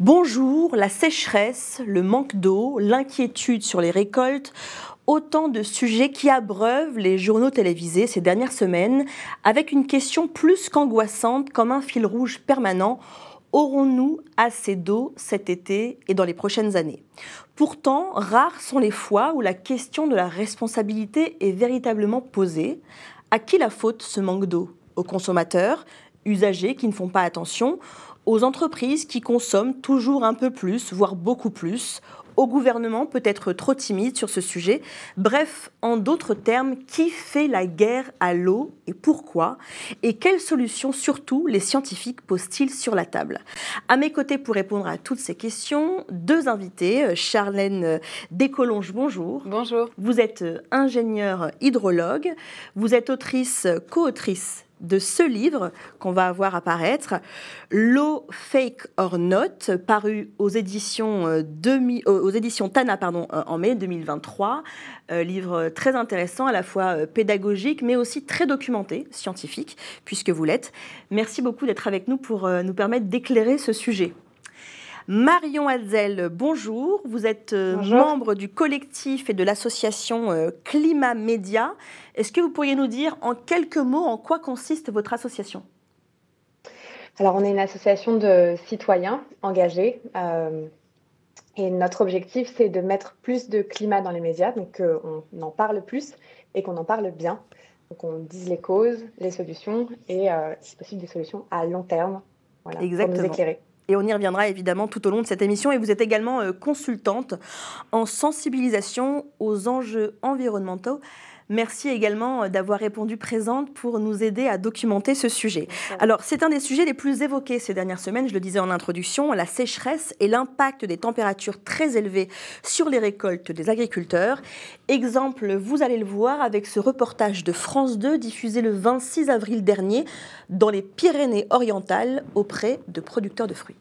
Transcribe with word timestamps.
Bonjour, 0.00 0.74
la 0.74 0.88
sécheresse, 0.88 1.80
le 1.86 2.02
manque 2.02 2.34
d'eau, 2.34 2.78
l'inquiétude 2.80 3.62
sur 3.62 3.80
les 3.80 3.90
récoltes, 3.90 4.52
autant 5.06 5.48
de 5.48 5.62
sujets 5.62 6.10
qui 6.10 6.28
abreuvent 6.28 6.98
les 6.98 7.18
journaux 7.18 7.50
télévisés 7.50 8.06
ces 8.06 8.20
dernières 8.20 8.52
semaines, 8.52 9.04
avec 9.44 9.70
une 9.70 9.86
question 9.86 10.26
plus 10.26 10.68
qu'angoissante 10.68 11.50
comme 11.50 11.72
un 11.72 11.80
fil 11.80 12.04
rouge 12.04 12.40
permanent. 12.40 12.98
Aurons-nous 13.54 14.18
assez 14.36 14.74
d'eau 14.74 15.12
cet 15.14 15.48
été 15.48 16.00
et 16.08 16.14
dans 16.14 16.24
les 16.24 16.34
prochaines 16.34 16.74
années? 16.74 17.04
Pourtant, 17.54 18.10
rares 18.12 18.60
sont 18.60 18.80
les 18.80 18.90
fois 18.90 19.32
où 19.32 19.40
la 19.40 19.54
question 19.54 20.08
de 20.08 20.16
la 20.16 20.26
responsabilité 20.26 21.36
est 21.38 21.52
véritablement 21.52 22.20
posée. 22.20 22.80
À 23.30 23.38
qui 23.38 23.56
la 23.58 23.70
faute 23.70 24.02
ce 24.02 24.20
manque 24.20 24.46
d'eau? 24.46 24.70
Aux 24.96 25.04
consommateurs, 25.04 25.86
usagers 26.24 26.74
qui 26.74 26.88
ne 26.88 26.92
font 26.92 27.06
pas 27.06 27.22
attention, 27.22 27.78
aux 28.26 28.42
entreprises 28.42 29.04
qui 29.04 29.20
consomment 29.20 29.80
toujours 29.80 30.24
un 30.24 30.34
peu 30.34 30.50
plus, 30.50 30.92
voire 30.92 31.14
beaucoup 31.14 31.50
plus, 31.50 32.00
au 32.36 32.46
gouvernement 32.46 33.06
peut-être 33.06 33.52
trop 33.52 33.74
timide 33.74 34.16
sur 34.16 34.28
ce 34.28 34.40
sujet. 34.40 34.82
Bref, 35.16 35.70
en 35.82 35.96
d'autres 35.96 36.34
termes, 36.34 36.76
qui 36.86 37.10
fait 37.10 37.48
la 37.48 37.66
guerre 37.66 38.10
à 38.20 38.34
l'eau 38.34 38.72
et 38.86 38.94
pourquoi? 38.94 39.58
Et 40.02 40.14
quelles 40.14 40.40
solutions 40.40 40.92
surtout 40.92 41.46
les 41.46 41.60
scientifiques 41.60 42.20
posent-ils 42.22 42.70
sur 42.70 42.94
la 42.94 43.04
table? 43.04 43.40
À 43.88 43.96
mes 43.96 44.12
côtés 44.12 44.38
pour 44.38 44.54
répondre 44.54 44.86
à 44.86 44.98
toutes 44.98 45.18
ces 45.18 45.34
questions, 45.34 46.04
deux 46.10 46.48
invités. 46.48 47.14
Charlène 47.16 48.00
Descolonges, 48.30 48.92
bonjour. 48.92 49.42
Bonjour. 49.46 49.88
Vous 49.98 50.20
êtes 50.20 50.44
ingénieure 50.70 51.50
hydrologue, 51.60 52.34
vous 52.76 52.94
êtes 52.94 53.10
autrice, 53.10 53.66
co-autrice 53.90 54.63
de 54.80 54.98
ce 54.98 55.22
livre 55.22 55.72
qu'on 55.98 56.12
va 56.12 56.28
avoir 56.28 56.54
apparaître, 56.54 57.14
L'eau 57.70 58.26
fake 58.30 58.86
or 58.96 59.18
not, 59.18 59.76
paru 59.86 60.30
aux 60.38 60.48
éditions, 60.48 61.26
euh, 61.26 61.42
euh, 62.06 62.68
Tana 62.72 62.96
pardon, 62.96 63.26
euh, 63.32 63.42
en 63.46 63.58
mai 63.58 63.74
2023. 63.74 64.62
livre 65.10 65.68
très 65.68 65.96
intéressant, 65.96 66.46
à 66.46 66.52
la 66.52 66.62
fois 66.62 67.06
pédagogique, 67.06 67.82
mais 67.82 67.96
aussi 67.96 68.24
très 68.24 68.46
documenté, 68.46 69.06
scientifique, 69.10 69.76
puisque 70.04 70.30
vous 70.30 70.44
l'êtes. 70.44 70.72
Merci 71.10 71.42
beaucoup 71.42 71.66
d'être 71.66 71.86
avec 71.88 72.08
nous 72.08 72.16
pour 72.16 72.48
nous 72.48 72.74
permettre 72.74 73.06
d'éclairer 73.06 73.58
ce 73.58 73.72
sujet. 73.72 74.14
Marion 75.06 75.68
Hazel, 75.68 76.30
bonjour. 76.30 77.02
Vous 77.04 77.26
êtes 77.26 77.52
membre 77.52 78.34
du 78.34 78.48
collectif 78.48 79.28
et 79.28 79.34
de 79.34 79.44
l'association 79.44 80.50
Climat 80.64 81.14
Média. 81.14 81.74
Est-ce 82.14 82.32
que 82.32 82.40
vous 82.40 82.50
pourriez 82.50 82.74
nous 82.74 82.86
dire 82.86 83.16
en 83.20 83.34
quelques 83.34 83.76
mots 83.76 84.04
en 84.04 84.16
quoi 84.16 84.38
consiste 84.38 84.90
votre 84.90 85.12
association? 85.12 85.62
Alors, 87.18 87.36
on 87.36 87.44
est 87.44 87.50
une 87.50 87.58
association 87.58 88.16
de 88.16 88.56
citoyens 88.66 89.22
engagés. 89.42 90.00
Euh, 90.16 90.66
et 91.56 91.70
notre 91.70 92.00
objectif, 92.00 92.52
c'est 92.56 92.68
de 92.68 92.80
mettre 92.80 93.14
plus 93.22 93.48
de 93.48 93.62
climat 93.62 94.00
dans 94.00 94.10
les 94.10 94.20
médias, 94.20 94.50
donc 94.50 94.80
qu'on 94.80 95.22
en 95.40 95.50
parle 95.50 95.84
plus 95.84 96.14
et 96.54 96.62
qu'on 96.62 96.76
en 96.76 96.84
parle 96.84 97.12
bien. 97.12 97.38
Donc, 97.90 98.02
on 98.02 98.18
dise 98.18 98.48
les 98.48 98.58
causes, 98.58 99.04
les 99.18 99.30
solutions 99.30 99.86
et, 100.08 100.32
euh, 100.32 100.54
si 100.60 100.74
possible, 100.74 101.00
des 101.00 101.06
solutions 101.06 101.44
à 101.50 101.64
long 101.66 101.82
terme 101.82 102.20
voilà, 102.64 102.82
Exactement. 102.82 103.14
pour 103.14 103.26
nous 103.26 103.32
éclairer. 103.32 103.60
Et 103.88 103.96
on 103.96 104.02
y 104.02 104.12
reviendra 104.12 104.48
évidemment 104.48 104.88
tout 104.88 105.06
au 105.06 105.10
long 105.10 105.22
de 105.22 105.26
cette 105.26 105.42
émission. 105.42 105.72
Et 105.72 105.78
vous 105.78 105.90
êtes 105.90 106.00
également 106.00 106.40
euh, 106.40 106.52
consultante 106.52 107.34
en 107.92 108.06
sensibilisation 108.06 109.26
aux 109.40 109.68
enjeux 109.68 110.18
environnementaux. 110.22 111.00
Merci 111.50 111.90
également 111.90 112.44
euh, 112.44 112.48
d'avoir 112.48 112.80
répondu 112.80 113.18
présente 113.18 113.72
pour 113.74 113.98
nous 113.98 114.22
aider 114.22 114.46
à 114.46 114.56
documenter 114.56 115.14
ce 115.14 115.28
sujet. 115.28 115.68
Alors, 115.98 116.22
c'est 116.22 116.42
un 116.42 116.48
des 116.48 116.60
sujets 116.60 116.86
les 116.86 116.94
plus 116.94 117.20
évoqués 117.20 117.58
ces 117.58 117.74
dernières 117.74 117.98
semaines, 117.98 118.28
je 118.28 118.32
le 118.32 118.40
disais 118.40 118.60
en 118.60 118.70
introduction, 118.70 119.30
la 119.32 119.44
sécheresse 119.44 120.14
et 120.20 120.28
l'impact 120.28 120.86
des 120.86 120.96
températures 120.96 121.62
très 121.62 121.98
élevées 121.98 122.28
sur 122.62 122.88
les 122.88 122.98
récoltes 122.98 123.52
des 123.52 123.68
agriculteurs. 123.68 124.40
Exemple, 124.88 125.54
vous 125.54 125.82
allez 125.82 125.98
le 125.98 126.06
voir 126.06 126.40
avec 126.40 126.66
ce 126.66 126.80
reportage 126.80 127.44
de 127.44 127.52
France 127.52 127.98
2 127.98 128.16
diffusé 128.16 128.62
le 128.62 128.70
26 128.70 129.28
avril 129.28 129.64
dernier 129.64 130.06
dans 130.48 130.70
les 130.70 130.82
Pyrénées-Orientales 130.82 132.24
auprès 132.34 132.80
de 132.88 133.02
producteurs 133.02 133.48
de 133.48 133.54
fruits. 133.54 133.76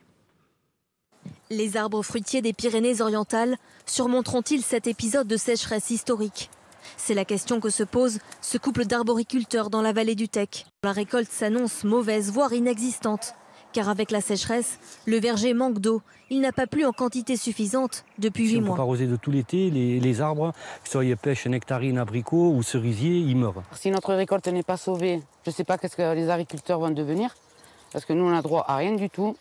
Les 1.50 1.78
arbres 1.78 2.03
fruitiers 2.03 2.41
des 2.41 2.52
Pyrénées-Orientales 2.52 3.56
surmonteront-ils 3.85 4.63
cet 4.63 4.88
épisode 4.88 5.28
de 5.28 5.38
sécheresse 5.38 5.91
historique? 5.91 6.50
C'est 6.97 7.13
la 7.13 7.25
question 7.25 7.59
que 7.59 7.69
se 7.69 7.83
pose 7.83 8.19
ce 8.41 8.57
couple 8.57 8.85
d'arboriculteurs 8.85 9.69
dans 9.69 9.81
la 9.81 9.94
vallée 9.94 10.16
du 10.16 10.29
Tech. 10.29 10.66
La 10.83 10.91
récolte 10.91 11.29
s'annonce 11.29 11.83
mauvaise, 11.83 12.31
voire 12.31 12.53
inexistante. 12.53 13.35
Car 13.73 13.89
avec 13.89 14.11
la 14.11 14.21
sécheresse, 14.21 14.79
le 15.05 15.19
verger 15.19 15.53
manque 15.53 15.79
d'eau. 15.79 16.01
Il 16.29 16.41
n'a 16.41 16.51
pas 16.51 16.67
plu 16.67 16.85
en 16.85 16.91
quantité 16.91 17.38
suffisante 17.38 18.05
depuis 18.19 18.47
huit 18.47 18.61
mois. 18.61 18.75
Si 18.75 18.79
on 18.79 18.83
arroser 18.83 19.07
de 19.07 19.16
tout 19.16 19.31
l'été, 19.31 19.69
les, 19.72 20.22
arbres, 20.22 20.53
que 20.83 20.89
ce 20.89 20.91
soit 20.93 21.16
pêche, 21.16 21.47
nectarine, 21.47 21.97
abricot 21.97 22.51
ou 22.51 22.61
cerisier, 22.63 23.17
ils 23.17 23.35
meurent. 23.35 23.63
Si 23.73 23.89
notre 23.89 24.13
récolte 24.13 24.47
n'est 24.47 24.63
pas 24.63 24.77
sauvée, 24.77 25.22
je 25.43 25.49
ne 25.49 25.53
sais 25.53 25.63
pas 25.63 25.77
qu'est-ce 25.77 25.95
que 25.95 26.13
les 26.13 26.29
agriculteurs 26.29 26.79
vont 26.79 26.91
devenir. 26.91 27.35
Parce 27.91 28.05
que 28.05 28.13
nous, 28.13 28.25
on 28.25 28.31
n'a 28.31 28.41
droit 28.41 28.66
à 28.67 28.77
rien 28.77 28.95
du 28.95 29.09
tout 29.09 29.35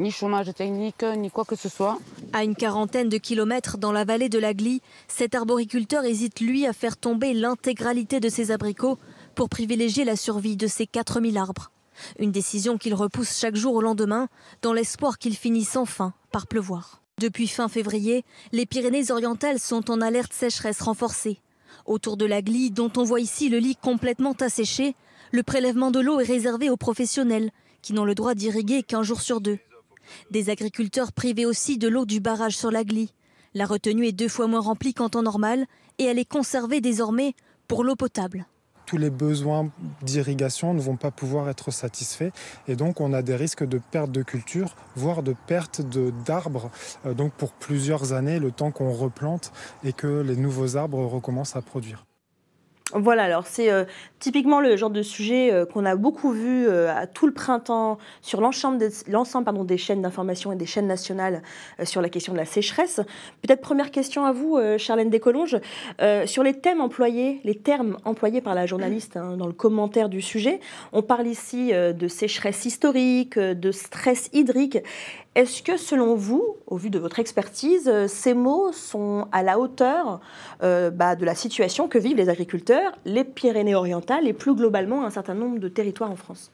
ni 0.00 0.10
chômage 0.10 0.52
technique, 0.54 1.04
ni 1.16 1.30
quoi 1.30 1.44
que 1.44 1.54
ce 1.54 1.68
soit. 1.68 1.98
À 2.32 2.42
une 2.42 2.56
quarantaine 2.56 3.08
de 3.08 3.18
kilomètres 3.18 3.78
dans 3.78 3.92
la 3.92 4.04
vallée 4.04 4.28
de 4.28 4.38
la 4.38 4.54
Glie, 4.54 4.80
cet 5.08 5.34
arboriculteur 5.34 6.04
hésite 6.04 6.40
lui 6.40 6.66
à 6.66 6.72
faire 6.72 6.96
tomber 6.96 7.34
l'intégralité 7.34 8.18
de 8.18 8.28
ses 8.28 8.50
abricots 8.50 8.98
pour 9.34 9.48
privilégier 9.48 10.04
la 10.04 10.16
survie 10.16 10.56
de 10.56 10.66
ses 10.66 10.86
4000 10.86 11.36
arbres. 11.38 11.70
Une 12.18 12.32
décision 12.32 12.78
qu'il 12.78 12.94
repousse 12.94 13.38
chaque 13.38 13.56
jour 13.56 13.74
au 13.74 13.82
lendemain, 13.82 14.28
dans 14.62 14.72
l'espoir 14.72 15.18
qu'il 15.18 15.36
finisse 15.36 15.76
enfin 15.76 16.14
par 16.32 16.46
pleuvoir. 16.46 17.02
Depuis 17.20 17.46
fin 17.46 17.68
février, 17.68 18.24
les 18.52 18.64
Pyrénées-Orientales 18.64 19.58
sont 19.58 19.90
en 19.90 20.00
alerte 20.00 20.32
sécheresse 20.32 20.80
renforcée. 20.80 21.40
Autour 21.84 22.16
de 22.16 22.24
la 22.24 22.40
Glie, 22.40 22.70
dont 22.70 22.90
on 22.96 23.04
voit 23.04 23.20
ici 23.20 23.50
le 23.50 23.58
lit 23.58 23.76
complètement 23.76 24.32
asséché, 24.40 24.94
le 25.30 25.42
prélèvement 25.42 25.90
de 25.90 26.00
l'eau 26.00 26.20
est 26.20 26.24
réservé 26.24 26.70
aux 26.70 26.78
professionnels, 26.78 27.50
qui 27.82 27.92
n'ont 27.92 28.04
le 28.04 28.14
droit 28.14 28.34
d'irriguer 28.34 28.82
qu'un 28.82 29.02
jour 29.02 29.20
sur 29.20 29.40
deux. 29.40 29.58
Des 30.30 30.50
agriculteurs 30.50 31.12
privés 31.12 31.46
aussi 31.46 31.78
de 31.78 31.88
l'eau 31.88 32.04
du 32.04 32.20
barrage 32.20 32.56
sur 32.56 32.70
la 32.70 32.84
Glie. 32.84 33.12
La 33.54 33.66
retenue 33.66 34.06
est 34.06 34.12
deux 34.12 34.28
fois 34.28 34.46
moins 34.46 34.60
remplie 34.60 34.94
qu'en 34.94 35.08
temps 35.08 35.22
normal 35.22 35.66
et 35.98 36.04
elle 36.04 36.18
est 36.18 36.24
conservée 36.24 36.80
désormais 36.80 37.34
pour 37.68 37.84
l'eau 37.84 37.96
potable 37.96 38.46
tous 38.90 38.96
les 38.96 39.10
besoins 39.10 39.70
d'irrigation 40.02 40.74
ne 40.74 40.80
vont 40.80 40.96
pas 40.96 41.12
pouvoir 41.12 41.48
être 41.48 41.70
satisfaits 41.70 42.32
et 42.66 42.74
donc 42.74 43.00
on 43.00 43.12
a 43.12 43.22
des 43.22 43.36
risques 43.36 43.64
de 43.64 43.78
perte 43.78 44.10
de 44.10 44.24
culture, 44.24 44.74
voire 44.96 45.22
de 45.22 45.32
perte 45.46 45.80
d'arbres, 46.26 46.72
euh, 47.06 47.14
donc 47.14 47.32
pour 47.34 47.52
plusieurs 47.52 48.14
années, 48.14 48.40
le 48.40 48.50
temps 48.50 48.72
qu'on 48.72 48.90
replante 48.90 49.52
et 49.84 49.92
que 49.92 50.22
les 50.22 50.34
nouveaux 50.34 50.76
arbres 50.76 51.04
recommencent 51.04 51.54
à 51.54 51.62
produire. 51.62 52.04
Voilà, 52.92 53.24
alors 53.24 53.46
c'est 53.46 53.70
euh, 53.70 53.84
typiquement 54.18 54.60
le 54.60 54.76
genre 54.76 54.90
de 54.90 55.02
sujet 55.02 55.52
euh, 55.52 55.64
qu'on 55.64 55.84
a 55.84 55.94
beaucoup 55.94 56.32
vu 56.32 56.66
euh, 56.66 56.92
à 56.92 57.06
tout 57.06 57.26
le 57.26 57.32
printemps 57.32 57.98
sur 58.20 58.40
l'ensemble 58.40 58.78
des, 58.78 59.78
chaînes 59.78 60.02
d'information 60.02 60.50
et 60.52 60.56
des 60.56 60.66
chaînes 60.66 60.88
nationales 60.88 61.42
sur 61.84 62.02
la 62.02 62.08
question 62.08 62.32
de 62.32 62.38
la 62.38 62.44
sécheresse. 62.44 63.00
Peut-être 63.42 63.60
première 63.60 63.90
question 63.90 64.24
à 64.24 64.32
vous, 64.32 64.58
Charlène 64.78 65.10
Descolonges, 65.10 65.58
sur 66.26 66.42
les 66.42 66.54
thèmes 66.54 66.80
employés, 66.80 67.40
les 67.44 67.54
termes 67.54 67.98
employés 68.04 68.40
par 68.40 68.54
la 68.54 68.66
journaliste 68.66 69.16
hein, 69.16 69.36
dans 69.36 69.46
le 69.46 69.52
commentaire 69.52 70.08
du 70.08 70.20
sujet. 70.20 70.60
On 70.92 71.02
parle 71.02 71.26
ici 71.26 71.72
de 71.72 72.08
sécheresse 72.08 72.64
historique, 72.64 73.38
de 73.38 73.72
stress 73.72 74.28
hydrique. 74.32 74.78
Est-ce 75.36 75.62
que, 75.62 75.76
selon 75.76 76.16
vous, 76.16 76.56
au 76.66 76.76
vu 76.76 76.90
de 76.90 76.98
votre 76.98 77.20
expertise, 77.20 77.88
euh, 77.88 78.08
ces 78.08 78.34
mots 78.34 78.72
sont 78.72 79.28
à 79.30 79.44
la 79.44 79.60
hauteur 79.60 80.20
euh, 80.64 80.90
bah, 80.90 81.14
de 81.14 81.24
la 81.24 81.36
situation 81.36 81.86
que 81.86 81.98
vivent 81.98 82.16
les 82.16 82.28
agriculteurs, 82.28 82.98
les 83.04 83.22
Pyrénées-Orientales 83.22 84.26
et 84.26 84.32
plus 84.32 84.56
globalement 84.56 85.04
un 85.04 85.10
certain 85.10 85.34
nombre 85.34 85.60
de 85.60 85.68
territoires 85.68 86.10
en 86.10 86.16
France? 86.16 86.50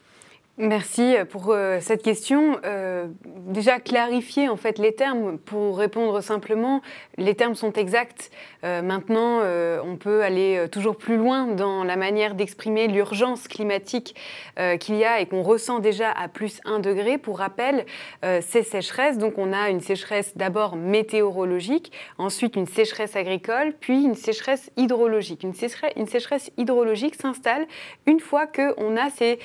Merci 0.58 1.16
pour 1.28 1.50
euh, 1.50 1.80
cette 1.82 2.02
question. 2.02 2.58
Euh, 2.64 3.08
déjà 3.26 3.78
clarifier 3.78 4.48
en 4.48 4.56
fait 4.56 4.78
les 4.78 4.94
termes 4.94 5.36
pour 5.36 5.76
répondre 5.76 6.22
simplement. 6.22 6.80
Les 7.18 7.34
termes 7.34 7.54
sont 7.54 7.74
exacts. 7.74 8.30
Euh, 8.64 8.80
maintenant, 8.80 9.42
on 9.84 9.96
peut 9.96 10.22
aller 10.22 10.66
toujours 10.72 10.96
plus 10.96 11.18
loin 11.18 11.46
dans 11.46 11.84
la 11.84 11.96
manière 11.96 12.34
d'exprimer 12.34 12.88
l'urgence 12.88 13.48
climatique 13.48 14.14
qu'il 14.80 14.96
y 14.96 15.04
a 15.04 15.20
et 15.20 15.26
qu'on 15.26 15.42
ressent 15.42 15.78
déjà 15.78 16.10
à 16.10 16.28
plus 16.28 16.60
1 16.64 16.78
degré. 16.78 17.18
Pour 17.18 17.38
rappel, 17.38 17.84
ces 18.22 18.62
sécheresses, 18.62 19.18
donc 19.18 19.38
on 19.38 19.52
a 19.52 19.70
une 19.70 19.80
sécheresse 19.80 20.36
d'abord 20.36 20.76
météorologique, 20.76 21.92
ensuite 22.18 22.56
une 22.56 22.66
sécheresse 22.66 23.16
agricole, 23.16 23.74
puis 23.78 24.04
une 24.04 24.14
sécheresse 24.14 24.70
hydrologique. 24.76 25.42
Une 25.42 25.54
sécheresse, 25.54 25.92
une 25.96 26.06
sécheresse 26.06 26.50
hydrologique 26.56 27.14
s'installe 27.14 27.66
une 28.06 28.20
fois 28.20 28.46
qu'on 28.46 28.96
a 28.96 29.10
ces 29.10 29.38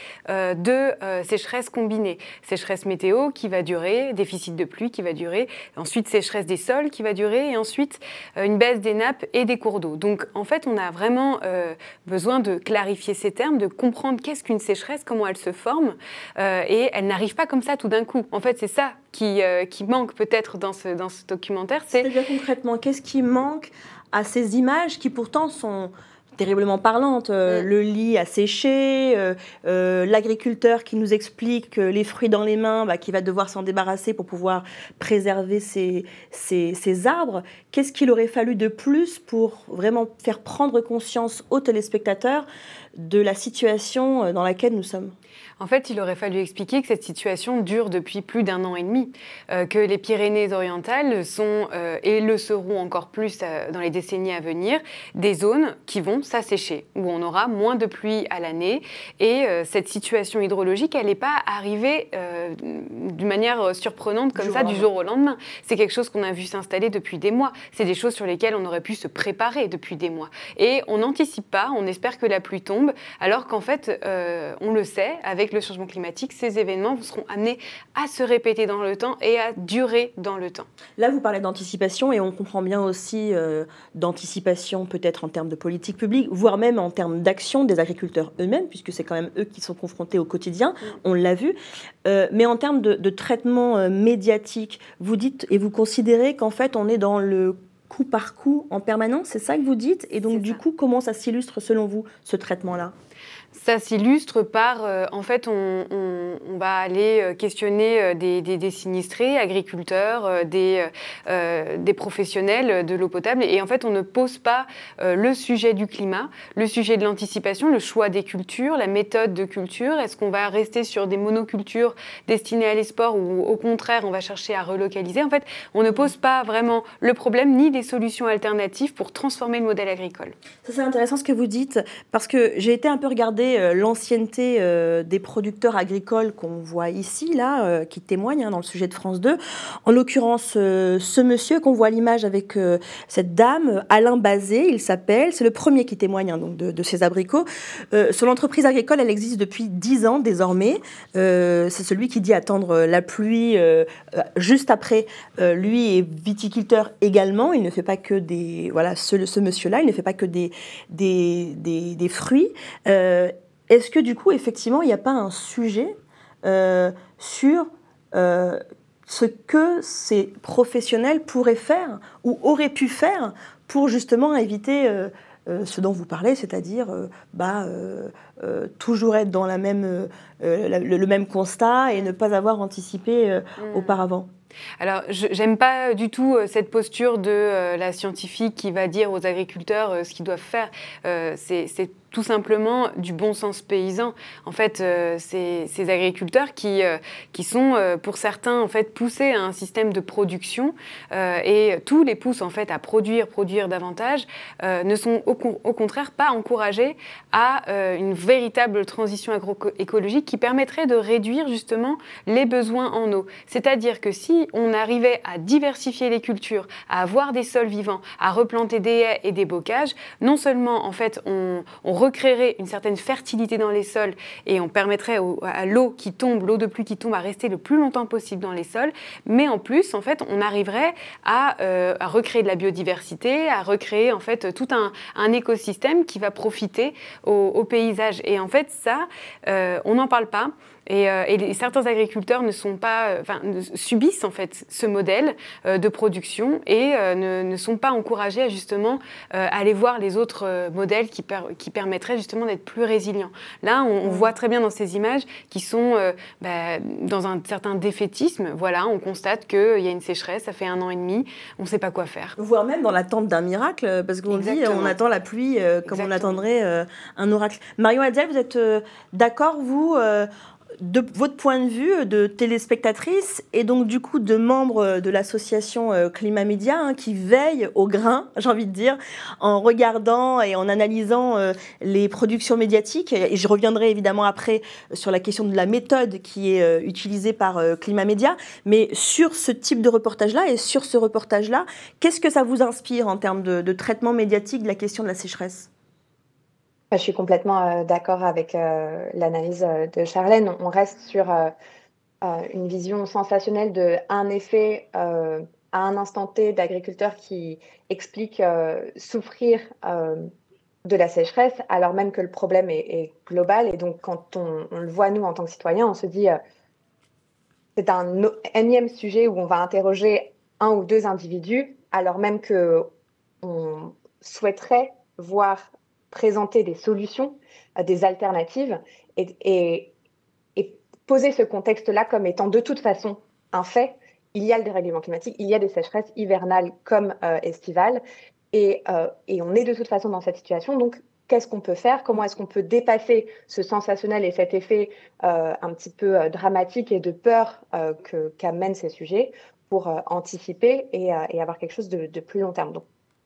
deux 0.55 0.91
sécheresse 1.23 1.69
combinée. 1.69 2.17
Sécheresse 2.43 2.85
météo 2.85 3.31
qui 3.31 3.47
va 3.47 3.61
durer, 3.61 4.13
déficit 4.13 4.55
de 4.55 4.65
pluie 4.65 4.91
qui 4.91 5.01
va 5.01 5.13
durer, 5.13 5.47
ensuite 5.77 6.07
sécheresse 6.07 6.45
des 6.45 6.57
sols 6.57 6.89
qui 6.89 7.03
va 7.03 7.13
durer, 7.13 7.51
et 7.51 7.57
ensuite 7.57 7.99
une 8.35 8.57
baisse 8.57 8.79
des 8.79 8.93
nappes 8.93 9.25
et 9.33 9.45
des 9.45 9.57
cours 9.57 9.79
d'eau. 9.79 9.95
Donc 9.95 10.27
en 10.33 10.43
fait, 10.43 10.67
on 10.67 10.77
a 10.77 10.91
vraiment 10.91 11.39
besoin 12.07 12.39
de 12.39 12.57
clarifier 12.57 13.13
ces 13.13 13.31
termes, 13.31 13.57
de 13.57 13.67
comprendre 13.67 14.21
qu'est-ce 14.21 14.43
qu'une 14.43 14.59
sécheresse, 14.59 15.03
comment 15.03 15.27
elle 15.27 15.37
se 15.37 15.51
forme, 15.51 15.95
et 16.37 16.89
elle 16.93 17.07
n'arrive 17.07 17.35
pas 17.35 17.45
comme 17.45 17.61
ça 17.61 17.77
tout 17.77 17.87
d'un 17.87 18.05
coup. 18.05 18.25
En 18.31 18.39
fait, 18.39 18.59
c'est 18.59 18.67
ça 18.67 18.93
qui, 19.11 19.41
qui 19.69 19.83
manque 19.83 20.13
peut-être 20.13 20.57
dans 20.57 20.73
ce, 20.73 20.89
dans 20.89 21.09
ce 21.09 21.25
documentaire. 21.25 21.83
C'est-à-dire 21.87 22.25
concrètement, 22.27 22.77
qu'est-ce 22.77 23.01
qui 23.01 23.21
manque 23.21 23.71
à 24.11 24.23
ces 24.23 24.57
images 24.57 24.99
qui 24.99 25.09
pourtant 25.09 25.47
sont 25.47 25.91
terriblement 26.37 26.77
parlantes. 26.77 27.29
Euh, 27.29 27.61
le 27.61 27.81
lit 27.81 28.17
a 28.17 28.25
séché, 28.25 29.13
euh, 29.17 29.33
euh, 29.65 30.05
l'agriculteur 30.05 30.83
qui 30.83 30.95
nous 30.95 31.13
explique 31.13 31.71
que 31.71 31.81
les 31.81 32.03
fruits 32.03 32.29
dans 32.29 32.43
les 32.43 32.57
mains, 32.57 32.85
bah, 32.85 32.97
qui 32.97 33.11
va 33.11 33.21
devoir 33.21 33.49
s'en 33.49 33.63
débarrasser 33.63 34.13
pour 34.13 34.25
pouvoir 34.25 34.63
préserver 34.99 35.59
ses, 35.59 36.05
ses 36.31 37.07
arbres. 37.07 37.43
Qu'est-ce 37.71 37.91
qu'il 37.91 38.11
aurait 38.11 38.27
fallu 38.27 38.55
de 38.55 38.67
plus 38.67 39.19
pour 39.19 39.63
vraiment 39.67 40.07
faire 40.23 40.39
prendre 40.39 40.81
conscience 40.81 41.43
aux 41.49 41.59
téléspectateurs 41.59 42.45
de 42.97 43.19
la 43.19 43.33
situation 43.33 44.31
dans 44.33 44.43
laquelle 44.43 44.75
nous 44.75 44.83
sommes 44.83 45.11
en 45.61 45.67
fait, 45.67 45.91
il 45.91 45.99
aurait 45.99 46.15
fallu 46.15 46.39
expliquer 46.39 46.81
que 46.81 46.87
cette 46.87 47.03
situation 47.03 47.61
dure 47.61 47.91
depuis 47.91 48.21
plus 48.21 48.41
d'un 48.41 48.65
an 48.65 48.75
et 48.75 48.81
demi, 48.81 49.11
euh, 49.51 49.67
que 49.67 49.77
les 49.77 49.99
Pyrénées-Orientales 49.99 51.23
sont, 51.23 51.67
euh, 51.71 51.99
et 52.01 52.19
le 52.19 52.39
seront 52.39 52.79
encore 52.79 53.09
plus 53.09 53.37
euh, 53.43 53.69
dans 53.69 53.79
les 53.79 53.91
décennies 53.91 54.33
à 54.33 54.39
venir, 54.39 54.79
des 55.13 55.35
zones 55.35 55.75
qui 55.85 56.01
vont 56.01 56.23
s'assécher, 56.23 56.85
où 56.95 57.11
on 57.11 57.21
aura 57.21 57.47
moins 57.47 57.75
de 57.75 57.85
pluie 57.85 58.25
à 58.31 58.39
l'année. 58.39 58.81
Et 59.19 59.45
cette 59.65 59.87
situation 59.87 60.41
hydrologique, 60.41 60.95
elle 60.95 61.05
n'est 61.05 61.15
pas 61.15 61.37
arrivée 61.45 62.09
d'une 62.61 63.27
manière 63.27 63.75
surprenante 63.75 64.33
comme 64.33 64.51
ça 64.51 64.63
du 64.63 64.75
jour 64.75 64.95
au 64.95 65.03
lendemain. 65.03 65.37
C'est 65.63 65.75
quelque 65.75 65.93
chose 65.93 66.09
qu'on 66.09 66.23
a 66.23 66.31
vu 66.31 66.43
s'installer 66.43 66.89
depuis 66.89 67.17
des 67.17 67.31
mois. 67.31 67.51
C'est 67.71 67.85
des 67.85 67.93
choses 67.93 68.15
sur 68.15 68.25
lesquelles 68.25 68.55
on 68.55 68.65
aurait 68.65 68.81
pu 68.81 68.95
se 68.95 69.07
préparer 69.07 69.67
depuis 69.67 69.95
des 69.95 70.09
mois. 70.09 70.29
Et 70.57 70.81
on 70.87 70.99
n'anticipe 70.99 71.49
pas, 71.49 71.71
on 71.75 71.85
espère 71.85 72.17
que 72.17 72.25
la 72.25 72.39
pluie 72.39 72.61
tombe, 72.61 72.80
alors 73.19 73.47
qu'en 73.47 73.61
fait, 73.61 73.99
on 74.61 74.71
le 74.71 74.83
sait, 74.83 75.13
avec 75.23 75.53
le 75.53 75.61
changement 75.61 75.87
climatique, 75.87 76.33
ces 76.33 76.59
événements 76.59 76.97
seront 77.01 77.25
amenés 77.29 77.59
à 77.95 78.07
se 78.07 78.23
répéter 78.23 78.65
dans 78.65 78.81
le 78.81 78.95
temps 78.95 79.17
et 79.21 79.39
à 79.39 79.53
durer 79.53 80.13
dans 80.17 80.37
le 80.37 80.51
temps. 80.51 80.65
Là, 80.97 81.09
vous 81.09 81.21
parlez 81.21 81.39
d'anticipation 81.39 82.11
et 82.11 82.19
on 82.19 82.31
comprend 82.31 82.61
bien 82.61 82.81
aussi 82.81 83.33
euh, 83.33 83.65
d'anticipation 83.95 84.85
peut-être 84.85 85.23
en 85.23 85.29
termes 85.29 85.49
de 85.49 85.55
politique 85.55 85.97
publique, 85.97 86.27
voire 86.31 86.57
même 86.57 86.79
en 86.79 86.89
termes 86.89 87.21
d'action 87.21 87.63
des 87.63 87.79
agriculteurs 87.79 88.31
eux-mêmes, 88.39 88.67
puisque 88.67 88.91
c'est 88.91 89.03
quand 89.03 89.15
même 89.15 89.31
eux 89.37 89.45
qui 89.45 89.61
sont 89.61 89.73
confrontés 89.73 90.19
au 90.19 90.25
quotidien, 90.25 90.71
mm. 90.71 90.85
on 91.03 91.13
l'a 91.13 91.35
vu. 91.35 91.55
Euh, 92.07 92.27
mais 92.31 92.45
en 92.45 92.57
termes 92.57 92.81
de, 92.81 93.09
traitement 93.09 93.77
euh, 93.77 93.89
médiatique, 93.89 94.79
vous 94.99 95.15
dites 95.15 95.45
et 95.49 95.57
vous 95.57 95.69
considérez 95.69 96.35
qu'en 96.35 96.49
fait 96.49 96.75
on 96.75 96.87
est 96.87 96.97
dans 96.97 97.19
le 97.19 97.55
coup 97.91 98.05
par 98.05 98.35
coup 98.35 98.67
en 98.69 98.79
permanence, 98.79 99.27
c'est 99.27 99.39
ça 99.39 99.57
que 99.57 99.63
vous 99.63 99.75
dites? 99.75 100.07
Et 100.11 100.21
donc 100.21 100.41
du 100.41 100.53
coup, 100.53 100.71
comment 100.71 101.01
ça 101.01 101.13
s'illustre 101.13 101.59
selon 101.59 101.87
vous, 101.87 102.05
ce 102.23 102.37
traitement-là? 102.37 102.93
Ça 103.63 103.77
s'illustre 103.77 104.41
par, 104.41 104.83
euh, 104.85 105.05
en 105.11 105.21
fait, 105.21 105.47
on, 105.47 105.85
va 106.57 106.77
aller 106.77 107.21
euh, 107.21 107.33
questionner 107.33 108.01
euh, 108.01 108.13
des, 108.13 108.71
sinistrés, 108.71 109.37
agriculteurs, 109.37 110.45
des, 110.45 110.85
des 111.77 111.93
professionnels 111.93 112.85
de 112.85 112.95
l'eau 112.95 113.09
potable, 113.09 113.43
et 113.43 113.61
en 113.61 113.67
fait, 113.67 113.85
on 113.85 113.89
ne 113.89 114.01
pose 114.01 114.37
pas 114.37 114.65
le 114.99 115.33
sujet 115.33 115.73
du 115.73 115.87
climat, 115.87 116.29
le 116.55 116.67
sujet 116.67 116.97
de 116.97 117.03
l'anticipation, 117.03 117.69
le 117.69 117.79
choix 117.79 118.09
des 118.09 118.23
cultures, 118.23 118.77
la 118.77 118.87
méthode 118.87 119.33
de 119.33 119.45
culture. 119.45 119.99
Est-ce 119.99 120.15
qu'on 120.15 120.29
va 120.29 120.47
rester 120.49 120.83
sur 120.83 121.07
des 121.07 121.17
monocultures 121.17 121.95
destinées 122.27 122.67
à 122.67 122.73
l'espoir 122.73 123.15
ou 123.15 123.43
au 123.43 123.57
contraire, 123.57 124.03
on 124.05 124.11
va 124.11 124.21
chercher 124.21 124.55
à 124.55 124.63
relocaliser? 124.63 125.23
En 125.23 125.29
fait, 125.29 125.43
on 125.73 125.83
ne 125.83 125.91
pose 125.91 126.17
pas 126.17 126.43
vraiment 126.43 126.83
le 126.99 127.13
problème 127.13 127.55
ni 127.55 127.71
des 127.71 127.83
solutions 127.83 128.27
alternatives 128.27 128.93
pour 128.93 129.11
transformer 129.11 129.59
le 129.59 129.65
modèle 129.65 129.89
agricole. 129.89 130.31
Ça, 130.63 130.73
c'est 130.73 130.81
intéressant 130.81 131.17
ce 131.17 131.23
que 131.23 131.33
vous 131.33 131.47
dites, 131.47 131.79
parce 132.11 132.27
que 132.27 132.53
j'ai 132.57 132.73
été 132.73 132.87
un 132.87 132.97
peu 132.97 133.07
regardée 133.07 133.50
euh, 133.59 133.73
l'ancienneté 133.73 134.57
euh, 134.59 135.03
des 135.03 135.19
producteurs 135.19 135.75
agricoles 135.75 136.33
qu'on 136.33 136.59
voit 136.63 136.89
ici, 136.89 137.33
là, 137.33 137.65
euh, 137.65 137.85
qui 137.85 138.01
témoignent 138.01 138.45
hein, 138.45 138.51
dans 138.51 138.57
le 138.57 138.63
sujet 138.63 138.87
de 138.87 138.93
France 138.93 139.21
2. 139.21 139.37
En 139.85 139.91
l'occurrence, 139.91 140.51
ce 140.53 141.21
monsieur 141.21 141.59
qu'on 141.59 141.73
voit 141.73 141.89
l'image 141.89 142.25
avec 142.25 142.57
cette 143.07 143.35
dame, 143.35 143.83
Alain 143.89 144.17
Bazé, 144.17 144.67
il 144.69 144.79
s'appelle. 144.79 145.33
C'est 145.33 145.43
le 145.43 145.51
premier 145.51 145.85
qui 145.85 145.97
témoigne 145.97 146.31
hein, 146.31 146.37
donc 146.37 146.57
de, 146.57 146.83
ces 146.83 147.03
abricots. 147.03 147.45
sur 148.11 148.25
l'entreprise 148.25 148.65
agricole, 148.65 148.99
elle 148.99 149.09
existe 149.09 149.37
depuis 149.37 149.67
10 149.69 150.05
ans 150.05 150.19
désormais. 150.19 150.81
c'est 151.13 151.83
celui 151.83 152.07
qui 152.07 152.21
dit 152.21 152.33
attendre 152.33 152.85
la 152.85 153.01
pluie 153.01 153.57
juste 154.35 154.71
après. 154.71 155.05
lui 155.39 155.97
est 155.97 156.01
viticulteur 156.01 156.91
également. 157.01 157.53
Il 157.53 157.63
ne 157.63 157.69
fait 157.69 157.83
pas 157.83 157.97
que 157.97 158.15
des. 158.15 158.69
Voilà, 158.71 158.95
ce, 158.95 159.39
monsieur-là, 159.39 159.81
il 159.81 159.87
ne 159.87 159.91
fait 159.91 160.01
pas 160.01 160.13
que 160.13 160.25
des, 160.25 160.51
des, 160.89 161.53
des, 161.55 161.95
des 161.95 162.09
fruits. 162.09 162.49
Est-ce 163.71 163.89
que 163.89 163.99
du 163.99 164.15
coup, 164.15 164.31
effectivement, 164.31 164.81
il 164.81 164.87
n'y 164.87 164.93
a 164.93 164.97
pas 164.97 165.13
un 165.13 165.31
sujet 165.31 165.95
euh, 166.45 166.91
sur 167.17 167.65
euh, 168.15 168.59
ce 169.07 169.23
que 169.23 169.81
ces 169.81 170.23
professionnels 170.41 171.21
pourraient 171.21 171.55
faire 171.55 172.01
ou 172.25 172.37
auraient 172.43 172.69
pu 172.69 172.89
faire 172.89 173.33
pour 173.69 173.87
justement 173.87 174.35
éviter 174.35 174.89
euh, 174.89 175.09
ce 175.63 175.79
dont 175.79 175.93
vous 175.93 176.05
parlez, 176.05 176.35
c'est-à-dire 176.35 176.87
bah, 177.33 177.65
toujours 178.77 179.15
être 179.15 179.31
dans 179.31 179.45
la 179.45 179.57
même, 179.57 180.09
le, 180.41 181.05
même 181.05 181.25
constat 181.25 181.93
et 181.93 182.01
ne 182.01 182.11
pas 182.11 182.35
avoir 182.35 182.61
anticipé 182.61 183.39
mmh. 183.39 183.75
auparavant? 183.75 184.27
Alors, 184.79 185.01
j'aime 185.09 185.57
pas 185.57 185.93
du 185.93 186.09
tout 186.09 186.37
cette 186.45 186.69
posture 186.69 187.17
de 187.17 187.77
la 187.77 187.91
scientifique 187.93 188.53
qui 188.53 188.71
va 188.71 188.87
dire 188.87 189.11
aux 189.11 189.25
agriculteurs 189.25 190.05
ce 190.05 190.13
qu'ils 190.13 190.25
doivent 190.25 190.39
faire. 190.39 190.69
c'est 191.37 191.89
tout 192.11 192.23
simplement 192.23 192.89
du 192.97 193.13
bon 193.13 193.33
sens 193.33 193.61
paysan. 193.61 194.13
En 194.45 194.51
fait, 194.51 194.81
euh, 194.81 195.15
ces, 195.17 195.89
agriculteurs 195.89 196.53
qui, 196.53 196.83
euh, 196.83 196.97
qui 197.31 197.43
sont, 197.43 197.73
euh, 197.75 197.97
pour 197.97 198.17
certains, 198.17 198.61
en 198.61 198.67
fait, 198.67 198.93
poussés 198.93 199.31
à 199.31 199.41
un 199.41 199.53
système 199.53 199.93
de 199.93 199.99
production 199.99 200.75
et 201.11 201.77
tous 201.85 202.03
les 202.03 202.15
poussent 202.15 202.41
en 202.41 202.49
fait 202.49 202.71
à 202.71 202.79
produire, 202.79 203.27
produire 203.27 203.67
davantage, 203.67 204.25
ne 204.63 204.95
sont 204.95 205.21
au, 205.25 205.33
contraire 205.33 206.11
pas 206.11 206.31
encouragés 206.31 206.97
à 207.31 207.63
une 207.95 208.13
véritable 208.13 208.85
transition 208.85 209.33
agroécologique 209.33 210.25
qui 210.25 210.37
permettrait 210.37 210.87
de 210.87 210.95
réduire 210.95 211.47
justement 211.47 211.97
les 212.27 212.45
besoins 212.45 212.91
en 212.91 213.11
eau. 213.13 213.25
C'est-à-dire 213.45 214.01
que 214.01 214.11
si 214.11 214.47
on 214.53 214.73
arrivait 214.73 215.21
à 215.23 215.37
diversifier 215.37 216.09
les 216.09 216.21
cultures, 216.21 216.67
à 216.89 217.01
avoir 217.01 217.31
des 217.31 217.43
sols 217.43 217.67
vivants, 217.67 218.01
à 218.19 218.31
replanter 218.31 218.79
des 218.79 218.99
haies 218.99 219.19
et 219.23 219.31
des 219.31 219.45
bocages, 219.45 219.95
non 220.19 220.37
seulement 220.37 220.85
en 220.85 220.91
fait 220.91 221.21
on, 221.25 221.63
on 221.83 221.93
recréerait 222.01 222.55
une 222.59 222.65
certaine 222.65 222.97
fertilité 222.97 223.57
dans 223.57 223.69
les 223.69 223.83
sols 223.83 224.13
et 224.45 224.59
on 224.59 224.69
permettrait 224.69 225.19
à 225.43 225.65
l'eau 225.65 225.91
qui 225.91 226.13
tombe, 226.13 226.45
l'eau 226.45 226.57
de 226.57 226.65
pluie 226.65 226.85
qui 226.85 226.97
tombe, 226.97 227.13
à 227.13 227.19
rester 227.19 227.49
le 227.49 227.57
plus 227.57 227.77
longtemps 227.77 228.05
possible 228.05 228.41
dans 228.41 228.51
les 228.51 228.63
sols. 228.63 228.91
Mais 229.25 229.47
en 229.47 229.59
plus, 229.59 229.93
en 229.93 230.01
fait, 230.01 230.23
on 230.27 230.41
arriverait 230.41 230.93
à, 231.23 231.61
euh, 231.61 231.95
recréer 232.01 232.43
de 232.43 232.47
la 232.47 232.55
biodiversité, 232.55 233.49
à 233.49 233.61
recréer 233.61 234.11
en 234.11 234.19
fait 234.19 234.53
tout 234.53 234.67
un, 234.71 234.91
écosystème 235.31 236.05
qui 236.05 236.19
va 236.19 236.29
profiter 236.29 236.93
au, 237.23 237.63
paysage. 237.63 238.21
Et 238.25 238.39
en 238.39 238.47
fait, 238.47 238.69
ça, 238.69 239.07
euh, 239.47 239.79
on 239.85 239.95
n'en 239.95 240.07
parle 240.07 240.27
pas. 240.27 240.49
Euh, 240.91 241.23
et, 241.27 241.53
certains 241.53 241.85
agriculteurs 241.85 242.43
ne 242.43 242.51
sont 242.51 242.77
pas, 242.77 243.09
euh, 243.09 243.21
enfin, 243.21 243.41
subissent 243.75 244.23
en 244.23 244.31
fait 244.31 244.65
ce 244.69 244.85
modèle 244.85 245.35
euh, 245.65 245.77
de 245.77 245.87
production 245.87 246.61
et 246.67 246.91
ne, 247.15 247.55
sont 247.55 247.77
pas 247.77 247.91
encouragés 247.91 248.41
à 248.41 248.49
justement 248.49 248.99
aller 249.29 249.73
voir 249.73 249.99
les 249.99 250.17
autres 250.17 250.69
modèles 250.73 251.09
qui, 251.09 251.23
qui 251.57 251.69
permettraient 251.69 252.17
justement 252.17 252.45
d'être 252.45 252.65
plus 252.65 252.83
résilients. 252.83 253.29
Là, 253.61 253.83
on, 253.83 254.07
mmh. 254.07 254.09
voit 254.09 254.33
très 254.33 254.47
bien 254.47 254.61
dans 254.61 254.69
ces 254.69 254.95
images 254.95 255.21
qui 255.49 255.59
sont 255.59 255.95
bah, 256.41 256.79
dans 256.79 257.27
un 257.27 257.39
certain 257.43 257.75
défaitisme. 257.75 258.49
Voilà, 258.55 258.87
on 258.87 258.99
constate 258.99 259.45
qu'il 259.47 259.79
y 259.79 259.87
a 259.87 259.91
une 259.91 260.01
sécheresse, 260.01 260.43
ça 260.43 260.53
fait 260.53 260.65
un 260.65 260.81
an 260.81 260.89
et 260.89 260.95
demi, 260.95 261.25
on 261.59 261.63
ne 261.63 261.67
sait 261.67 261.77
pas 261.77 261.91
quoi 261.91 262.05
faire. 262.05 262.35
Voire 262.37 262.63
même 262.63 262.81
dans 262.81 262.91
l'attente 262.91 263.27
d'un 263.27 263.41
miracle, 263.41 264.03
parce 264.05 264.21
qu'on 264.21 264.37
dit 264.37 264.63
on 264.67 264.85
attend 264.85 265.07
la 265.07 265.19
pluie 265.19 265.59
comme 265.87 265.99
on 265.99 266.11
attendrait 266.11 266.87
un 267.17 267.31
oracle. 267.31 267.59
Marion 267.77 268.01
Adzel, 268.01 268.27
vous 268.29 268.37
êtes 268.37 268.57
d'accord, 269.13 269.57
vous 269.59 269.97
de 270.79 271.03
votre 271.13 271.35
point 271.35 271.59
de 271.59 271.69
vue 271.69 272.05
de 272.05 272.27
téléspectatrice 272.27 273.43
et 273.53 273.63
donc 273.63 273.87
du 273.87 273.99
coup 273.99 274.19
de 274.19 274.35
membre 274.37 274.99
de 274.99 275.09
l'association 275.09 275.91
euh, 275.93 276.09
Climat 276.09 276.45
Média 276.45 276.77
hein, 276.77 276.93
qui 276.93 277.13
veille 277.13 277.69
au 277.75 277.87
grain, 277.87 278.29
j'ai 278.37 278.49
envie 278.49 278.65
de 278.65 278.71
dire, 278.71 278.97
en 279.39 279.61
regardant 279.61 280.41
et 280.41 280.55
en 280.55 280.69
analysant 280.69 281.37
euh, 281.37 281.53
les 281.81 282.07
productions 282.09 282.57
médiatiques. 282.57 283.13
Et 283.13 283.35
je 283.35 283.47
reviendrai 283.47 283.89
évidemment 283.91 284.23
après 284.23 284.61
sur 284.93 285.11
la 285.11 285.19
question 285.19 285.43
de 285.45 285.55
la 285.55 285.65
méthode 285.65 286.21
qui 286.21 286.53
est 286.53 286.63
euh, 286.63 286.81
utilisée 286.83 287.33
par 287.33 287.59
Climat 287.79 288.05
Média. 288.05 288.37
Mais 288.65 288.89
sur 288.93 289.35
ce 289.35 289.51
type 289.51 289.81
de 289.81 289.89
reportage-là 289.89 290.49
et 290.49 290.57
sur 290.57 290.85
ce 290.85 290.97
reportage-là, 290.97 291.65
qu'est-ce 291.99 292.21
que 292.21 292.29
ça 292.29 292.43
vous 292.43 292.61
inspire 292.61 293.07
en 293.07 293.17
termes 293.17 293.43
de 293.43 293.73
traitement 293.73 294.13
médiatique 294.13 294.63
de 294.63 294.67
la 294.67 294.75
question 294.75 295.03
de 295.03 295.07
la 295.07 295.15
sécheresse? 295.15 295.70
Je 296.91 296.97
suis 296.97 297.13
complètement 297.13 297.85
d'accord 297.85 298.23
avec 298.23 298.51
l'analyse 298.51 299.65
de 299.93 300.03
Charlène. 300.03 300.53
On 300.59 300.69
reste 300.69 300.99
sur 300.99 301.33
une 302.21 302.67
vision 302.67 303.05
sensationnelle 303.05 303.71
de 303.71 303.95
un 304.09 304.29
effet 304.29 304.89
à 304.93 305.39
un 305.71 305.95
instant 305.95 306.27
T 306.27 306.51
d'agriculteurs 306.51 307.15
qui 307.15 307.59
explique 307.89 308.41
souffrir 308.97 309.61
de 309.83 310.95
la 310.95 311.07
sécheresse, 311.07 311.53
alors 311.69 311.93
même 311.93 312.11
que 312.11 312.19
le 312.19 312.29
problème 312.29 312.69
est, 312.69 313.13
global. 313.25 313.73
Et 313.73 313.77
donc, 313.77 314.01
quand 314.01 314.35
on, 314.35 314.67
le 314.77 314.89
voit, 314.89 315.11
nous, 315.11 315.23
en 315.23 315.33
tant 315.33 315.45
que 315.45 315.51
citoyens, 315.51 315.87
on 315.87 315.93
se 315.93 316.07
dit, 316.07 316.27
c'est 317.77 317.89
un 317.89 318.21
énième 318.53 318.89
sujet 318.89 319.27
où 319.27 319.39
on 319.39 319.45
va 319.45 319.61
interroger 319.61 320.33
un 320.59 320.71
ou 320.71 320.83
deux 320.83 321.05
individus, 321.05 321.77
alors 321.93 322.17
même 322.17 322.41
que 322.41 322.83
on 323.43 323.93
souhaiterait 324.19 324.91
voir 325.17 325.71
présenter 326.11 326.63
des 326.63 326.75
solutions, 326.75 327.35
euh, 327.79 327.83
des 327.83 328.05
alternatives 328.05 328.79
et, 329.17 329.87
poser 331.07 331.33
ce 331.33 331.41
contexte-là 331.41 332.05
comme 332.05 332.25
étant 332.25 332.47
de 332.47 332.61
toute 332.61 332.79
façon 332.79 333.17
un 333.51 333.63
fait. 333.63 333.95
Il 334.33 334.43
y 334.43 334.53
a 334.53 334.57
le 334.57 334.63
dérèglement 334.63 335.01
climatique, 335.01 335.35
il 335.39 335.49
y 335.49 335.53
a 335.53 335.59
des 335.59 335.67
sécheresses 335.67 336.13
hivernales 336.15 336.71
comme 336.85 337.15
euh, 337.21 337.37
estivales 337.43 338.01
et, 338.53 338.81
euh, 338.87 339.07
et, 339.27 339.41
on 339.41 339.53
est 339.53 339.65
de 339.65 339.73
toute 339.73 339.89
façon 339.89 340.07
dans 340.07 340.21
cette 340.21 340.37
situation. 340.37 340.77
Donc, 340.77 341.01
qu'est-ce 341.27 341.49
qu'on 341.49 341.59
peut 341.59 341.75
faire? 341.75 342.03
Comment 342.03 342.23
est-ce 342.23 342.37
qu'on 342.37 342.45
peut 342.45 342.63
dépasser 342.63 343.27
ce 343.47 343.61
sensationnel 343.61 344.23
et 344.23 344.31
cet 344.31 344.53
effet 344.53 344.89
un 345.21 345.73
petit 345.73 345.89
peu 345.89 346.29
dramatique 346.29 346.91
et 346.93 346.99
de 346.99 347.11
peur 347.11 347.61
qu'amènent 348.37 348.75
ces 348.75 348.89
sujets 348.89 349.31
pour 349.69 349.89
anticiper 350.05 350.87
et, 350.93 351.11
avoir 351.11 351.57
quelque 351.57 351.73
chose 351.73 351.89
de, 351.89 352.05
de 352.05 352.19
plus 352.21 352.39
long 352.41 352.53
terme? 352.53 352.73
Donc, 352.73 352.83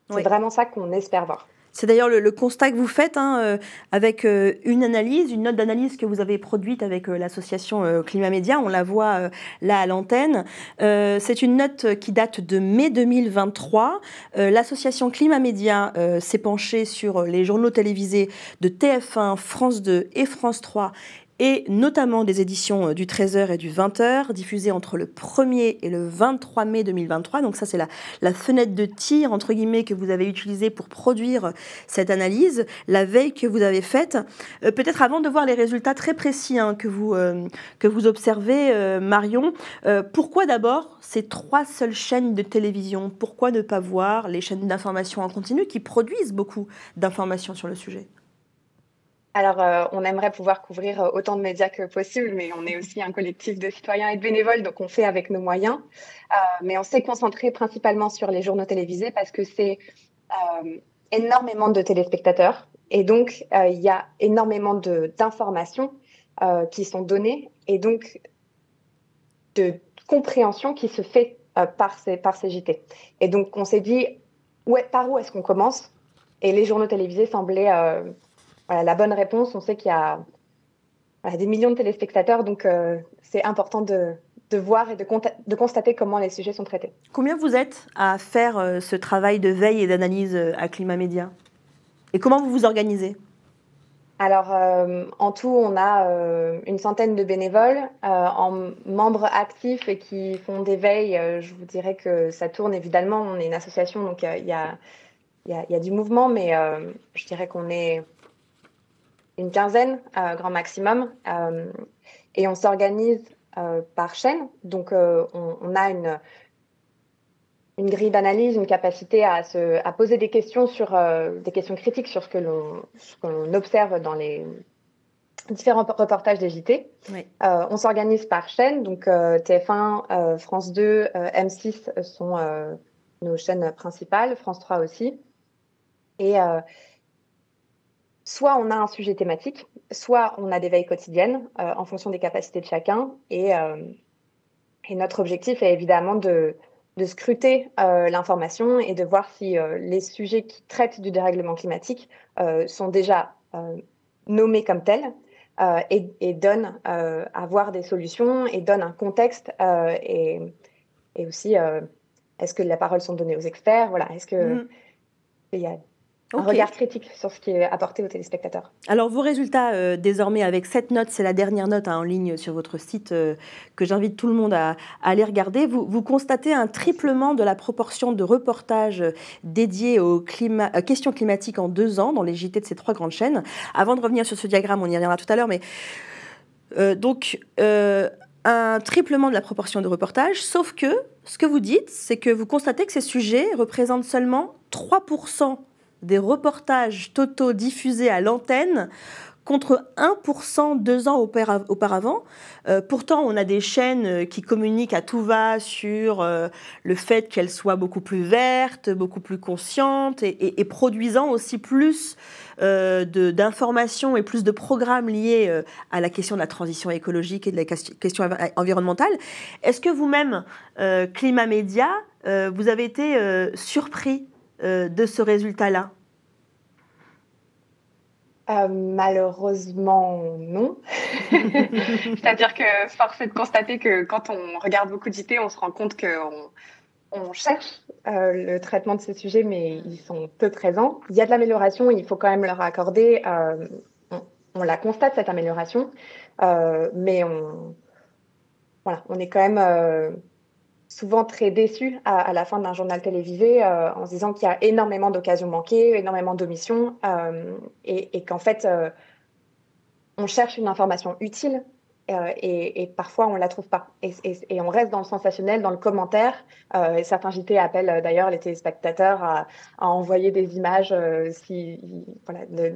c'est 0.09 0.23
vraiment 0.23 0.49
ça 0.49 0.65
qu'on 0.65 0.91
espère 0.91 1.25
voir. 1.25 1.47
C'est 1.75 1.87
d'ailleurs 1.87 2.07
le, 2.07 2.31
constat 2.31 2.71
que 2.71 2.77
vous 2.77 2.87
faites 2.87 3.17
hein, 3.17 3.41
euh, 3.43 3.57
avec 3.91 4.23
euh, 4.23 4.53
une 4.63 4.81
analyse, 4.81 5.29
une 5.33 5.43
note 5.43 5.57
d'analyse 5.57 5.97
que 5.97 6.05
vous 6.05 6.21
avez 6.21 6.37
produite 6.37 6.81
avec 6.81 7.09
euh, 7.09 7.17
l'association 7.17 8.01
Climat 8.03 8.29
Média. 8.29 8.61
On 8.61 8.69
la 8.69 8.83
voit 8.83 9.29
là 9.61 9.79
à 9.79 9.85
l'antenne. 9.85 10.45
c'est 10.79 11.41
une 11.41 11.57
note 11.57 11.95
qui 11.99 12.13
date 12.13 12.39
de 12.39 12.59
mai 12.59 12.89
2023. 12.89 13.99
l'association 14.35 15.09
Climat 15.09 15.39
Média 15.39 15.91
s'est 16.21 16.37
penchée 16.37 16.85
sur 16.85 17.23
les 17.23 17.43
journaux 17.43 17.69
télévisés 17.69 18.29
de 18.61 18.69
TF1, 18.69 19.35
France 19.35 19.81
2 19.81 20.07
et 20.13 20.25
France 20.25 20.61
3 20.61 20.93
et 21.39 21.65
notamment 21.67 22.23
des 22.23 22.39
éditions 22.41 22.89
euh, 22.89 22.93
du 22.93 23.05
13h 23.05 23.51
et 23.51 23.57
du 23.57 23.69
20h, 23.69 24.31
diffusées 24.31 24.71
entre 24.71 24.97
le 24.97 25.05
1er 25.05 25.77
et 25.81 25.89
le 25.89 26.07
23 26.07 26.65
mai 26.65 26.83
2023. 26.83 27.41
Donc 27.41 27.55
ça, 27.55 27.65
c'est 27.65 27.77
la, 27.77 27.87
la, 28.21 28.33
fenêtre 28.33 28.73
de 28.73 28.85
tir, 28.85 29.33
entre 29.33 29.53
guillemets, 29.53 29.83
que 29.83 29.93
vous 29.93 30.09
avez 30.09 30.27
utilisée 30.27 30.69
pour 30.69 30.87
produire 30.87 31.51
cette 31.87 32.09
analyse, 32.09 32.65
la 32.87 33.05
veille 33.05 33.33
que 33.33 33.47
vous 33.47 33.61
avez 33.61 33.81
faite. 33.81 34.17
Euh, 34.63 34.71
peut-être 34.71 35.01
avant 35.01 35.19
de 35.19 35.27
voir 35.27 35.45
les 35.45 35.55
résultats 35.55 35.93
très 35.93 36.13
précis 36.13 36.57
hein, 36.57 36.75
que, 36.75 36.87
vous, 36.87 37.13
euh, 37.13 37.47
que 37.79 37.87
vous 37.87 38.07
observez, 38.07 38.55
Marion, 38.99 39.53
pourquoi 40.13 40.45
d'abord 40.45 40.97
ces 41.01 41.23
trois 41.23 41.65
seules 41.65 41.93
chaînes 41.93 42.33
de 42.33 42.41
télévision? 42.41 43.09
Pourquoi 43.09 43.51
ne 43.51 43.61
pas 43.61 43.79
voir 43.79 44.27
les 44.27 44.41
chaînes 44.41 44.67
d'information 44.67 45.21
en 45.21 45.29
continu 45.29 45.65
qui 45.65 45.79
produisent 45.79 46.33
beaucoup 46.33 46.67
d'informations 46.97 47.53
sur 47.53 47.67
le 47.67 47.75
sujet? 47.75 48.07
Alors, 49.35 49.59
euh, 49.59 49.83
on 49.91 50.05
aimerait 50.05 50.31
pouvoir 50.31 50.61
couvrir 50.61 51.03
euh, 51.03 51.09
autant 51.11 51.35
de 51.35 51.41
médias 51.41 51.67
que 51.67 51.83
possible, 51.87 52.31
mais 52.33 52.51
on 52.57 52.65
est 52.65 52.77
aussi 52.77 53.01
un 53.01 53.11
collectif 53.11 53.59
de 53.59 53.69
citoyens 53.69 54.07
et 54.07 54.15
de 54.15 54.21
bénévoles, 54.21 54.63
donc 54.63 54.79
on 54.79 54.87
fait 54.87 55.03
avec 55.03 55.29
nos 55.29 55.41
moyens. 55.41 55.75
Euh, 55.75 56.35
mais 56.63 56.77
on 56.77 56.83
s'est 56.83 57.01
concentré 57.01 57.51
principalement 57.51 58.09
sur 58.09 58.31
les 58.31 58.41
journaux 58.41 58.63
télévisés 58.63 59.11
parce 59.11 59.31
que 59.31 59.43
c'est 59.43 59.77
énormément 61.11 61.67
de 61.67 61.81
téléspectateurs. 61.81 62.65
Et 62.91 63.03
donc, 63.03 63.45
il 63.53 63.79
y 63.79 63.89
a 63.89 64.05
énormément 64.19 64.73
d'informations 64.73 65.93
qui 66.71 66.83
sont 66.83 67.01
données 67.01 67.51
et 67.67 67.77
donc 67.77 68.19
de 69.53 69.75
compréhension 70.07 70.73
qui 70.73 70.87
se 70.87 71.03
fait 71.03 71.37
par, 71.77 71.99
ces, 71.99 72.17
par 72.17 72.35
ces 72.35 72.49
JT. 72.49 72.81
Et 73.21 73.27
donc, 73.27 73.55
on 73.55 73.65
s'est 73.65 73.81
dit, 73.81 74.07
par 74.91 75.09
où 75.09 75.19
est-ce 75.19 75.31
qu'on 75.31 75.43
commence? 75.43 75.91
Et 76.41 76.51
les 76.51 76.65
journaux 76.65 76.87
télévisés 76.87 77.27
semblaient 77.27 77.69
la 78.69 78.95
bonne 78.95 79.13
réponse. 79.13 79.55
On 79.55 79.61
sait 79.61 79.75
qu'il 79.75 79.89
y 79.89 79.93
a 79.93 80.19
des 81.37 81.47
millions 81.47 81.71
de 81.71 81.75
téléspectateurs, 81.75 82.43
donc 82.43 82.65
euh, 82.65 82.97
c'est 83.21 83.43
important 83.43 83.81
de, 83.81 84.15
voir 84.53 84.89
et 84.89 84.95
de, 84.95 85.55
constater 85.55 85.95
comment 85.95 86.19
les 86.19 86.29
sujets 86.29 86.53
sont 86.53 86.63
traités. 86.63 86.93
Combien 87.11 87.35
vous 87.35 87.55
êtes 87.55 87.87
à 87.95 88.17
faire 88.17 88.57
euh, 88.57 88.79
ce 88.79 88.95
travail 88.95 89.39
de 89.41 89.49
veille 89.49 89.81
et 89.81 89.87
d'analyse 89.87 90.35
euh, 90.35 90.53
à 90.57 90.69
Climat 90.69 90.95
Média? 90.95 91.29
Et 92.13 92.19
comment 92.19 92.41
vous 92.41 92.49
vous 92.49 92.65
organisez? 92.65 93.17
Alors, 94.17 94.55
en 95.19 95.33
tout, 95.33 95.49
on 95.49 95.75
a 95.75 96.09
une 96.65 96.77
centaine 96.77 97.17
de 97.17 97.25
bénévoles 97.25 97.81
en 98.01 98.71
membres 98.85 99.25
actifs 99.25 99.89
et 99.89 99.97
qui 99.97 100.37
font 100.37 100.61
des 100.61 100.77
veilles. 100.77 101.19
je 101.41 101.53
vous 101.53 101.65
dirais 101.65 101.95
que 101.95 102.31
ça 102.31 102.47
tourne 102.47 102.73
évidemment. 102.73 103.23
On 103.23 103.37
est 103.37 103.47
une 103.47 103.53
association, 103.53 104.05
donc 104.05 104.23
il 104.23 104.45
y 104.45 104.53
a, 104.53 104.77
y, 105.45 105.75
a, 105.75 105.79
du 105.81 105.91
mouvement, 105.91 106.29
mais 106.29 106.53
je 107.13 107.25
dirais 107.25 107.47
qu'on 107.47 107.69
est 107.69 108.05
une 109.37 109.51
quinzaine, 109.51 109.99
euh, 110.17 110.35
grand 110.35 110.49
maximum. 110.49 111.11
Euh, 111.27 111.71
et 112.35 112.47
on 112.47 112.55
s'organise 112.55 113.23
euh, 113.57 113.81
par 113.95 114.15
chaîne. 114.15 114.47
Donc, 114.63 114.91
on, 114.91 115.75
a 115.75 115.89
une, 115.89 116.19
une 117.77 117.89
grille 117.89 118.11
d'analyse, 118.11 118.55
une 118.55 118.67
capacité 118.67 119.23
à, 119.23 119.43
se, 119.43 119.85
à 119.85 119.91
poser 119.93 120.17
des 120.17 120.29
questions, 120.29 120.67
sur, 120.67 120.97
des 121.43 121.51
questions 121.51 121.75
critiques 121.75 122.07
sur 122.07 122.23
ce 122.23 122.29
que 122.29 122.37
l'on 123.27 123.53
observe 123.53 124.01
dans 124.01 124.13
les 124.13 124.45
différents 125.49 125.83
reportages 125.83 126.39
des 126.39 126.49
JT. 126.49 126.89
on 127.41 127.77
s'organise 127.77 128.25
par 128.25 128.49
chaîne. 128.49 128.83
Donc, 128.83 129.05
TF1, 129.07 130.37
France 130.39 130.73
2, 130.73 131.05
M6 131.13 132.01
sont 132.01 132.37
nos 133.21 133.37
chaînes 133.37 133.71
principales, 133.71 134.35
France 134.35 134.59
3 134.59 134.79
aussi. 134.79 135.17
Et 136.19 136.35
soit 138.25 138.57
on 138.57 138.71
a 138.71 138.75
un 138.75 138.87
sujet 138.87 139.13
thématique, 139.15 139.67
soit 139.91 140.33
on 140.39 140.51
a 140.51 140.59
des 140.59 140.69
veilles 140.69 140.85
quotidiennes 140.85 141.47
euh, 141.59 141.73
en 141.77 141.85
fonction 141.85 142.09
des 142.09 142.19
capacités 142.19 142.59
de 142.59 142.65
chacun. 142.65 143.11
Et, 143.29 143.55
euh, 143.55 143.77
notre 144.89 145.19
objectif 145.19 145.63
est 145.63 145.73
évidemment 145.73 146.15
de, 146.15 146.55
scruter 147.05 147.69
euh, 147.79 148.09
l'information 148.09 148.79
et 148.79 148.93
de 148.93 149.03
voir 149.03 149.29
si 149.31 149.57
les 149.79 149.99
sujets 149.99 150.43
qui 150.43 150.61
traitent 150.63 151.01
du 151.01 151.11
dérèglement 151.11 151.55
climatique 151.55 152.07
sont 152.67 152.89
déjà 152.89 153.33
nommés 154.27 154.63
comme 154.63 154.83
tels 154.83 155.11
et, 155.89 156.33
donnent 156.35 156.79
à 156.83 157.45
voir 157.47 157.71
des 157.71 157.81
solutions 157.81 158.45
et 158.45 158.61
donnent 158.61 158.83
un 158.83 158.91
contexte 158.91 159.51
et, 159.59 160.53
aussi 161.17 161.55
est-ce 162.37 162.53
que 162.53 162.61
les 162.61 162.77
paroles 162.77 163.01
sont 163.01 163.15
données 163.15 163.35
aux 163.35 163.41
experts? 163.41 163.89
Voilà, 163.89 164.07
est-ce 164.13 164.27
que 164.27 164.53
mmh. 164.53 164.67
il 165.53 165.59
y 165.61 165.65
a 165.65 165.77
un 166.37 166.41
regard 166.41 166.71
critique 166.71 167.09
sur 167.15 167.31
ce 167.31 167.39
qui 167.39 167.51
est 167.51 167.63
apporté 167.63 168.03
aux 168.03 168.07
téléspectateurs. 168.07 168.71
Alors 168.87 169.09
vos 169.09 169.21
résultats 169.21 169.73
euh, 169.73 169.97
désormais 169.97 170.43
avec 170.43 170.65
cette 170.65 170.91
note, 170.91 171.07
c'est 171.09 171.23
la 171.23 171.33
dernière 171.33 171.67
note 171.67 171.87
hein, 171.87 171.97
en 171.97 172.03
ligne 172.03 172.37
sur 172.37 172.53
votre 172.53 172.77
site 172.77 173.11
euh, 173.11 173.35
que 173.75 173.85
j'invite 173.85 174.15
tout 174.17 174.27
le 174.27 174.33
monde 174.33 174.53
à, 174.53 174.75
aller 175.01 175.23
regarder. 175.23 175.65
Vous, 175.67 175.85
vous, 175.85 176.01
constatez 176.01 176.53
un 176.53 176.67
triplement 176.67 177.33
de 177.33 177.43
la 177.43 177.55
proportion 177.55 178.11
de 178.11 178.23
reportages 178.23 179.03
dédiés 179.43 179.99
aux 179.99 180.19
climat, 180.19 180.71
euh, 180.75 180.81
questions 180.81 181.11
climatiques 181.11 181.59
en 181.59 181.67
deux 181.67 181.99
ans 181.99 182.13
dans 182.13 182.23
les 182.23 182.35
JT 182.35 182.59
de 182.59 182.65
ces 182.65 182.75
trois 182.75 182.93
grandes 182.93 183.11
chaînes. 183.11 183.43
Avant 183.73 183.95
de 183.95 184.01
revenir 184.01 184.25
sur 184.25 184.37
ce 184.37 184.47
diagramme, 184.47 184.81
on 184.81 184.87
y 184.87 184.95
reviendra 184.95 185.17
tout 185.17 185.25
à 185.29 185.35
l'heure, 185.35 185.47
mais 185.47 185.61
donc 186.97 187.39
un 188.45 188.79
triplement 188.79 189.29
de 189.29 189.33
la 189.33 189.41
proportion 189.41 189.81
de 189.81 189.87
reportages, 189.87 190.41
sauf 190.41 190.73
que 190.73 190.87
ce 191.23 191.37
que 191.37 191.45
vous 191.45 191.59
dites, 191.59 191.89
c'est 191.89 192.17
que 192.17 192.29
vous 192.29 192.45
constatez 192.45 192.85
que 192.85 192.91
ces 192.91 193.01
sujets 193.01 193.47
représentent 193.57 194.03
seulement 194.03 194.55
3% 194.71 195.57
des 196.01 196.17
reportages 196.17 197.13
totaux 197.13 197.53
diffusés 197.53 198.09
à 198.09 198.21
l'antenne 198.21 198.89
contre 199.45 199.87
1% 199.95 200.81
deux 200.81 201.07
ans 201.07 201.19
auparavant. 201.19 202.23
Euh, 202.67 202.81
pourtant, 202.81 203.21
on 203.21 203.37
a 203.37 203.43
des 203.43 203.61
chaînes 203.61 204.05
euh, 204.05 204.25
qui 204.25 204.41
communiquent 204.41 204.93
à 204.93 205.03
tout 205.03 205.21
va 205.21 205.59
sur 205.59 206.21
euh, 206.21 206.47
le 206.83 206.95
fait 206.95 207.29
qu'elles 207.29 207.51
soient 207.51 207.75
beaucoup 207.75 208.01
plus 208.01 208.23
vertes, 208.23 208.89
beaucoup 208.89 209.19
plus 209.19 209.37
conscientes 209.37 210.23
et, 210.23 210.65
produisant 210.65 211.29
aussi 211.29 211.59
plus 211.59 212.17
d'informations 212.57 214.17
et 214.17 214.23
plus 214.23 214.43
de 214.43 214.49
programmes 214.49 215.09
liés 215.09 215.61
à 215.91 216.01
la 216.01 216.09
question 216.09 216.35
de 216.35 216.39
la 216.41 216.47
transition 216.47 216.89
écologique 216.89 217.45
et 217.45 217.51
de 217.51 217.57
la 217.57 217.65
question 217.65 218.27
environnementale. 218.55 219.11
Est-ce 219.61 219.79
que 219.79 219.89
vous-même, 219.89 220.43
Climat 221.13 221.45
Média, 221.45 221.89
vous 222.25 222.67
avez 222.67 222.85
été 222.85 223.51
surpris 223.53 224.25
de 224.61 225.05
ce 225.05 225.21
résultat-là 225.21 225.91
euh, 228.49 228.67
malheureusement, 228.67 230.37
non. 230.37 230.77
C'est-à-dire 231.31 232.53
que 232.53 232.63
force 232.89 233.19
est 233.21 233.27
de 233.27 233.33
constater 233.33 233.79
que 233.79 234.03
quand 234.03 234.29
on 234.29 234.59
regarde 234.59 234.89
beaucoup 234.89 235.09
d'IT, 235.09 235.39
on 235.41 235.49
se 235.49 235.57
rend 235.57 235.71
compte 235.71 235.99
qu'on 235.99 236.51
on 237.11 237.33
cherche 237.33 237.81
le 238.05 238.59
traitement 238.59 238.95
de 238.95 239.01
ces 239.01 239.15
sujets, 239.15 239.41
mais 239.41 239.81
ils 239.85 239.97
sont 239.97 240.29
peu 240.37 240.51
présents. 240.51 241.01
Il 241.09 241.15
y 241.15 241.21
a 241.21 241.25
de 241.25 241.31
l'amélioration, 241.31 241.89
il 241.89 242.05
faut 242.05 242.17
quand 242.17 242.29
même 242.29 242.45
leur 242.45 242.61
accorder. 242.61 243.23
On, 244.11 244.21
on, 244.53 244.63
la 244.63 244.77
constate, 244.77 245.15
cette 245.15 245.29
amélioration, 245.29 245.89
mais 246.93 247.23
on, 247.23 247.75
voilà, 248.83 249.03
on 249.09 249.15
est 249.15 249.27
quand 249.27 249.49
même 249.49 250.21
souvent 250.95 251.25
très 251.25 251.51
déçus 251.51 251.99
à, 252.05 252.31
la 252.31 252.45
fin 252.45 252.57
d'un 252.59 252.71
journal 252.71 253.01
télévisé 253.01 253.61
euh, 253.61 253.93
en 253.95 254.05
se 254.05 254.11
disant 254.11 254.31
qu'il 254.31 254.47
y 254.47 254.51
a 254.51 254.63
énormément 254.63 255.11
d'occasions 255.11 255.49
manquées, 255.49 255.97
énormément 255.97 256.35
d'omissions 256.35 256.95
euh, 257.05 257.57
et, 257.83 258.23
qu'en 258.23 258.39
fait, 258.39 258.63
euh, 258.63 258.89
on 260.17 260.25
cherche 260.25 260.57
une 260.57 260.69
information 260.69 261.17
utile 261.19 261.65
euh, 262.11 262.27
et, 262.37 262.91
parfois 262.95 263.27
on 263.27 263.33
ne 263.33 263.39
la 263.39 263.47
trouve 263.47 263.67
pas. 263.67 263.87
Et, 264.03 264.61
on 264.61 264.69
reste 264.69 264.91
dans 264.91 264.99
le 264.99 265.05
sensationnel, 265.05 265.63
dans 265.63 265.71
le 265.71 265.77
commentaire. 265.77 266.33
Euh, 266.75 267.01
certains 267.03 267.31
JT 267.31 267.57
appellent 267.57 267.89
euh, 267.89 268.01
d'ailleurs 268.01 268.29
les 268.29 268.37
téléspectateurs 268.37 269.23
à, 269.23 269.47
envoyer 269.79 270.29
des 270.29 270.55
images 270.55 270.93
si, 271.31 271.79
voilà, 272.25 272.45
de, 272.45 272.73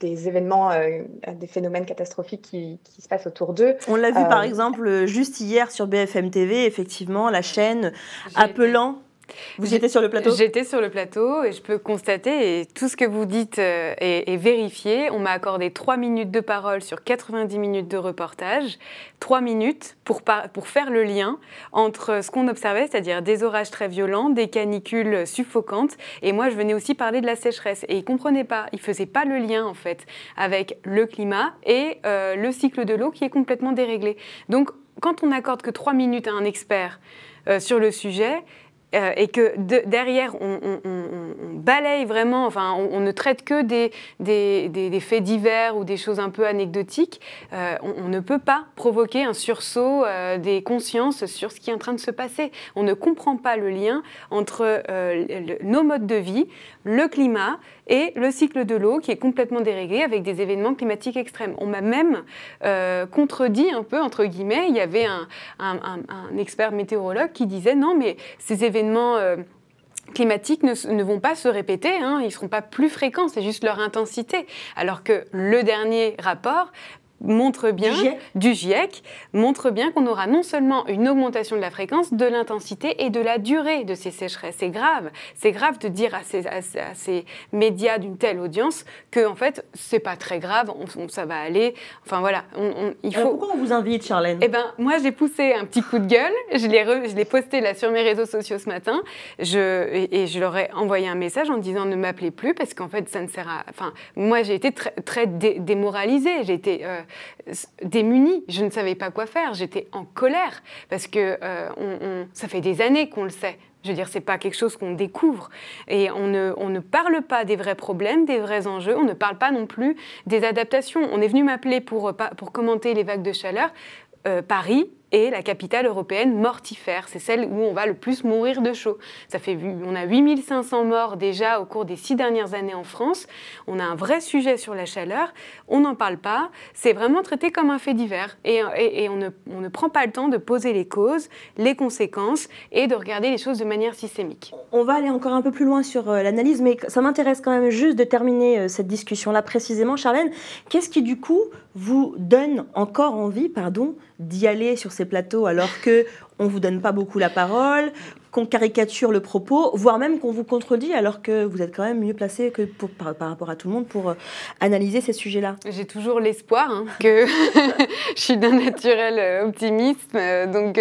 des 0.00 0.28
événements, 0.28 0.70
des 1.34 1.46
phénomènes 1.46 1.86
catastrophiques 1.86 2.42
qui, 2.42 2.78
qui 2.84 3.00
se 3.00 3.08
passent 3.08 3.26
autour 3.26 3.54
d'eux. 3.54 3.76
On 3.88 3.96
l'a 3.96 4.10
vu 4.10 4.22
par 4.28 4.42
exemple 4.42 5.06
juste 5.06 5.40
hier 5.40 5.70
sur 5.70 5.86
BFM 5.86 6.30
TV, 6.30 6.66
effectivement, 6.66 7.30
la 7.30 7.42
chaîne 7.42 7.92
appelant 8.34 8.98
vous 9.58 9.74
étiez 9.74 9.88
sur 9.88 10.00
le 10.00 10.08
plateau? 10.08 10.34
J'étais 10.34 10.64
sur 10.64 10.80
le 10.80 10.90
plateau 10.90 11.42
et 11.44 11.52
je 11.52 11.62
peux 11.62 11.78
constater, 11.78 12.60
et 12.60 12.66
tout 12.66 12.88
ce 12.88 12.96
que 12.96 13.04
vous 13.04 13.24
dites 13.24 13.58
euh, 13.58 13.94
est, 13.98 14.36
vérifié. 14.36 15.10
On 15.10 15.18
m'a 15.18 15.30
accordé 15.30 15.70
3 15.70 15.96
minutes 15.96 16.30
de 16.30 16.40
parole 16.40 16.82
sur 16.82 17.02
90 17.02 17.58
minutes 17.58 17.88
de 17.88 17.96
reportage. 17.96 18.78
3 19.20 19.40
minutes 19.40 19.96
pour, 20.04 20.22
pour 20.22 20.68
faire 20.68 20.90
le 20.90 21.02
lien 21.02 21.38
entre 21.72 22.22
ce 22.22 22.30
qu'on 22.30 22.48
observait, 22.48 22.86
c'est-à-dire 22.86 23.22
des 23.22 23.42
orages 23.42 23.70
très 23.70 23.88
violents, 23.88 24.30
des 24.30 24.48
canicules 24.48 25.26
suffocantes. 25.26 25.96
Et 26.22 26.32
moi, 26.32 26.50
je 26.50 26.54
venais 26.54 26.74
aussi 26.74 26.94
parler 26.94 27.20
de 27.20 27.26
la 27.26 27.36
sécheresse. 27.36 27.84
Et 27.88 27.94
ils 27.94 28.00
ne 28.00 28.02
comprenaient 28.02 28.44
pas, 28.44 28.66
ils 28.72 28.76
ne 28.76 28.82
faisaient 28.82 29.06
pas 29.06 29.24
le 29.24 29.38
lien, 29.38 29.64
en 29.64 29.74
fait, 29.74 30.06
avec 30.36 30.78
le 30.84 31.06
climat 31.06 31.54
et 31.64 31.98
euh, 32.06 32.36
le 32.36 32.52
cycle 32.52 32.84
de 32.84 32.94
l'eau 32.94 33.10
qui 33.10 33.24
est 33.24 33.30
complètement 33.30 33.72
déréglé. 33.72 34.16
Donc, 34.48 34.70
quand 35.00 35.22
on 35.22 35.28
n'accorde 35.28 35.62
que 35.62 35.70
3 35.70 35.92
minutes 35.92 36.28
à 36.28 36.32
un 36.32 36.44
expert 36.44 37.00
euh, 37.48 37.60
sur 37.60 37.78
le 37.78 37.90
sujet, 37.90 38.42
euh, 38.94 39.12
et 39.16 39.28
que 39.28 39.54
derrière, 39.86 40.34
on, 40.40 41.27
balaye 41.54 42.04
vraiment, 42.04 42.46
enfin, 42.46 42.74
on, 42.74 43.00
ne 43.00 43.12
traite 43.12 43.44
que 43.44 43.62
des, 43.62 43.90
faits 45.00 45.22
divers 45.22 45.76
ou 45.76 45.84
des 45.84 45.96
choses 45.96 46.20
un 46.20 46.30
peu 46.30 46.46
anecdotiques, 46.46 47.20
euh, 47.52 47.76
on, 47.82 48.08
ne 48.08 48.20
peut 48.20 48.38
pas 48.38 48.64
provoquer 48.76 49.24
un 49.24 49.32
sursaut 49.32 50.04
euh, 50.04 50.38
des 50.38 50.62
consciences 50.62 51.26
sur 51.26 51.52
ce 51.52 51.60
qui 51.60 51.70
est 51.70 51.72
en 51.72 51.78
train 51.78 51.92
de 51.92 52.00
se 52.00 52.10
passer. 52.10 52.52
On 52.76 52.82
ne 52.82 52.94
comprend 52.94 53.36
pas 53.36 53.56
le 53.56 53.70
lien 53.70 54.02
entre 54.30 54.82
nos 55.62 55.82
modes 55.82 56.06
de 56.06 56.14
vie, 56.14 56.46
le 56.84 57.08
climat 57.08 57.58
et 57.86 58.12
le 58.16 58.30
cycle 58.30 58.64
de 58.64 58.76
l'eau 58.76 58.98
qui 58.98 59.10
est 59.10 59.16
complètement 59.16 59.60
déréglé 59.60 60.02
avec 60.02 60.22
des 60.22 60.42
événements 60.42 60.74
climatiques 60.74 61.16
extrêmes. 61.16 61.54
On 61.58 61.66
m'a 61.66 61.80
même 61.80 62.22
contredit 63.10 63.70
un 63.72 63.82
peu, 63.82 64.00
entre 64.00 64.24
guillemets, 64.24 64.66
il 64.68 64.76
y 64.76 64.80
avait 64.80 65.06
un, 65.06 65.26
expert 66.38 66.72
météorologue 66.72 67.32
qui 67.32 67.46
disait 67.46 67.74
non, 67.74 67.94
mais 67.96 68.16
ces 68.38 68.64
événements 68.64 69.16
euh, 69.16 69.36
climatiques 70.14 70.62
ne, 70.62 71.02
vont 71.02 71.20
pas 71.20 71.34
se 71.34 71.48
répéter, 71.48 71.96
hein, 71.96 72.18
ils 72.20 72.26
ne 72.26 72.30
seront 72.30 72.48
pas 72.48 72.62
plus 72.62 72.88
fréquents, 72.88 73.28
c'est 73.28 73.42
juste 73.42 73.64
leur 73.64 73.78
intensité. 73.78 74.46
Alors 74.76 75.02
que 75.02 75.24
le 75.32 75.62
dernier 75.62 76.16
rapport 76.18 76.72
montre 77.20 77.70
bien, 77.70 77.92
du 78.34 78.54
GIEC. 78.54 79.02
montre 79.32 79.70
bien 79.70 79.90
qu'on 79.90 80.06
aura 80.06 80.26
non 80.26 80.42
seulement 80.42 80.86
une 80.86 81.08
augmentation 81.08 81.56
de 81.56 81.60
la 81.60 81.70
fréquence, 81.70 82.12
de 82.12 82.24
l'intensité 82.24 83.04
et 83.04 83.10
de 83.10 83.20
la 83.20 83.38
durée 83.38 83.84
de 83.84 83.94
ces 83.94 84.10
sécheresses. 84.10 84.56
C'est 84.58 84.70
grave. 84.70 85.10
C'est 85.34 85.52
grave 85.52 85.78
de 85.78 85.88
dire 85.88 86.14
à 86.14 86.22
ces, 86.22 86.46
à 86.46 86.62
ces 86.94 87.24
médias 87.52 87.98
d'une 87.98 88.16
telle 88.16 88.38
audience 88.38 88.84
que, 89.10 89.26
en 89.26 89.34
fait, 89.34 89.64
c'est 89.74 89.98
pas 89.98 90.16
très 90.16 90.38
grave, 90.38 90.70
on, 90.70 91.08
ça 91.08 91.26
va 91.26 91.38
aller. 91.38 91.74
Enfin 92.04 92.20
voilà. 92.20 92.44
On, 92.56 92.94
il 93.02 93.14
faut... 93.14 93.30
pourquoi 93.30 93.54
on 93.54 93.58
vous 93.58 93.72
invite, 93.72 94.06
Charlène? 94.06 94.38
Eh 94.42 94.48
ben, 94.48 94.72
moi, 94.78 94.98
j'ai 95.02 95.12
poussé 95.12 95.52
un 95.54 95.64
petit 95.64 95.82
coup 95.82 95.98
de 95.98 96.06
gueule. 96.06 96.32
Je 96.52 96.66
l'ai, 96.66 96.84
je 97.08 97.16
l'ai 97.16 97.24
posté 97.24 97.60
là 97.60 97.74
sur 97.74 97.90
mes 97.90 98.02
réseaux 98.02 98.26
sociaux 98.26 98.58
ce 98.58 98.68
matin. 98.68 99.02
Je, 99.38 100.06
et, 100.12 100.26
je 100.26 100.38
leur 100.38 100.56
ai 100.56 100.70
envoyé 100.74 101.08
un 101.08 101.14
message 101.14 101.50
en 101.50 101.56
disant 101.56 101.84
ne 101.84 101.96
m'appelez 101.96 102.30
plus 102.30 102.54
parce 102.54 102.74
qu'en 102.74 102.88
fait, 102.88 103.08
ça 103.08 103.20
ne 103.20 103.28
sert 103.28 103.48
à. 103.48 103.64
Enfin, 103.70 103.92
moi, 104.16 104.42
j'ai 104.42 104.54
été 104.54 104.72
très, 104.72 104.90
très 104.90 105.26
démoralisée. 105.26 106.44
J'ai 106.44 106.54
été. 106.54 106.84
Euh, 106.84 107.00
démunie. 107.82 108.44
Je 108.48 108.64
ne 108.64 108.70
savais 108.70 108.94
pas 108.94 109.10
quoi 109.10 109.26
faire. 109.26 109.54
J'étais 109.54 109.88
en 109.92 110.04
colère 110.04 110.62
parce 110.88 111.06
que 111.06 111.38
euh, 111.42 112.24
ça 112.32 112.48
fait 112.48 112.60
des 112.60 112.80
années 112.80 113.08
qu'on 113.08 113.24
le 113.24 113.30
sait. 113.30 113.58
Je 113.84 113.90
veux 113.90 113.94
dire, 113.94 114.08
c'est 114.08 114.20
pas 114.20 114.38
quelque 114.38 114.56
chose 114.56 114.76
qu'on 114.76 114.92
découvre. 114.92 115.50
Et 115.86 116.10
on 116.10 116.26
ne, 116.26 116.52
on 116.56 116.68
ne, 116.68 116.80
parle 116.80 117.22
pas 117.22 117.44
des 117.44 117.56
vrais 117.56 117.76
problèmes, 117.76 118.24
des 118.24 118.38
vrais 118.38 118.66
enjeux. 118.66 118.96
On 118.96 119.04
ne 119.04 119.12
parle 119.12 119.38
pas 119.38 119.50
non 119.50 119.66
plus 119.66 119.96
des 120.26 120.44
adaptations. 120.44 121.08
On 121.12 121.20
est 121.20 121.28
venu 121.28 121.44
m'appeler 121.44 121.80
pour, 121.80 122.12
pour 122.36 122.52
commenter 122.52 122.94
les 122.94 123.04
vagues 123.04 123.22
de 123.22 123.32
chaleur. 123.32 123.70
Euh, 124.26 124.42
Paris 124.42 124.90
est 125.12 125.30
la 125.30 125.42
capitale 125.42 125.86
européenne 125.86 126.38
mortifère. 126.38 127.08
C'est 127.08 127.18
celle 127.18 127.44
où 127.44 127.62
on 127.62 127.72
va 127.72 127.86
le 127.86 127.94
plus 127.94 128.24
mourir 128.24 128.62
de 128.62 128.72
chaud. 128.72 128.98
Ça 129.28 129.38
fait, 129.38 129.58
on 129.84 129.94
a 129.94 130.04
8500 130.04 130.84
morts 130.84 131.16
déjà 131.16 131.60
au 131.60 131.64
cours 131.64 131.84
des 131.84 131.96
six 131.96 132.14
dernières 132.14 132.54
années 132.54 132.74
en 132.74 132.84
France. 132.84 133.26
On 133.66 133.78
a 133.78 133.84
un 133.84 133.94
vrai 133.94 134.20
sujet 134.20 134.56
sur 134.56 134.74
la 134.74 134.86
chaleur. 134.86 135.32
On 135.68 135.80
n'en 135.80 135.94
parle 135.94 136.18
pas. 136.18 136.50
C'est 136.74 136.92
vraiment 136.92 137.22
traité 137.22 137.50
comme 137.50 137.70
un 137.70 137.78
fait 137.78 137.94
divers. 137.94 138.38
Et, 138.44 138.62
on, 139.08 139.16
ne, 139.16 139.28
on, 139.50 139.60
ne, 139.60 139.68
prend 139.68 139.88
pas 139.88 140.04
le 140.04 140.12
temps 140.12 140.28
de 140.28 140.36
poser 140.36 140.72
les 140.72 140.86
causes, 140.86 141.28
les 141.56 141.74
conséquences 141.74 142.48
et 142.72 142.86
de 142.86 142.94
regarder 142.94 143.30
les 143.30 143.38
choses 143.38 143.58
de 143.58 143.64
manière 143.64 143.94
systémique. 143.94 144.52
On 144.72 144.84
va 144.84 144.94
aller 144.94 145.10
encore 145.10 145.32
un 145.32 145.42
peu 145.42 145.50
plus 145.50 145.64
loin 145.64 145.82
sur 145.82 146.10
euh, 146.10 146.22
l'analyse, 146.22 146.60
mais 146.60 146.76
ça 146.88 147.00
m'intéresse 147.00 147.40
quand 147.40 147.50
même 147.50 147.70
juste 147.70 147.98
de 147.98 148.04
terminer 148.04 148.58
euh, 148.58 148.68
cette 148.68 148.86
discussion-là 148.86 149.42
précisément. 149.42 149.96
Charlène, 149.96 150.30
qu'est-ce 150.68 150.88
qui 150.88 151.02
du 151.02 151.18
coup 151.18 151.40
vous 151.74 152.14
donne 152.18 152.66
encore 152.74 153.14
envie 153.14 153.48
pardon, 153.48 153.94
d'y 154.18 154.46
aller 154.46 154.76
sur 154.76 154.92
ces 154.98 155.04
plateaux 155.04 155.46
alors 155.46 155.70
que 155.80 156.04
on 156.38 156.46
vous 156.46 156.60
donne 156.60 156.80
pas 156.80 156.92
beaucoup 156.92 157.18
la 157.18 157.30
parole, 157.30 157.92
qu'on 158.30 158.46
caricature 158.46 159.10
le 159.10 159.20
propos, 159.20 159.70
voire 159.74 159.98
même 159.98 160.18
qu'on 160.18 160.32
vous 160.32 160.44
contredit 160.44 160.92
alors 160.92 161.22
que 161.22 161.44
vous 161.44 161.62
êtes 161.62 161.74
quand 161.74 161.84
même 161.84 162.00
mieux 162.00 162.14
placé 162.14 162.50
que 162.50 162.62
pour, 162.62 162.90
par, 162.90 163.14
rapport 163.18 163.50
à 163.50 163.56
tout 163.56 163.68
le 163.68 163.74
monde 163.74 163.86
pour 163.86 164.10
euh, 164.10 164.14
analyser 164.60 165.00
ces 165.00 165.12
sujets-là. 165.12 165.56
J'ai 165.68 165.86
toujours 165.86 166.20
l'espoir 166.20 166.70
hein, 166.70 166.84
que 167.00 167.26
je 168.16 168.20
suis 168.20 168.36
d'un 168.36 168.52
naturel 168.52 169.18
euh, 169.18 169.46
optimiste, 169.46 170.14
euh, 170.14 170.46
donc 170.46 170.80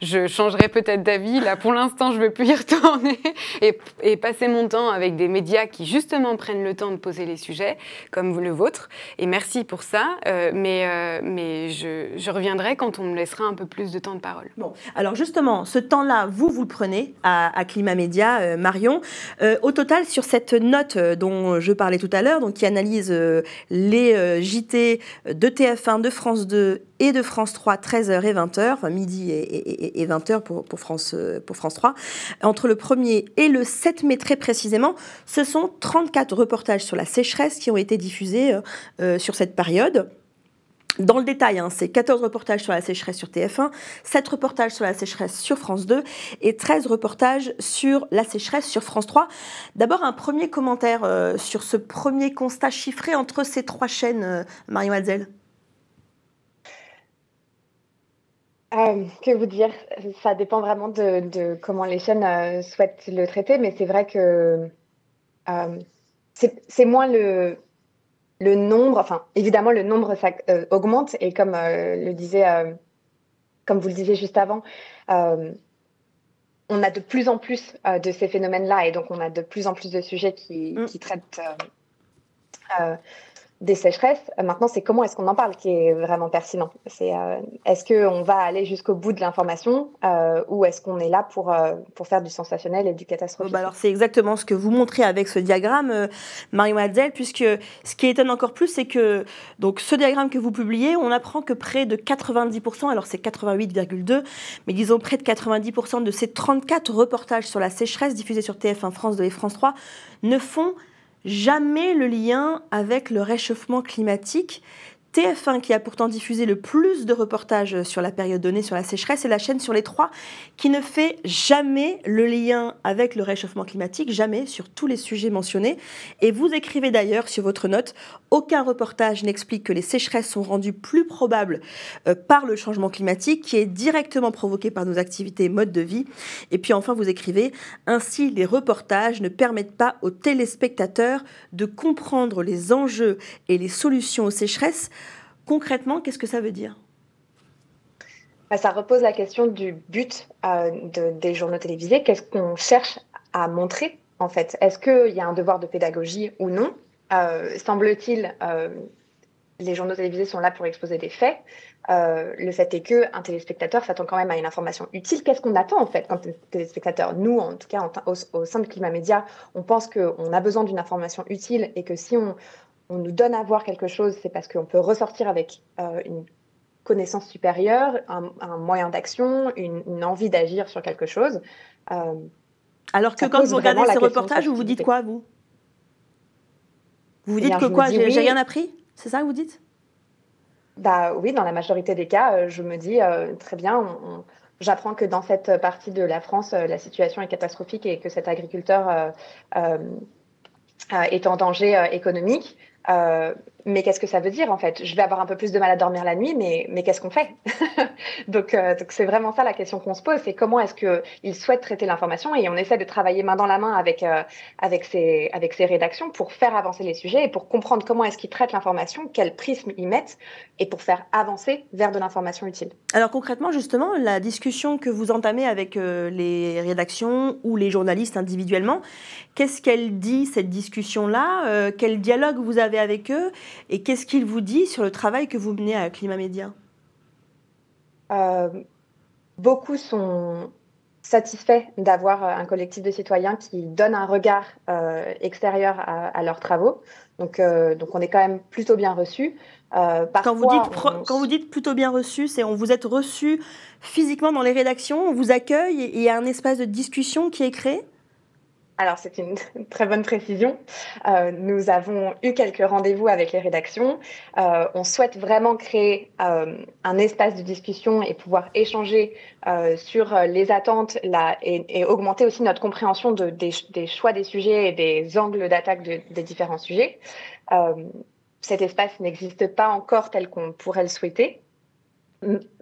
je, 0.00 0.26
changerai 0.26 0.68
peut-être 0.68 1.02
d'avis. 1.02 1.40
Là, 1.40 1.56
pour 1.56 1.72
l'instant, 1.72 2.12
je 2.12 2.18
ne 2.18 2.24
veux 2.24 2.30
plus 2.30 2.46
y 2.46 2.54
retourner 2.60 3.20
et, 3.60 3.78
et, 4.02 4.16
passer 4.16 4.48
mon 4.48 4.68
temps 4.68 4.90
avec 4.90 5.16
des 5.16 5.28
médias 5.28 5.66
qui 5.66 5.86
justement 5.86 6.36
prennent 6.36 6.64
le 6.64 6.74
temps 6.74 6.90
de 6.90 6.96
poser 6.96 7.26
les 7.26 7.36
sujets, 7.36 7.78
comme 8.10 8.38
le 8.40 8.50
vôtre. 8.50 8.88
Et 9.18 9.26
merci 9.26 9.64
pour 9.64 9.82
ça, 9.82 10.16
mais, 10.26 11.20
mais 11.22 11.70
je, 11.70 12.08
je 12.16 12.30
reviendrai 12.30 12.76
quand 12.76 12.98
on 12.98 13.04
me 13.04 13.16
laissera 13.16 13.44
un 13.44 13.54
peu 13.54 13.66
plus 13.66 13.92
de 13.92 13.98
temps 13.98 14.14
de 14.14 14.20
parole. 14.20 14.50
Bon, 14.56 14.72
alors 14.94 15.14
justement, 15.14 15.64
ce 15.64 15.78
temps-là, 15.78 16.26
vous, 16.30 16.48
vous 16.48 16.62
le 16.62 16.68
prenez 16.68 17.14
à, 17.22 17.64
Climat 17.66 17.94
Média, 17.94 18.40
euh, 18.40 18.56
Marion. 18.56 19.00
Euh, 19.42 19.56
au 19.62 19.72
total, 19.72 20.04
sur 20.04 20.24
cette 20.24 20.52
note 20.52 20.96
euh, 20.96 21.16
dont 21.16 21.60
je 21.60 21.72
parlais 21.72 21.98
tout 21.98 22.10
à 22.12 22.22
l'heure, 22.22 22.40
donc 22.40 22.54
qui 22.54 22.66
analyse 22.66 23.12
les 23.70 24.42
JT 24.42 25.00
de 25.26 25.48
TF1, 25.48 26.00
de 26.00 26.10
France 26.10 26.46
2 26.46 26.82
et 26.98 27.12
de 27.12 27.22
France 27.22 27.52
3, 27.52 27.76
13h 27.76 28.24
et 28.24 28.34
20h, 28.34 28.72
enfin 28.72 28.90
midi 28.90 29.30
et, 29.30 30.06
20h 30.06 30.40
pour, 30.40 30.64
pour, 30.64 30.78
France, 30.78 31.14
pour 31.46 31.56
France 31.56 31.74
3. 31.74 31.94
Entre 32.42 32.68
le 32.68 32.74
1er 32.74 33.26
et 33.36 33.48
le 33.48 33.64
7 33.64 34.02
mai 34.02 34.18
très 34.18 34.36
précisément, 34.36 34.94
ce 35.26 35.44
sont 35.44 35.70
34 35.80 36.34
reportages 36.34 36.84
sur 36.84 36.96
la 36.96 37.04
sécheresse 37.04 37.58
qui 37.58 37.70
ont 37.70 37.76
été 37.76 37.96
diffusés 37.96 38.52
sur 39.18 39.34
cette 39.34 39.56
période. 39.56 40.10
Dans 40.98 41.18
le 41.18 41.24
détail, 41.24 41.58
hein, 41.58 41.70
c'est 41.70 41.88
14 41.88 42.22
reportages 42.22 42.62
sur 42.62 42.72
la 42.72 42.80
sécheresse 42.80 43.16
sur 43.16 43.28
TF1, 43.28 43.70
7 44.02 44.28
reportages 44.28 44.72
sur 44.72 44.84
la 44.84 44.92
sécheresse 44.92 45.38
sur 45.38 45.56
France 45.56 45.86
2 45.86 46.02
et 46.40 46.56
13 46.56 46.86
reportages 46.88 47.54
sur 47.58 48.06
la 48.10 48.24
sécheresse 48.24 48.66
sur 48.66 48.82
France 48.82 49.06
3. 49.06 49.28
D'abord, 49.76 50.02
un 50.02 50.12
premier 50.12 50.50
commentaire 50.50 51.04
euh, 51.04 51.36
sur 51.36 51.62
ce 51.62 51.76
premier 51.76 52.34
constat 52.34 52.70
chiffré 52.70 53.14
entre 53.14 53.44
ces 53.44 53.62
trois 53.62 53.86
chaînes, 53.86 54.24
euh, 54.24 54.42
Marie-Mademoiselle. 54.68 55.28
Euh, 58.74 59.04
que 59.24 59.36
vous 59.36 59.46
dire? 59.46 59.70
Ça 60.22 60.34
dépend 60.34 60.60
vraiment 60.60 60.88
de, 60.88 61.54
comment 61.60 61.84
les 61.84 61.98
chaînes 61.98 62.62
souhaitent 62.62 63.08
le 63.08 63.26
traiter, 63.26 63.58
mais 63.58 63.74
c'est 63.76 63.84
vrai 63.84 64.06
que 64.06 64.68
c'est 66.68 66.84
moins 66.84 67.08
le, 67.08 67.58
le 68.40 68.54
nombre, 68.54 68.98
enfin 68.98 69.22
évidemment 69.34 69.70
le 69.70 69.82
nombre 69.82 70.14
ça, 70.14 70.32
euh, 70.48 70.64
augmente 70.70 71.16
et 71.20 71.32
comme 71.32 71.54
euh, 71.54 71.96
le 71.96 72.14
disait, 72.14 72.48
euh, 72.48 72.72
comme 73.66 73.78
vous 73.78 73.88
le 73.88 73.94
disiez 73.94 74.16
juste 74.16 74.38
avant, 74.38 74.62
on 76.72 76.84
a 76.84 76.90
de 76.90 77.00
plus 77.00 77.28
en 77.28 77.36
plus 77.36 77.76
de 77.84 78.12
ces 78.12 78.28
phénomènes-là 78.28 78.86
et 78.86 78.92
donc 78.92 79.06
on 79.10 79.20
a 79.20 79.28
de 79.28 79.42
plus 79.42 79.66
en 79.66 79.74
plus 79.74 79.90
de 79.90 80.00
sujets 80.00 80.34
qui, 80.34 80.74
mm. 80.74 80.86
qui 80.86 80.98
traitent 81.00 81.40
des 83.60 83.74
sécheresses. 83.74 84.30
Euh, 84.38 84.42
maintenant, 84.42 84.68
c'est 84.68 84.80
comment 84.80 85.04
est-ce 85.04 85.14
qu'on 85.16 85.28
en 85.28 85.34
parle 85.34 85.54
qui 85.54 85.68
est 85.70 85.92
vraiment 85.92 86.30
pertinent. 86.30 86.70
C'est 86.86 87.14
euh, 87.14 87.38
est-ce 87.66 87.84
qu'on 87.84 88.22
va 88.22 88.36
aller 88.36 88.64
jusqu'au 88.64 88.94
bout 88.94 89.12
de 89.12 89.20
l'information 89.20 89.90
euh, 90.02 90.42
ou 90.48 90.64
est-ce 90.64 90.80
qu'on 90.80 90.98
est 90.98 91.10
là 91.10 91.28
pour, 91.30 91.54
pour 91.94 92.06
faire 92.06 92.22
du 92.22 92.30
sensationnel 92.30 92.86
et 92.86 92.94
du 92.94 93.04
catastrophique? 93.04 93.52
Bah 93.52 93.58
Alors, 93.58 93.74
c'est 93.74 93.90
exactement 93.90 94.36
ce 94.36 94.46
que 94.46 94.54
vous 94.54 94.70
montrez 94.70 95.02
avec 95.02 95.28
ce 95.28 95.38
diagramme, 95.38 96.08
Marie-Mademoiselle, 96.52 97.12
puisque 97.12 97.44
ce 97.84 97.94
qui 97.96 98.06
étonne 98.06 98.30
encore 98.30 98.54
plus, 98.54 98.68
c'est 98.68 98.86
que 98.86 99.24
donc, 99.58 99.80
ce 99.80 99.94
diagramme 99.94 100.30
que 100.30 100.38
vous 100.38 100.52
publiez, 100.52 100.96
on 100.96 101.10
apprend 101.10 101.42
que 101.42 101.52
près 101.52 101.84
de 101.84 101.96
90%, 101.96 102.90
alors 102.90 103.06
c'est 103.06 103.22
88,2, 103.22 104.24
mais 104.66 104.72
disons 104.72 104.98
près 104.98 105.18
de 105.18 105.22
90% 105.22 106.02
de 106.02 106.10
ces 106.10 106.32
34 106.32 106.94
reportages 106.94 107.46
sur 107.46 107.60
la 107.60 107.68
sécheresse 107.68 108.14
diffusés 108.14 108.42
sur 108.42 108.54
TF1 108.54 108.90
France 108.90 109.16
2 109.16 109.24
et 109.24 109.30
France 109.30 109.54
3 109.54 109.74
ne 110.22 110.38
font 110.38 110.74
jamais 111.24 111.94
le 111.94 112.06
lien 112.06 112.62
avec 112.70 113.10
le 113.10 113.22
réchauffement 113.22 113.82
climatique 113.82 114.62
TF1, 115.12 115.60
qui 115.60 115.72
a 115.72 115.80
pourtant 115.80 116.06
diffusé 116.06 116.46
le 116.46 116.54
plus 116.54 117.04
de 117.04 117.12
reportages 117.12 117.82
sur 117.82 118.00
la 118.00 118.12
période 118.12 118.40
donnée 118.40 118.62
sur 118.62 118.76
la 118.76 118.84
sécheresse, 118.84 119.24
est 119.24 119.28
la 119.28 119.38
chaîne 119.38 119.58
sur 119.58 119.72
les 119.72 119.82
trois 119.82 120.12
qui 120.56 120.70
ne 120.70 120.80
fait 120.80 121.18
jamais 121.24 122.00
le 122.04 122.26
lien 122.26 122.76
avec 122.84 123.16
le 123.16 123.24
réchauffement 123.24 123.64
climatique, 123.64 124.12
jamais 124.12 124.46
sur 124.46 124.68
tous 124.68 124.86
les 124.86 124.96
sujets 124.96 125.30
mentionnés. 125.30 125.78
Et 126.20 126.30
vous 126.30 126.54
écrivez 126.54 126.92
d'ailleurs 126.92 127.28
sur 127.28 127.42
votre 127.42 127.66
note, 127.66 127.94
aucun 128.30 128.62
reportage 128.62 129.24
n'explique 129.24 129.64
que 129.64 129.72
les 129.72 129.82
sécheresses 129.82 130.28
sont 130.28 130.42
rendues 130.42 130.72
plus 130.72 131.06
probables 131.06 131.60
euh, 132.06 132.14
par 132.14 132.46
le 132.46 132.54
changement 132.54 132.88
climatique 132.88 133.42
qui 133.42 133.56
est 133.56 133.66
directement 133.66 134.30
provoqué 134.30 134.70
par 134.70 134.86
nos 134.86 134.96
activités 134.96 135.44
et 135.44 135.48
modes 135.48 135.72
de 135.72 135.80
vie. 135.80 136.04
Et 136.52 136.58
puis 136.58 136.72
enfin, 136.72 136.94
vous 136.94 137.08
écrivez, 137.08 137.52
ainsi 137.88 138.30
les 138.30 138.44
reportages 138.44 139.20
ne 139.20 139.28
permettent 139.28 139.76
pas 139.76 139.96
aux 140.02 140.10
téléspectateurs 140.10 141.24
de 141.52 141.64
comprendre 141.64 142.44
les 142.44 142.72
enjeux 142.72 143.18
et 143.48 143.58
les 143.58 143.68
solutions 143.68 144.26
aux 144.26 144.30
sécheresses 144.30 144.90
Concrètement, 145.50 146.00
qu'est-ce 146.00 146.16
que 146.16 146.28
ça 146.28 146.40
veut 146.40 146.52
dire? 146.52 146.78
Bah, 148.50 148.56
Ça 148.56 148.70
repose 148.70 149.02
la 149.02 149.12
question 149.12 149.48
du 149.48 149.72
but 149.88 150.28
euh, 150.46 150.70
des 151.20 151.34
journaux 151.34 151.58
télévisés. 151.58 152.04
Qu'est-ce 152.04 152.22
qu'on 152.22 152.54
cherche 152.54 153.00
à 153.32 153.48
montrer 153.48 153.98
en 154.20 154.28
fait? 154.28 154.56
Est-ce 154.60 154.78
qu'il 154.78 155.12
y 155.12 155.18
a 155.18 155.26
un 155.26 155.32
devoir 155.32 155.58
de 155.58 155.66
pédagogie 155.66 156.30
ou 156.38 156.50
non? 156.50 156.72
Euh, 157.12 157.58
Semble-t-il, 157.58 158.32
euh, 158.44 158.68
les 159.58 159.74
journaux 159.74 159.96
télévisés 159.96 160.24
sont 160.24 160.38
là 160.38 160.52
pour 160.52 160.66
exposer 160.66 160.98
des 160.98 161.08
faits. 161.08 161.38
le 161.88 162.52
fait 162.52 162.72
est 162.72 162.82
que 162.82 163.12
un 163.12 163.22
téléspectateur 163.22 163.84
s'attend 163.84 164.06
quand 164.06 164.18
même 164.18 164.30
à 164.30 164.38
une 164.38 164.46
information 164.46 164.86
utile. 164.92 165.24
Qu'est-ce 165.24 165.40
qu'on 165.40 165.56
attend 165.56 165.82
en 165.82 165.86
fait 165.86 166.06
quand 166.08 166.28
téléspectateur? 166.52 167.16
Nous, 167.16 167.40
en 167.40 167.56
tout 167.56 167.66
cas, 167.66 167.90
au, 168.06 168.14
au, 168.34 168.44
sein 168.44 168.60
de 168.60 168.68
Climat 168.68 168.90
Média, 168.90 169.26
on 169.56 169.64
pense 169.64 169.88
qu'on 169.88 170.32
a 170.32 170.38
besoin 170.38 170.62
d'une 170.62 170.78
information 170.78 171.24
utile 171.28 171.72
et 171.74 171.82
que 171.82 171.96
si 171.96 172.16
on, 172.16 172.36
on 172.90 172.98
nous 172.98 173.12
donne 173.12 173.34
à 173.34 173.42
voir 173.42 173.64
quelque 173.64 173.86
chose, 173.86 174.18
c'est 174.20 174.28
parce 174.28 174.48
qu'on 174.48 174.66
peut 174.66 174.80
ressortir 174.80 175.28
avec 175.28 175.62
euh, 175.78 176.02
une 176.04 176.26
connaissance 176.82 177.28
supérieure, 177.28 178.00
un, 178.08 178.56
moyen 178.58 178.90
d'action, 178.90 179.52
une, 179.56 180.04
envie 180.04 180.28
d'agir 180.28 180.68
sur 180.68 180.82
quelque 180.82 181.06
chose. 181.06 181.40
Euh, 181.92 182.14
Alors 182.92 183.14
que 183.14 183.26
quand 183.26 183.44
vous 183.44 183.56
regardez 183.56 183.84
ces 183.92 183.98
reportages, 183.98 184.48
vous 184.48 184.56
vous 184.56 184.64
dites 184.64 184.82
quoi, 184.82 185.02
vous? 185.02 185.24
Vous 187.26 187.34
vous 187.34 187.40
dites 187.40 187.56
que 187.58 187.66
quoi 187.66 187.90
J'ai 187.90 188.02
rien 188.02 188.36
appris? 188.36 188.74
C'est 188.96 189.08
ça 189.08 189.20
que 189.20 189.24
vous 189.24 189.32
dites? 189.32 189.62
Bah, 190.76 191.14
Oui, 191.14 191.32
dans 191.32 191.44
la 191.44 191.52
majorité 191.52 191.94
des 191.94 192.08
cas, 192.08 192.34
euh, 192.34 192.48
je 192.48 192.62
me 192.62 192.76
dis 192.76 192.98
très 193.38 193.56
bien, 193.56 193.86
j'apprends 194.58 194.94
que 194.94 195.04
dans 195.04 195.22
cette 195.22 195.60
partie 195.60 195.92
de 195.92 196.02
la 196.02 196.20
France, 196.20 196.52
la 196.52 196.78
situation 196.78 197.22
est 197.22 197.28
catastrophique 197.28 197.86
et 197.86 198.00
que 198.00 198.08
cet 198.08 198.26
agriculteur 198.26 199.12
est 199.52 201.26
en 201.28 201.36
danger 201.36 201.86
économique. 201.92 202.56
Euh, 202.88 203.34
mais 203.64 203.82
qu'est-ce 203.82 204.00
que 204.00 204.06
ça 204.06 204.20
veut 204.20 204.30
dire 204.30 204.50
en 204.50 204.58
fait? 204.58 204.84
Je 204.84 204.96
vais 204.96 205.02
avoir 205.02 205.20
un 205.20 205.26
peu 205.26 205.36
plus 205.36 205.52
de 205.52 205.58
mal 205.58 205.70
à 205.70 205.76
dormir 205.76 206.04
la 206.04 206.14
nuit, 206.14 206.34
mais, 206.36 206.66
mais 206.68 206.82
qu'est-ce 206.82 207.00
qu'on 207.00 207.10
fait? 207.10 207.28
Donc 208.28 208.54
euh, 208.54 208.74
donc 208.74 208.92
c'est 208.92 209.04
vraiment 209.04 209.32
ça 209.32 209.44
la 209.44 209.52
question 209.52 209.78
qu'on 209.78 209.94
se 209.94 210.02
pose, 210.02 210.20
c'est 210.24 210.34
comment 210.34 210.60
est-ce 210.60 210.74
qu'ils 210.74 211.34
souhaitent 211.34 211.60
traiter 211.60 211.86
l'information 211.86 212.34
et 212.34 212.48
on 212.48 212.56
essaie 212.56 212.78
de 212.78 212.84
travailler 212.84 213.22
main 213.22 213.36
dans 213.36 213.46
la 213.46 213.58
main 213.58 213.72
avec 213.72 214.02
euh, 214.02 214.22
avec 214.58 214.84
ces 214.84 215.30
avec 215.32 215.54
ces 215.54 215.66
rédactions 215.66 216.10
pour 216.10 216.32
faire 216.32 216.54
avancer 216.56 216.82
les 216.82 216.94
sujets 216.94 217.24
et 217.24 217.28
pour 217.28 217.48
comprendre 217.48 217.84
comment 217.86 218.04
est-ce 218.04 218.18
qu'ils 218.18 218.30
traitent 218.30 218.52
l'information, 218.52 219.08
quel 219.12 219.34
prisme 219.34 219.72
ils 219.76 219.88
mettent 219.88 220.18
et 220.58 220.66
pour 220.66 220.82
faire 220.82 221.04
avancer 221.12 221.64
vers 221.72 221.92
de 221.92 221.98
l'information 221.98 222.46
utile. 222.46 222.70
Alors 222.92 223.10
concrètement 223.10 223.52
justement, 223.52 223.96
la 223.96 224.20
discussion 224.20 224.78
que 224.78 224.90
vous 224.90 225.10
entamez 225.10 225.46
avec 225.46 225.74
les 225.74 226.60
rédactions 226.60 227.38
ou 227.44 227.56
les 227.56 227.70
journalistes 227.70 228.16
individuellement, 228.16 228.80
qu'est-ce 229.34 229.62
qu'elle 229.62 229.98
dit 229.98 230.26
cette 230.26 230.48
discussion 230.48 231.06
là 231.06 231.70
Quel 231.78 232.00
dialogue 232.00 232.36
vous 232.36 232.58
avez 232.58 232.78
avec 232.78 233.10
eux? 233.10 233.32
Et 233.68 233.82
qu'est-ce 233.82 234.06
qu'il 234.06 234.24
vous 234.24 234.40
dit 234.40 234.66
sur 234.66 234.82
le 234.82 234.90
travail 234.90 235.28
que 235.28 235.38
vous 235.38 235.52
menez 235.52 235.76
à 235.76 235.90
Climat 235.90 236.16
Média? 236.16 236.52
Euh, 238.12 238.48
Beaucoup 239.40 239.78
sont 239.78 240.50
satisfaits 241.00 241.62
d'avoir 241.78 242.22
un 242.24 242.44
collectif 242.44 242.82
de 242.82 242.90
citoyens 242.90 243.36
qui 243.36 243.62
donne 243.62 243.94
un 243.94 244.04
regard 244.04 244.44
euh, 244.68 245.14
extérieur 245.22 245.76
à, 245.78 246.22
leurs 246.22 246.40
travaux. 246.40 246.82
Donc, 247.18 247.40
euh, 247.40 247.74
donc 247.74 247.94
on 247.94 248.02
est 248.02 248.08
quand 248.08 248.18
même 248.18 248.40
plutôt 248.50 248.76
bien 248.76 248.92
reçus. 248.92 249.34
quand, 249.72 250.34
vous 250.34 250.46
dites 250.46 251.06
quand 251.06 251.18
vous 251.18 251.26
dites 251.26 251.50
plutôt 251.50 251.72
bien 251.72 251.88
reçus, 251.88 252.28
c'est 252.28 252.44
on 252.44 252.54
vous 252.54 252.70
êtes 252.70 252.84
reçus 252.84 253.40
physiquement 253.80 254.30
dans 254.30 254.42
les 254.42 254.52
rédactions, 254.52 255.08
on 255.08 255.14
vous 255.14 255.30
accueille 255.30 255.80
et 255.84 255.96
il 255.96 256.02
y 256.02 256.10
a 256.10 256.18
un 256.18 256.26
espace 256.26 256.58
de 256.58 256.66
discussion 256.66 257.30
qui 257.30 257.44
est 257.44 257.50
créé? 257.50 257.82
Alors, 258.80 258.96
c'est 258.96 259.18
une 259.18 259.34
très 259.70 259.84
bonne 259.84 260.02
précision. 260.02 260.58
Euh, 261.06 261.32
nous 261.32 261.68
avons 261.68 262.14
eu 262.22 262.32
quelques 262.32 262.66
rendez-vous 262.66 263.08
avec 263.08 263.30
les 263.32 263.38
rédactions. 263.38 264.00
Euh, 264.38 264.68
on 264.74 264.84
souhaite 264.84 265.18
vraiment 265.18 265.54
créer 265.54 266.10
euh, 266.22 266.56
un 266.82 266.96
espace 266.96 267.34
de 267.34 267.42
discussion 267.42 268.00
et 268.00 268.14
pouvoir 268.14 268.48
échanger 268.54 269.14
sur 269.76 270.14
les 270.26 270.50
attentes 270.50 270.98
là, 271.02 271.38
et, 271.42 271.84
augmenter 271.86 272.26
aussi 272.26 272.42
notre 272.42 272.60
compréhension 272.60 273.12
de, 273.12 273.30
des, 273.30 273.86
choix 273.86 274.12
des 274.12 274.24
sujets 274.24 274.68
et 274.68 274.72
des 274.72 275.16
angles 275.16 275.48
d'attaque 275.48 275.82
des 275.82 276.22
différents 276.22 276.58
sujets. 276.58 276.98
cet 278.42 278.60
espace 278.60 279.00
n'existe 279.00 279.54
pas 279.54 279.68
encore 279.68 280.10
tel 280.10 280.28
qu'on 280.28 280.52
pourrait 280.52 280.82
le 280.82 280.88
souhaiter. 280.88 281.40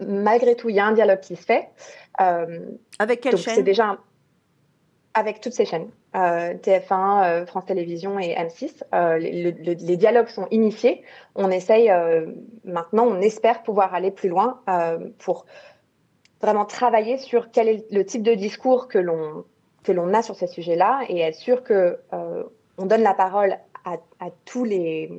malgré 0.01 0.55
tout, 0.55 0.69
il 0.69 0.77
y 0.77 0.81
a 0.81 0.87
un 0.87 0.93
dialogue 0.93 1.21
qui 1.21 1.35
se 1.35 1.45
fait. 1.45 1.69
avec 2.17 3.21
quelle 3.23 3.37
chaîne 3.37 3.57
C'est 3.57 3.65
déjà 3.65 3.99
avec 5.15 5.41
toutes 5.41 5.55
ces 5.55 5.65
chaînes. 5.65 5.91
Euh, 6.19 6.55
TF1, 6.55 7.25
euh, 7.25 7.47
France 7.47 7.67
Télévisions 7.67 8.19
et 8.19 8.35
M6. 8.35 8.83
Euh, 8.95 9.19
les 9.19 9.97
dialogues 9.97 10.29
sont 10.29 10.47
initiés. 10.51 11.03
On 11.35 11.51
essaye 11.51 11.91
maintenant, 12.65 13.07
on 13.07 13.21
espère 13.21 13.63
pouvoir 13.63 13.95
aller 13.95 14.11
plus 14.11 14.29
loin 14.29 14.61
pour 15.19 15.47
vraiment 16.41 16.65
travailler 16.65 17.19
sur 17.19 17.51
quel 17.51 17.69
est 17.69 17.93
le 17.93 18.05
type 18.05 18.23
de 18.23 18.35
discours 18.35 18.89
que 18.89 18.99
l'on 18.99 19.45
que 19.85 19.93
l'on 19.93 20.13
a 20.13 20.23
sur 20.23 20.35
ces 20.35 20.47
sujets-là 20.47 21.03
et 21.09 21.21
être 21.21 21.37
sûr 21.37 21.63
que 21.63 21.99
on 22.79 22.87
donne 22.87 23.03
la 23.03 23.15
parole 23.15 23.57
à, 23.85 24.31
tous 24.45 24.65
les 24.65 25.11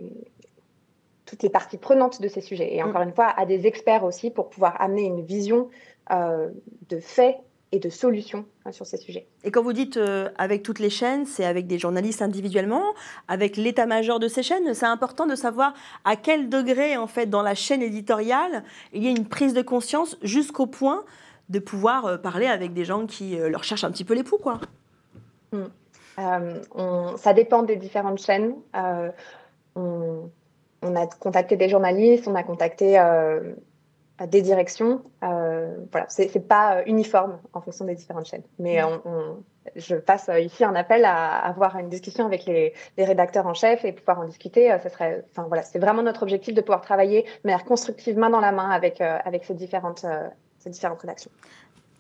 toutes 1.26 1.44
les 1.44 1.50
parties 1.50 1.78
prenantes 1.78 2.22
de 2.22 2.28
ces 2.28 2.42
sujets 2.42 2.76
et 2.76 2.84
encore 2.84 3.02
mm. 3.02 3.10
une 3.10 3.14
fois 3.14 3.34
à 3.38 3.46
des 3.46 3.68
experts 3.68 4.04
aussi 4.04 4.32
pour 4.32 4.50
pouvoir 4.50 4.82
amener 4.82 5.04
une 5.04 5.22
vision 5.22 5.70
de 6.10 7.00
fait 7.00 7.38
et 7.72 7.80
de 7.80 7.90
solutions 7.90 8.46
hein, 8.66 8.72
sur 8.72 8.86
ces 8.86 8.98
sujets. 8.98 9.28
Et 9.44 9.52
quand 9.52 9.62
vous 9.62 9.74
dites 9.74 9.98
euh, 9.98 10.30
avec 10.38 10.64
toutes 10.64 10.80
les 10.80 10.90
chaînes, 10.90 11.26
c'est 11.26 11.46
avec 11.46 11.68
des 11.68 11.78
journalistes 11.78 12.22
individuellement, 12.22 12.84
avec 13.28 13.58
l'état-major 13.58 14.20
de 14.20 14.28
ces 14.28 14.44
chaînes, 14.44 14.74
c'est 14.74 14.86
important 14.86 15.28
de 15.28 15.36
savoir 15.36 15.74
à 16.06 16.16
quel 16.16 16.50
degré, 16.50 16.98
en 16.98 17.08
fait, 17.08 17.28
dans 17.28 17.44
la 17.44 17.56
chaîne 17.56 17.82
éditoriale, 17.82 18.64
il 18.94 19.04
y 19.04 19.08
a 19.08 19.12
une 19.12 19.28
prise 19.28 19.54
de 19.54 19.62
conscience 19.62 20.18
jusqu'au 20.24 20.66
point 20.66 21.04
de 21.50 21.60
pouvoir 21.60 22.06
euh, 22.06 22.18
parler 22.18 22.48
avec 22.48 22.74
des 22.74 22.86
gens 22.86 23.06
qui 23.06 23.40
euh, 23.40 23.50
leur 23.50 23.64
cherchent 23.64 23.84
un 23.84 23.92
petit 23.92 24.06
peu 24.06 24.16
les 24.16 24.24
poux, 24.24 24.38
quoi. 24.38 24.60
Mmh. 25.52 25.64
ça 27.18 27.34
dépend 27.34 27.64
des 27.64 27.76
différentes 27.76 28.20
chaînes. 28.20 28.54
On, 29.76 30.30
on, 30.84 30.96
a 30.96 31.08
contacté 31.08 31.56
des 31.56 31.70
journalistes, 31.70 32.28
on 32.28 32.36
a 32.36 32.44
contacté 32.44 33.00
des 34.28 34.42
directions. 34.42 35.02
Euh, 35.24 35.76
voilà, 35.92 36.08
c'est 36.10 36.48
pas 36.48 36.78
euh, 36.78 36.84
uniforme 36.86 37.40
en 37.54 37.62
fonction 37.62 37.86
des 37.86 37.96
différentes 37.96 38.26
chaînes. 38.26 38.44
Mais 38.58 38.82
mm. 38.82 39.44
je 39.76 39.96
passe 39.96 40.30
euh, 40.30 40.40
ici 40.40 40.64
un 40.64 40.76
appel 40.76 41.06
à, 41.06 41.38
avoir 41.38 41.78
une 41.78 41.90
discussion 41.90 42.26
avec 42.26 42.46
les, 42.46 42.74
rédacteurs 42.98 43.48
en 43.48 43.54
chef 43.54 43.86
et 43.86 43.94
pouvoir 43.94 44.20
en 44.20 44.26
discuter. 44.26 44.70
Ça 44.82 44.90
serait, 44.90 45.24
enfin 45.32 45.48
voilà, 45.48 45.64
c'est 45.64 45.80
vraiment 45.80 46.04
notre 46.04 46.24
objectif 46.24 46.54
de 46.54 46.62
pouvoir 46.62 46.82
travailler 46.82 47.24
de 47.24 47.50
manière 47.50 47.66
constructive, 47.66 48.18
main 48.18 48.30
dans 48.30 48.42
la 48.42 48.52
main 48.52 48.70
avec 48.70 49.02
avec 49.02 49.46
ces 49.46 49.54
différentes 49.54 50.06
ces 50.60 50.70
différentes 50.70 51.02
rédactions. 51.02 51.32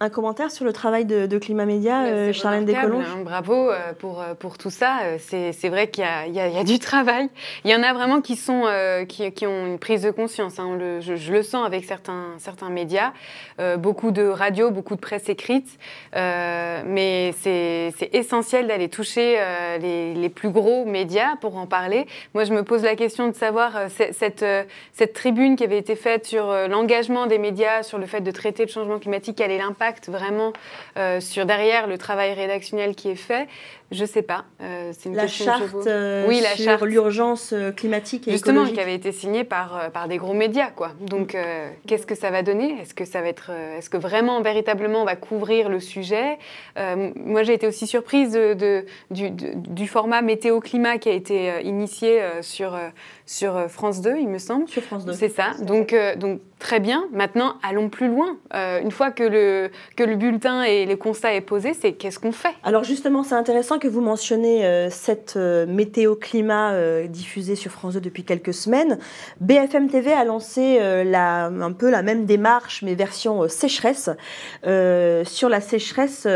Un 0.01 0.09
commentaire 0.09 0.49
sur 0.49 0.63
le 0.63 0.71
travail 0.71 1.03
de, 1.03 1.37
Climat 1.37 1.65
Média, 1.65 2.03
euh, 2.03 2.31
Charlène 2.31 2.63
Descolonges 2.63 3.03
hein. 3.05 3.23
Bravo 3.25 3.69
euh, 3.69 3.91
pour, 3.99 4.21
euh, 4.21 4.33
pour 4.33 4.57
tout 4.57 4.69
ça. 4.69 4.99
C'est 5.19 5.67
vrai 5.67 5.89
qu'il 5.89 6.05
y, 6.05 6.35
y, 6.35 6.39
a 6.39 6.63
du 6.63 6.79
travail. 6.79 7.27
Il 7.65 7.71
y 7.71 7.75
en 7.75 7.83
a 7.83 7.91
vraiment 7.91 8.21
qui, 8.21 8.37
sont, 8.37 8.63
qui, 9.09 9.29
qui 9.33 9.45
ont 9.45 9.67
une 9.67 9.77
prise 9.77 10.03
de 10.03 10.11
conscience. 10.11 10.57
Hein. 10.57 10.77
Le, 10.79 11.01
je, 11.01 11.33
le 11.33 11.43
sens 11.43 11.65
avec 11.65 11.83
certains, 11.83 12.27
certains 12.37 12.69
médias. 12.69 13.11
beaucoup 13.77 14.11
de 14.11 14.25
radio, 14.25 14.71
beaucoup 14.71 14.95
de 14.95 15.01
presse 15.01 15.27
écrite. 15.27 15.67
mais 16.13 17.33
c'est 17.41 18.09
essentiel 18.13 18.67
d'aller 18.67 18.87
toucher 18.87 19.37
les, 19.81 20.13
les, 20.13 20.29
plus 20.29 20.49
gros 20.49 20.85
médias 20.85 21.35
pour 21.41 21.57
en 21.57 21.67
parler. 21.67 22.07
Moi, 22.33 22.45
je 22.45 22.53
me 22.53 22.63
pose 22.63 22.83
la 22.83 22.95
question 22.95 23.27
de 23.27 23.35
savoir 23.35 23.73
cette, 23.89 24.45
cette 24.93 25.13
tribune 25.13 25.57
qui 25.57 25.65
avait 25.65 25.77
été 25.77 25.97
faite 25.97 26.25
sur 26.25 26.53
l'engagement 26.69 27.27
des 27.27 27.37
médias, 27.37 27.83
sur 27.83 27.97
le 27.97 28.05
fait 28.05 28.21
de 28.21 28.31
traiter 28.31 28.63
le 28.63 28.71
changement 28.71 28.99
climatique, 28.99 29.35
quel 29.37 29.51
est 29.51 29.57
l'impact 29.57 29.88
vraiment 30.07 30.53
euh, 30.97 31.19
sur 31.19 31.45
derrière 31.45 31.87
le 31.87 31.97
travail 31.97 32.33
rédactionnel 32.33 32.95
qui 32.95 33.09
est 33.09 33.15
fait 33.15 33.47
je 33.91 34.05
sais 34.05 34.21
pas. 34.21 34.45
Euh, 34.61 34.91
c'est 34.97 35.09
une 35.09 35.15
la 35.15 35.27
charte 35.27 35.87
euh, 35.87 36.25
oui, 36.27 36.41
la 36.41 36.55
sur 36.55 36.85
l'urgence 36.85 37.55
climatique 37.75 38.27
et 38.27 38.31
Justement, 38.31 38.65
qui 38.65 38.79
avait 38.79 38.93
été 38.93 39.11
signée 39.11 39.43
par, 39.43 39.89
par 39.91 40.07
des 40.07 40.17
gros 40.17 40.33
médias, 40.33 40.69
quoi. 40.69 40.91
Donc, 41.01 41.35
qu'est-ce 41.87 42.05
que 42.05 42.15
ça 42.15 42.29
va 42.29 42.43
donner? 42.43 42.79
Est-ce 42.81 42.93
que 42.93 43.05
ça 43.05 43.21
va 43.21 43.27
être, 43.27 43.51
est-ce 43.77 43.89
que 43.89 43.97
vraiment, 43.97 44.41
véritablement, 44.41 45.01
on 45.01 45.05
va 45.05 45.15
couvrir 45.15 45.69
le 45.69 45.79
sujet? 45.79 46.37
Moi, 46.77 47.43
j'ai 47.43 47.53
été 47.53 47.67
aussi 47.67 47.87
surprise 47.87 48.31
de, 48.33 48.85
du, 49.09 49.31
du, 49.31 49.87
format 49.87 50.21
météo-climat 50.21 50.97
qui 50.99 51.09
a 51.09 51.13
été 51.13 51.63
initié 51.63 52.21
sur, 52.41 52.77
sur 53.25 53.69
France 53.69 54.01
2, 54.01 54.17
il 54.19 54.27
me 54.27 54.37
semble. 54.37 54.67
Sur 54.67 54.83
France 54.83 55.05
2. 55.05 55.13
C'est 55.13 55.29
ça. 55.29 55.51
Donc, 55.61 55.95
donc, 56.17 56.41
très 56.59 56.79
bien. 56.79 57.07
Maintenant, 57.11 57.55
allons 57.63 57.89
plus 57.89 58.07
loin. 58.07 58.37
une 58.53 58.91
fois 58.91 59.11
que 59.11 59.23
le, 59.23 59.71
que 59.95 60.03
le 60.03 60.15
bulletin 60.15 60.63
et 60.63 60.85
les 60.85 60.97
constats 60.97 61.33
est 61.33 61.41
posé, 61.41 61.73
c'est 61.73 61.93
qu'est-ce 61.93 62.19
qu'on 62.19 62.31
fait? 62.31 62.53
Alors, 62.63 62.83
justement, 62.83 63.23
c'est 63.23 63.35
intéressant 63.35 63.78
que 63.79 63.87
vous 63.87 64.01
mentionnez 64.01 64.65
euh, 64.65 64.89
cette 64.89 65.35
euh, 65.37 65.65
météo-climat 65.65 66.73
euh, 66.73 67.07
diffusée 67.07 67.55
sur 67.55 67.71
France 67.71 67.95
2 67.95 68.01
depuis 68.01 68.23
quelques 68.23 68.53
semaines. 68.53 68.99
BFM 69.39 69.89
TV 69.89 70.13
a 70.13 70.23
lancé 70.23 70.79
la, 71.05 71.45
un 71.45 71.71
peu 71.71 71.89
la 71.89 72.03
même 72.03 72.25
démarche, 72.25 72.81
mais 72.83 72.95
version 72.95 73.47
sécheresse. 73.47 74.09
sur 74.63 75.49
la 75.49 75.61
sécheresse, 75.61 76.27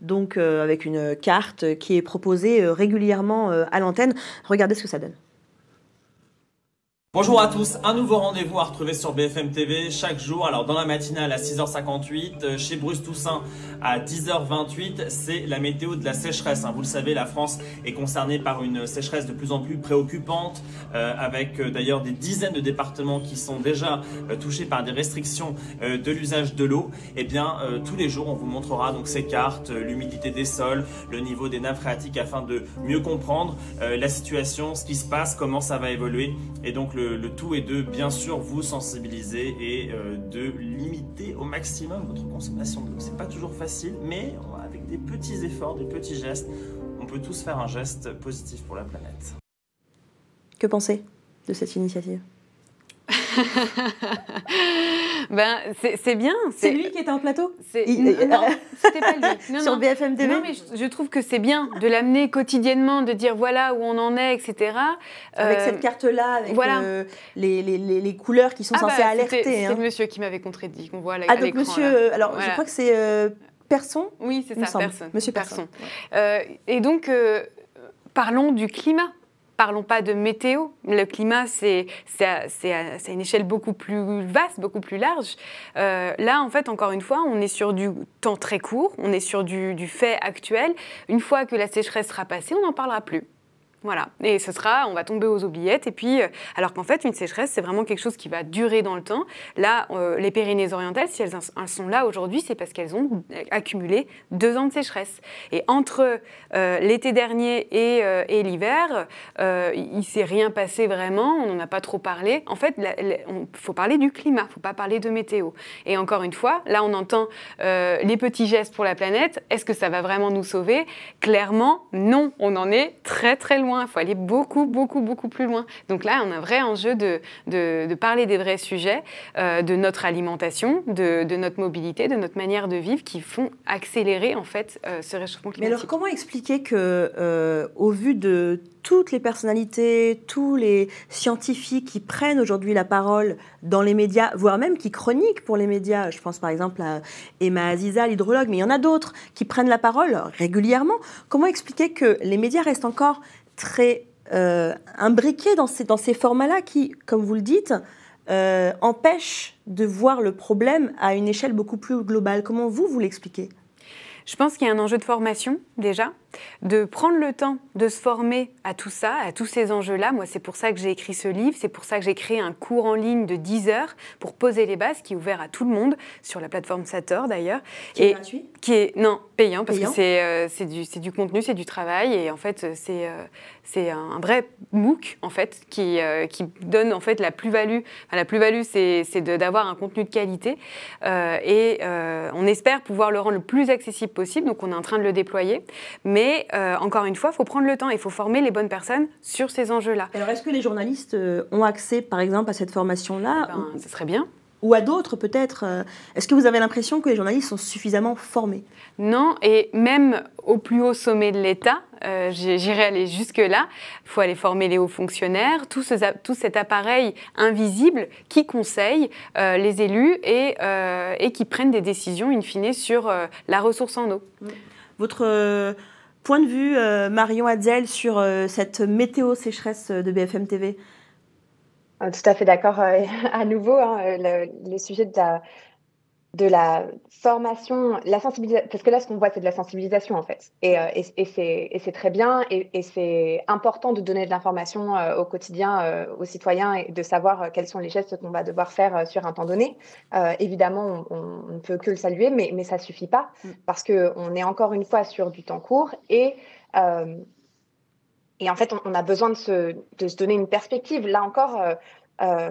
donc 0.00 0.36
avec 0.36 0.84
une 0.84 1.16
carte 1.16 1.78
qui 1.78 1.96
est 1.96 2.02
proposée 2.02 2.66
régulièrement 2.66 3.50
à 3.50 3.80
l'antenne. 3.80 4.14
Regardez 4.44 4.74
ce 4.74 4.82
que 4.82 4.88
ça 4.88 4.98
donne. 4.98 5.14
Bonjour 7.12 7.40
à 7.40 7.48
tous, 7.48 7.76
un 7.82 7.92
nouveau 7.94 8.18
rendez-vous 8.18 8.60
à 8.60 8.62
retrouver 8.62 8.94
sur 8.94 9.14
BFM 9.14 9.50
TV 9.50 9.90
chaque 9.90 10.20
jour. 10.20 10.46
Alors 10.46 10.64
dans 10.64 10.74
la 10.74 10.84
matinale 10.84 11.32
à 11.32 11.38
6h58, 11.38 12.44
euh, 12.44 12.56
chez 12.56 12.76
Bruce 12.76 13.02
Toussaint 13.02 13.42
à 13.82 13.98
10h28, 13.98 15.06
c'est 15.08 15.40
la 15.40 15.58
météo 15.58 15.96
de 15.96 16.04
la 16.04 16.12
sécheresse. 16.12 16.64
Hein. 16.64 16.70
Vous 16.72 16.82
le 16.82 16.86
savez, 16.86 17.12
la 17.12 17.26
France 17.26 17.58
est 17.84 17.94
concernée 17.94 18.38
par 18.38 18.62
une 18.62 18.86
sécheresse 18.86 19.26
de 19.26 19.32
plus 19.32 19.50
en 19.50 19.58
plus 19.58 19.76
préoccupante, 19.76 20.62
euh, 20.94 21.12
avec 21.18 21.58
euh, 21.58 21.72
d'ailleurs 21.72 22.00
des 22.00 22.12
dizaines 22.12 22.52
de 22.52 22.60
départements 22.60 23.18
qui 23.18 23.36
sont 23.36 23.58
déjà 23.58 24.02
touchés 24.38 24.64
par 24.64 24.84
des 24.84 24.92
restrictions 24.92 25.56
de 25.82 26.12
l'usage 26.12 26.54
de 26.54 26.64
l'eau. 26.64 26.92
Et 27.16 27.22
eh 27.22 27.24
bien, 27.24 27.56
tous 27.84 27.96
les 27.96 28.08
jours, 28.08 28.28
on 28.28 28.34
vous 28.34 28.46
montrera 28.46 28.92
donc 28.92 29.08
ces 29.08 29.26
cartes, 29.26 29.70
l'humidité 29.70 30.30
des 30.30 30.44
sols, 30.44 30.84
le 31.10 31.18
niveau 31.18 31.48
des 31.48 31.58
nappes 31.58 31.80
phréatiques, 31.80 32.16
afin 32.16 32.42
de 32.42 32.64
mieux 32.84 33.00
comprendre 33.00 33.56
la 33.80 34.08
situation, 34.08 34.74
ce 34.74 34.84
qui 34.84 34.94
se 34.94 35.04
passe, 35.04 35.34
comment 35.34 35.60
ça 35.60 35.78
va 35.78 35.90
évoluer, 35.90 36.34
et 36.62 36.72
donc 36.72 36.94
tout 37.36 37.54
est 37.54 37.60
de 37.62 37.82
bien 37.82 38.10
sûr 38.10 38.38
vous 38.38 38.62
sensibiliser 38.62 39.56
et 39.60 39.92
euh, 39.92 40.16
de 40.16 40.50
limiter 40.58 41.34
au 41.34 41.44
maximum 41.44 42.06
votre 42.06 42.28
consommation 42.28 42.82
d'eau. 42.82 42.94
C'est 42.98 43.16
pas 43.16 43.26
toujours 43.26 43.54
facile, 43.54 43.94
mais 44.02 44.34
avec 44.62 44.86
des 44.86 44.98
petits 44.98 45.44
efforts, 45.44 45.76
des 45.76 45.84
petits 45.84 46.16
gestes, 46.16 46.48
on 47.00 47.06
peut 47.06 47.20
tous 47.20 47.42
faire 47.42 47.58
un 47.58 47.66
geste 47.66 48.12
positif 48.14 48.62
pour 48.62 48.76
la 48.76 48.84
planète. 48.84 49.34
Que 50.58 50.66
penser 50.66 51.02
de 51.48 51.54
cette 51.54 51.74
initiative? 51.76 52.20
ben, 55.30 55.58
c'est 56.02 56.14
bien. 56.14 56.34
C'est 56.56 56.70
lui 56.70 56.90
qui 56.90 56.98
était 56.98 57.10
en 57.10 57.18
plateau 57.18 57.54
Non, 57.74 57.74
c'était 58.76 59.00
pas 59.00 59.14
lui. 59.14 59.62
Sur 59.62 59.76
BFM 59.76 60.16
TV 60.16 60.32
Non, 60.32 60.40
mais 60.42 60.52
je, 60.74 60.84
trouve 60.86 61.08
que 61.08 61.22
c'est 61.22 61.38
bien 61.38 61.68
de 61.80 61.88
l'amener 61.88 62.30
quotidiennement, 62.30 63.02
de 63.02 63.12
dire 63.12 63.36
voilà 63.36 63.74
où 63.74 63.82
on 63.82 63.98
en 63.98 64.16
est, 64.16 64.34
etc. 64.34 64.72
Avec 65.34 65.58
euh, 65.58 65.64
cette 65.64 65.80
carte-là, 65.80 66.34
avec 66.34 66.56
euh, 66.56 67.04
les, 67.36 67.62
les, 67.62 67.78
les, 67.78 68.16
couleurs 68.16 68.54
qui 68.54 68.64
sont 68.64 68.74
ah 68.76 68.80
censées 68.80 69.02
bah, 69.02 69.08
alerter. 69.08 69.42
C'est 69.44 69.66
hein. 69.66 69.74
le 69.76 69.82
monsieur 69.82 70.06
qui 70.06 70.20
m'avait 70.20 70.40
contredit, 70.40 70.88
qu'on 70.88 71.00
voit 71.00 71.14
à, 71.14 71.18
ah, 71.28 71.36
donc 71.36 71.54
monsieur, 71.54 71.84
euh, 71.84 72.14
alors 72.14 72.40
je 72.40 72.50
crois 72.50 72.64
que 72.64 72.70
c'est 72.70 72.94
Person 73.68 74.10
Oui, 74.20 74.44
c'est 74.48 74.54
ça, 74.66 74.78
personne. 74.78 75.10
Monsieur 75.14 75.32
Person. 75.32 75.68
et 76.66 76.80
donc, 76.80 77.10
parlons 78.14 78.52
du 78.52 78.66
climat 78.66 79.12
parlons 79.60 79.82
pas 79.82 80.00
de 80.00 80.14
météo. 80.14 80.68
Le 80.88 81.04
climat, 81.04 81.46
c'est 81.46 81.86
à, 82.22 82.46
une 83.08 83.20
échelle 83.20 83.44
beaucoup 83.44 83.74
plus 83.74 84.24
vaste, 84.24 84.58
beaucoup 84.58 84.80
plus 84.80 84.96
large. 84.96 85.36
Euh, 85.76 86.14
là, 86.16 86.40
en 86.40 86.48
fait, 86.48 86.70
encore 86.70 86.92
une 86.92 87.02
fois, 87.02 87.22
on 87.26 87.42
est 87.42 87.48
sur 87.48 87.74
du 87.74 87.90
temps 88.22 88.38
très 88.38 88.58
court, 88.58 88.94
on 88.96 89.12
est 89.12 89.20
sur 89.20 89.44
du, 89.44 89.74
du 89.74 89.86
fait 89.86 90.16
actuel. 90.22 90.72
Une 91.10 91.20
fois 91.20 91.44
que 91.44 91.56
la 91.56 91.66
sécheresse 91.66 92.08
sera 92.08 92.24
passée, 92.24 92.54
on 92.54 92.62
n'en 92.62 92.72
parlera 92.72 93.02
plus. 93.02 93.28
Voilà, 93.82 94.10
et 94.22 94.38
ce 94.38 94.52
sera, 94.52 94.86
on 94.88 94.92
va 94.92 95.04
tomber 95.04 95.26
aux 95.26 95.42
oubliettes. 95.42 95.86
Et 95.86 95.90
puis, 95.90 96.20
euh, 96.20 96.28
alors 96.54 96.74
qu'en 96.74 96.82
fait, 96.82 97.04
une 97.04 97.14
sécheresse, 97.14 97.50
c'est 97.50 97.62
vraiment 97.62 97.84
quelque 97.84 98.00
chose 98.00 98.18
qui 98.18 98.28
va 98.28 98.42
durer 98.42 98.82
dans 98.82 98.94
le 98.94 99.02
temps. 99.02 99.24
Là, 99.56 99.86
euh, 99.90 100.18
les 100.18 100.30
Pyrénées-Orientales, 100.30 101.08
si 101.08 101.22
elles, 101.22 101.32
sont 101.66 101.88
là 101.88 102.04
aujourd'hui, 102.04 102.42
c'est 102.42 102.54
parce 102.54 102.74
qu'elles 102.74 102.94
ont 102.94 103.24
accumulé 103.50 104.06
deux 104.32 104.58
ans 104.58 104.66
de 104.66 104.72
sécheresse. 104.74 105.22
Et 105.50 105.64
entre 105.66 106.20
euh, 106.54 106.78
l'été 106.80 107.12
dernier 107.12 107.68
et 107.70 108.42
l'hiver, 108.42 109.06
il 109.38 109.96
ne 109.96 110.02
s'est 110.02 110.24
rien 110.24 110.50
passé 110.50 110.86
vraiment, 110.86 111.36
on 111.36 111.46
n'en 111.46 111.60
a 111.60 111.66
pas 111.66 111.80
trop 111.80 111.98
parlé. 111.98 112.42
En 112.46 112.56
fait, 112.56 112.74
il 112.78 113.46
faut 113.54 113.72
parler 113.72 113.96
du 113.96 114.12
climat, 114.12 114.42
il 114.42 114.48
ne 114.48 114.52
faut 114.52 114.60
pas 114.60 114.74
parler 114.74 115.00
de 115.00 115.08
météo. 115.08 115.50
Et 115.86 115.96
encore 115.96 116.22
une 116.22 116.32
fois, 116.32 116.62
là, 116.66 116.84
on 116.84 116.92
entend 116.92 117.28
les 117.60 118.16
petits 118.18 118.46
gestes 118.46 118.74
pour 118.74 118.84
la 118.84 118.94
planète. 118.94 119.42
Est-ce 119.48 119.64
que 119.64 119.74
ça 119.74 119.88
va 119.88 120.02
vraiment 120.02 120.30
nous 120.30 120.44
sauver? 120.44 120.86
Clairement, 121.20 121.84
non, 121.92 122.32
on 122.38 122.56
en 122.56 122.70
est 122.70 122.96
très 123.04 123.36
très 123.36 123.58
loin 123.58 123.69
il 123.80 123.86
faut 123.86 123.98
aller 123.98 124.14
beaucoup, 124.14 124.66
beaucoup, 124.66 125.00
beaucoup 125.00 125.28
plus 125.28 125.46
loin. 125.46 125.66
Donc 125.88 126.04
là, 126.04 126.22
on 126.24 126.30
a 126.30 126.36
un 126.36 126.40
vrai 126.40 126.62
enjeu 126.62 126.94
de, 126.94 127.20
de, 127.46 127.94
parler 127.94 128.26
des 128.26 128.38
vrais 128.38 128.56
sujets, 128.56 129.02
euh, 129.36 129.62
de 129.62 129.76
notre 129.76 130.04
alimentation, 130.04 130.82
de, 130.86 131.24
de, 131.24 131.36
notre 131.36 131.60
mobilité, 131.60 132.08
de 132.08 132.16
notre 132.16 132.36
manière 132.36 132.68
de 132.68 132.76
vivre, 132.76 133.04
qui 133.04 133.20
font 133.20 133.50
accélérer 133.66 134.34
en 134.34 134.44
fait 134.44 134.80
euh, 134.86 135.02
ce 135.02 135.16
réchauffement 135.16 135.50
climatique. 135.50 135.60
Mais 135.60 135.66
alors, 135.66 135.86
comment 135.86 136.06
expliquer 136.06 136.62
que, 136.62 137.12
euh, 137.18 137.68
au 137.76 137.90
vu 137.90 138.14
de 138.14 138.60
toutes 138.82 139.12
les 139.12 139.20
personnalités, 139.20 140.22
tous 140.26 140.56
les 140.56 140.88
scientifiques 141.08 141.86
qui 141.86 142.00
prennent 142.00 142.40
aujourd'hui 142.40 142.74
la 142.74 142.84
parole 142.84 143.36
dans 143.62 143.82
les 143.82 143.94
médias, 143.94 144.30
voire 144.34 144.58
même 144.58 144.78
qui 144.78 144.90
chroniquent 144.90 145.44
pour 145.44 145.56
les 145.56 145.66
médias. 145.66 146.10
Je 146.10 146.18
pense 146.20 146.38
par 146.38 146.50
exemple 146.50 146.80
à 146.82 147.02
Emma 147.40 147.68
Aziza, 147.68 148.06
l'hydrologue, 148.06 148.48
mais 148.48 148.58
il 148.58 148.60
y 148.60 148.64
en 148.64 148.70
a 148.70 148.78
d'autres 148.78 149.12
qui 149.34 149.44
prennent 149.44 149.68
la 149.68 149.78
parole 149.78 150.20
régulièrement. 150.38 150.94
Comment 151.28 151.46
expliquer 151.46 151.92
que 151.92 152.18
les 152.22 152.38
médias 152.38 152.62
restent 152.62 152.84
encore 152.84 153.20
très 153.60 154.06
euh, 154.32 154.74
ces, 155.66 155.84
dans 155.84 155.96
ces 155.96 156.14
formats-là 156.14 156.62
qui, 156.62 156.92
comme 157.06 157.22
vous 157.22 157.34
le 157.34 157.42
dites, 157.42 157.74
euh, 158.30 158.72
empêchent 158.80 159.58
de 159.66 159.84
voir 159.84 160.22
le 160.22 160.32
problème 160.32 160.92
à 160.98 161.14
une 161.14 161.28
échelle 161.28 161.52
beaucoup 161.52 161.76
plus 161.76 162.02
globale. 162.02 162.42
Comment 162.42 162.68
vous, 162.68 162.86
vous 162.86 162.98
l'expliquez? 162.98 163.48
Je 164.24 164.36
pense 164.36 164.56
qu'il 164.56 164.66
y 164.66 164.70
a 164.70 164.74
un 164.74 164.78
enjeu 164.78 164.98
de 164.98 165.04
formation 165.04 165.58
déjà 165.76 166.12
de 166.62 166.84
prendre 166.84 167.16
le 167.18 167.32
temps 167.32 167.58
de 167.74 167.88
se 167.88 168.00
former 168.00 168.50
à 168.64 168.74
tout 168.74 168.90
ça, 168.90 169.14
à 169.22 169.32
tous 169.32 169.46
ces 169.46 169.72
enjeux-là. 169.72 170.12
Moi, 170.12 170.26
c'est 170.26 170.38
pour 170.38 170.56
ça 170.56 170.72
que 170.72 170.78
j'ai 170.78 170.90
écrit 170.90 171.14
ce 171.14 171.28
livre, 171.28 171.56
c'est 171.58 171.68
pour 171.68 171.84
ça 171.84 171.98
que 171.98 172.04
j'ai 172.04 172.14
créé 172.14 172.40
un 172.40 172.52
cours 172.52 172.84
en 172.84 172.94
ligne 172.94 173.26
de 173.26 173.36
10 173.36 173.68
heures 173.68 173.96
pour 174.18 174.34
poser 174.34 174.66
les 174.66 174.76
bases, 174.76 175.02
qui 175.02 175.14
est 175.14 175.16
ouvert 175.16 175.40
à 175.40 175.48
tout 175.48 175.64
le 175.64 175.70
monde, 175.70 175.96
sur 176.22 176.40
la 176.40 176.48
plateforme 176.48 176.84
Sator 176.84 177.28
d'ailleurs. 177.28 177.60
Qui 177.94 178.02
est 178.04 178.12
gratuit 178.12 178.44
Qui 178.60 178.74
est, 178.74 178.96
non, 178.96 179.20
payant, 179.36 179.64
parce 179.64 179.78
que 179.78 179.86
c'est 179.86 180.22
euh, 180.22 180.48
du, 180.60 181.00
du, 181.00 181.12
contenu, 181.12 181.42
c'est 181.42 181.54
du 181.54 181.64
travail, 181.64 182.12
et 182.14 182.30
en 182.30 182.36
fait, 182.36 182.74
c'est 182.74 183.08
euh, 183.08 183.24
c'est 183.62 183.90
un 183.90 184.18
vrai 184.20 184.48
MOOC, 184.72 185.18
en 185.22 185.30
fait, 185.30 185.60
qui, 185.70 186.00
euh, 186.00 186.26
qui 186.26 186.44
donne 186.62 186.92
en 186.92 186.98
fait 186.98 187.20
la 187.20 187.30
plus-value. 187.30 187.80
la 188.10 188.24
plus-value, 188.24 188.62
c'est 188.62 189.20
d'avoir 189.20 189.68
un 189.68 189.76
contenu 189.76 190.04
de 190.04 190.10
qualité, 190.10 190.58
et 191.04 191.78
on 191.82 192.46
espère 192.46 192.82
pouvoir 192.82 193.10
le 193.10 193.20
rendre 193.20 193.36
le 193.36 193.40
plus 193.40 193.70
accessible 193.70 194.12
possible, 194.12 194.46
donc 194.46 194.62
on 194.62 194.72
est 194.72 194.74
en 194.74 194.82
train 194.82 194.98
de 194.98 195.04
le 195.04 195.12
déployer. 195.12 195.64
Mais 196.04 196.19
mais 196.20 196.46
euh, 196.52 196.76
encore 196.76 197.06
une 197.06 197.16
fois, 197.16 197.30
il 197.32 197.36
faut 197.36 197.44
prendre 197.44 197.66
le 197.66 197.76
temps, 197.78 197.88
il 197.88 197.98
faut 197.98 198.10
former 198.10 198.42
les 198.42 198.50
bonnes 198.50 198.68
personnes 198.68 199.06
sur 199.22 199.50
ces 199.50 199.70
enjeux-là. 199.70 200.10
Alors, 200.12 200.28
est-ce 200.28 200.42
que 200.42 200.50
les 200.50 200.60
journalistes 200.60 201.14
euh, 201.14 201.44
ont 201.50 201.64
accès, 201.64 202.02
par 202.02 202.20
exemple, 202.20 202.50
à 202.50 202.52
cette 202.52 202.70
formation-là 202.70 203.48
Ce 203.48 203.82
ben, 203.84 203.88
serait 203.88 204.04
bien. 204.04 204.26
ou 204.60 204.74
à 204.74 204.82
d'autres 204.82 205.16
peut-être. 205.16 205.64
Euh, 205.64 205.82
est-ce 206.14 206.28
que 206.28 206.34
vous 206.34 206.44
avez 206.44 206.58
l'impression 206.58 207.00
que 207.00 207.08
les 207.08 207.16
journalistes 207.16 207.48
sont 207.48 207.56
suffisamment 207.56 208.16
formés? 208.16 208.64
Non, 208.98 209.34
et 209.40 209.70
même 209.72 210.22
au 210.44 210.58
plus 210.58 210.82
haut 210.82 210.92
sommet 210.92 211.32
de 211.32 211.40
l'État, 211.40 211.80
euh, 212.04 212.30
j'irai 212.30 212.84
aller 212.84 213.06
jusque-là, 213.06 213.68
il 214.04 214.10
faut 214.10 214.20
aller 214.20 214.34
former 214.34 214.68
les 214.68 214.76
hauts 214.76 214.88
fonctionnaires, 214.88 215.68
tout, 215.68 215.82
cet 215.82 216.56
appareil 216.56 217.14
invisible 217.36 218.08
qui 218.28 218.44
conseille 218.44 219.08
euh, 219.38 219.56
les 219.56 219.80
élus 219.80 220.18
et, 220.22 220.54
et, 221.18 221.32
qui 221.32 221.46
prennent 221.46 221.70
des 221.70 221.80
décisions, 221.80 222.28
in 222.28 222.42
fine, 222.42 222.74
sur 222.74 223.10
la 223.48 223.60
ressource 223.60 223.96
en 223.96 224.10
eau. 224.10 224.22
Votre 224.98 225.74
point 226.22 226.40
de 226.40 226.46
vue, 226.46 227.10
Marion 227.10 227.46
Hadzel, 227.46 227.86
sur 227.86 228.24
cette 228.48 228.80
météo 228.80 229.34
sécheresse 229.34 229.90
de 229.90 230.12
BFM 230.12 230.46
TV 230.46 230.76
euh, 232.02 232.10
tout 232.10 232.28
à 232.28 232.34
fait 232.34 232.44
d'accord. 232.44 232.80
Euh, 232.80 233.02
à 233.32 233.44
nouveau, 233.44 233.76
hein, 233.76 233.98
euh, 234.02 234.46
le, 234.64 234.78
sujet 234.78 235.04
de 235.04 235.12
la, 235.16 235.42
de 236.34 236.46
la 236.46 236.86
formation, 237.10 237.98
la 238.04 238.20
sensibilisation, 238.20 238.68
parce 238.70 238.82
que 238.82 238.90
là, 238.90 239.00
ce 239.00 239.08
qu'on 239.08 239.16
voit, 239.16 239.30
c'est 239.30 239.40
de 239.40 239.44
la 239.44 239.52
sensibilisation, 239.52 240.14
en 240.14 240.22
fait. 240.22 240.52
Et, 240.62 240.76
et, 241.16 241.24
c'est 241.24 241.92
très 241.92 242.10
bien, 242.10 242.42
et, 242.50 242.82
c'est 242.82 243.42
important 243.48 243.92
de 243.92 244.00
donner 244.00 244.26
de 244.26 244.30
l'information 244.30 244.94
au 245.16 245.24
quotidien 245.24 246.06
aux 246.18 246.24
citoyens 246.24 246.74
et 246.74 246.92
de 246.92 247.02
savoir 247.02 247.50
quels 247.52 247.66
sont 247.66 247.80
les 247.80 247.88
gestes 247.88 248.16
qu'on 248.20 248.30
va 248.30 248.44
devoir 248.44 248.70
faire 248.70 249.08
sur 249.08 249.26
un 249.26 249.32
temps 249.32 249.44
donné. 249.44 249.76
évidemment, 250.38 251.04
on, 251.10 251.52
ne 251.52 251.58
peut 251.58 251.78
que 251.78 251.90
le 251.90 251.96
saluer, 251.96 252.30
mais, 252.30 252.50
mais 252.54 252.62
ça 252.64 252.76
ne 252.76 252.80
suffit 252.80 253.08
pas, 253.08 253.30
mm. 253.42 253.50
parce 253.66 253.82
qu'on 253.82 254.34
est 254.34 254.44
encore 254.44 254.72
une 254.72 254.84
fois 254.84 255.02
sur 255.02 255.32
du 255.32 255.42
temps 255.42 255.60
court, 255.60 255.94
et 256.08 256.36
et 258.40 258.48
en 258.48 258.56
fait, 258.56 258.74
on, 258.84 258.94
a 258.94 259.02
besoin 259.02 259.28
de 259.28 259.34
se, 259.34 259.76
de 259.98 260.08
se, 260.08 260.16
donner 260.16 260.34
une 260.34 260.48
perspective. 260.48 261.06
Là 261.06 261.22
encore, 261.22 261.60
euh, 261.60 261.74
euh, 262.22 262.50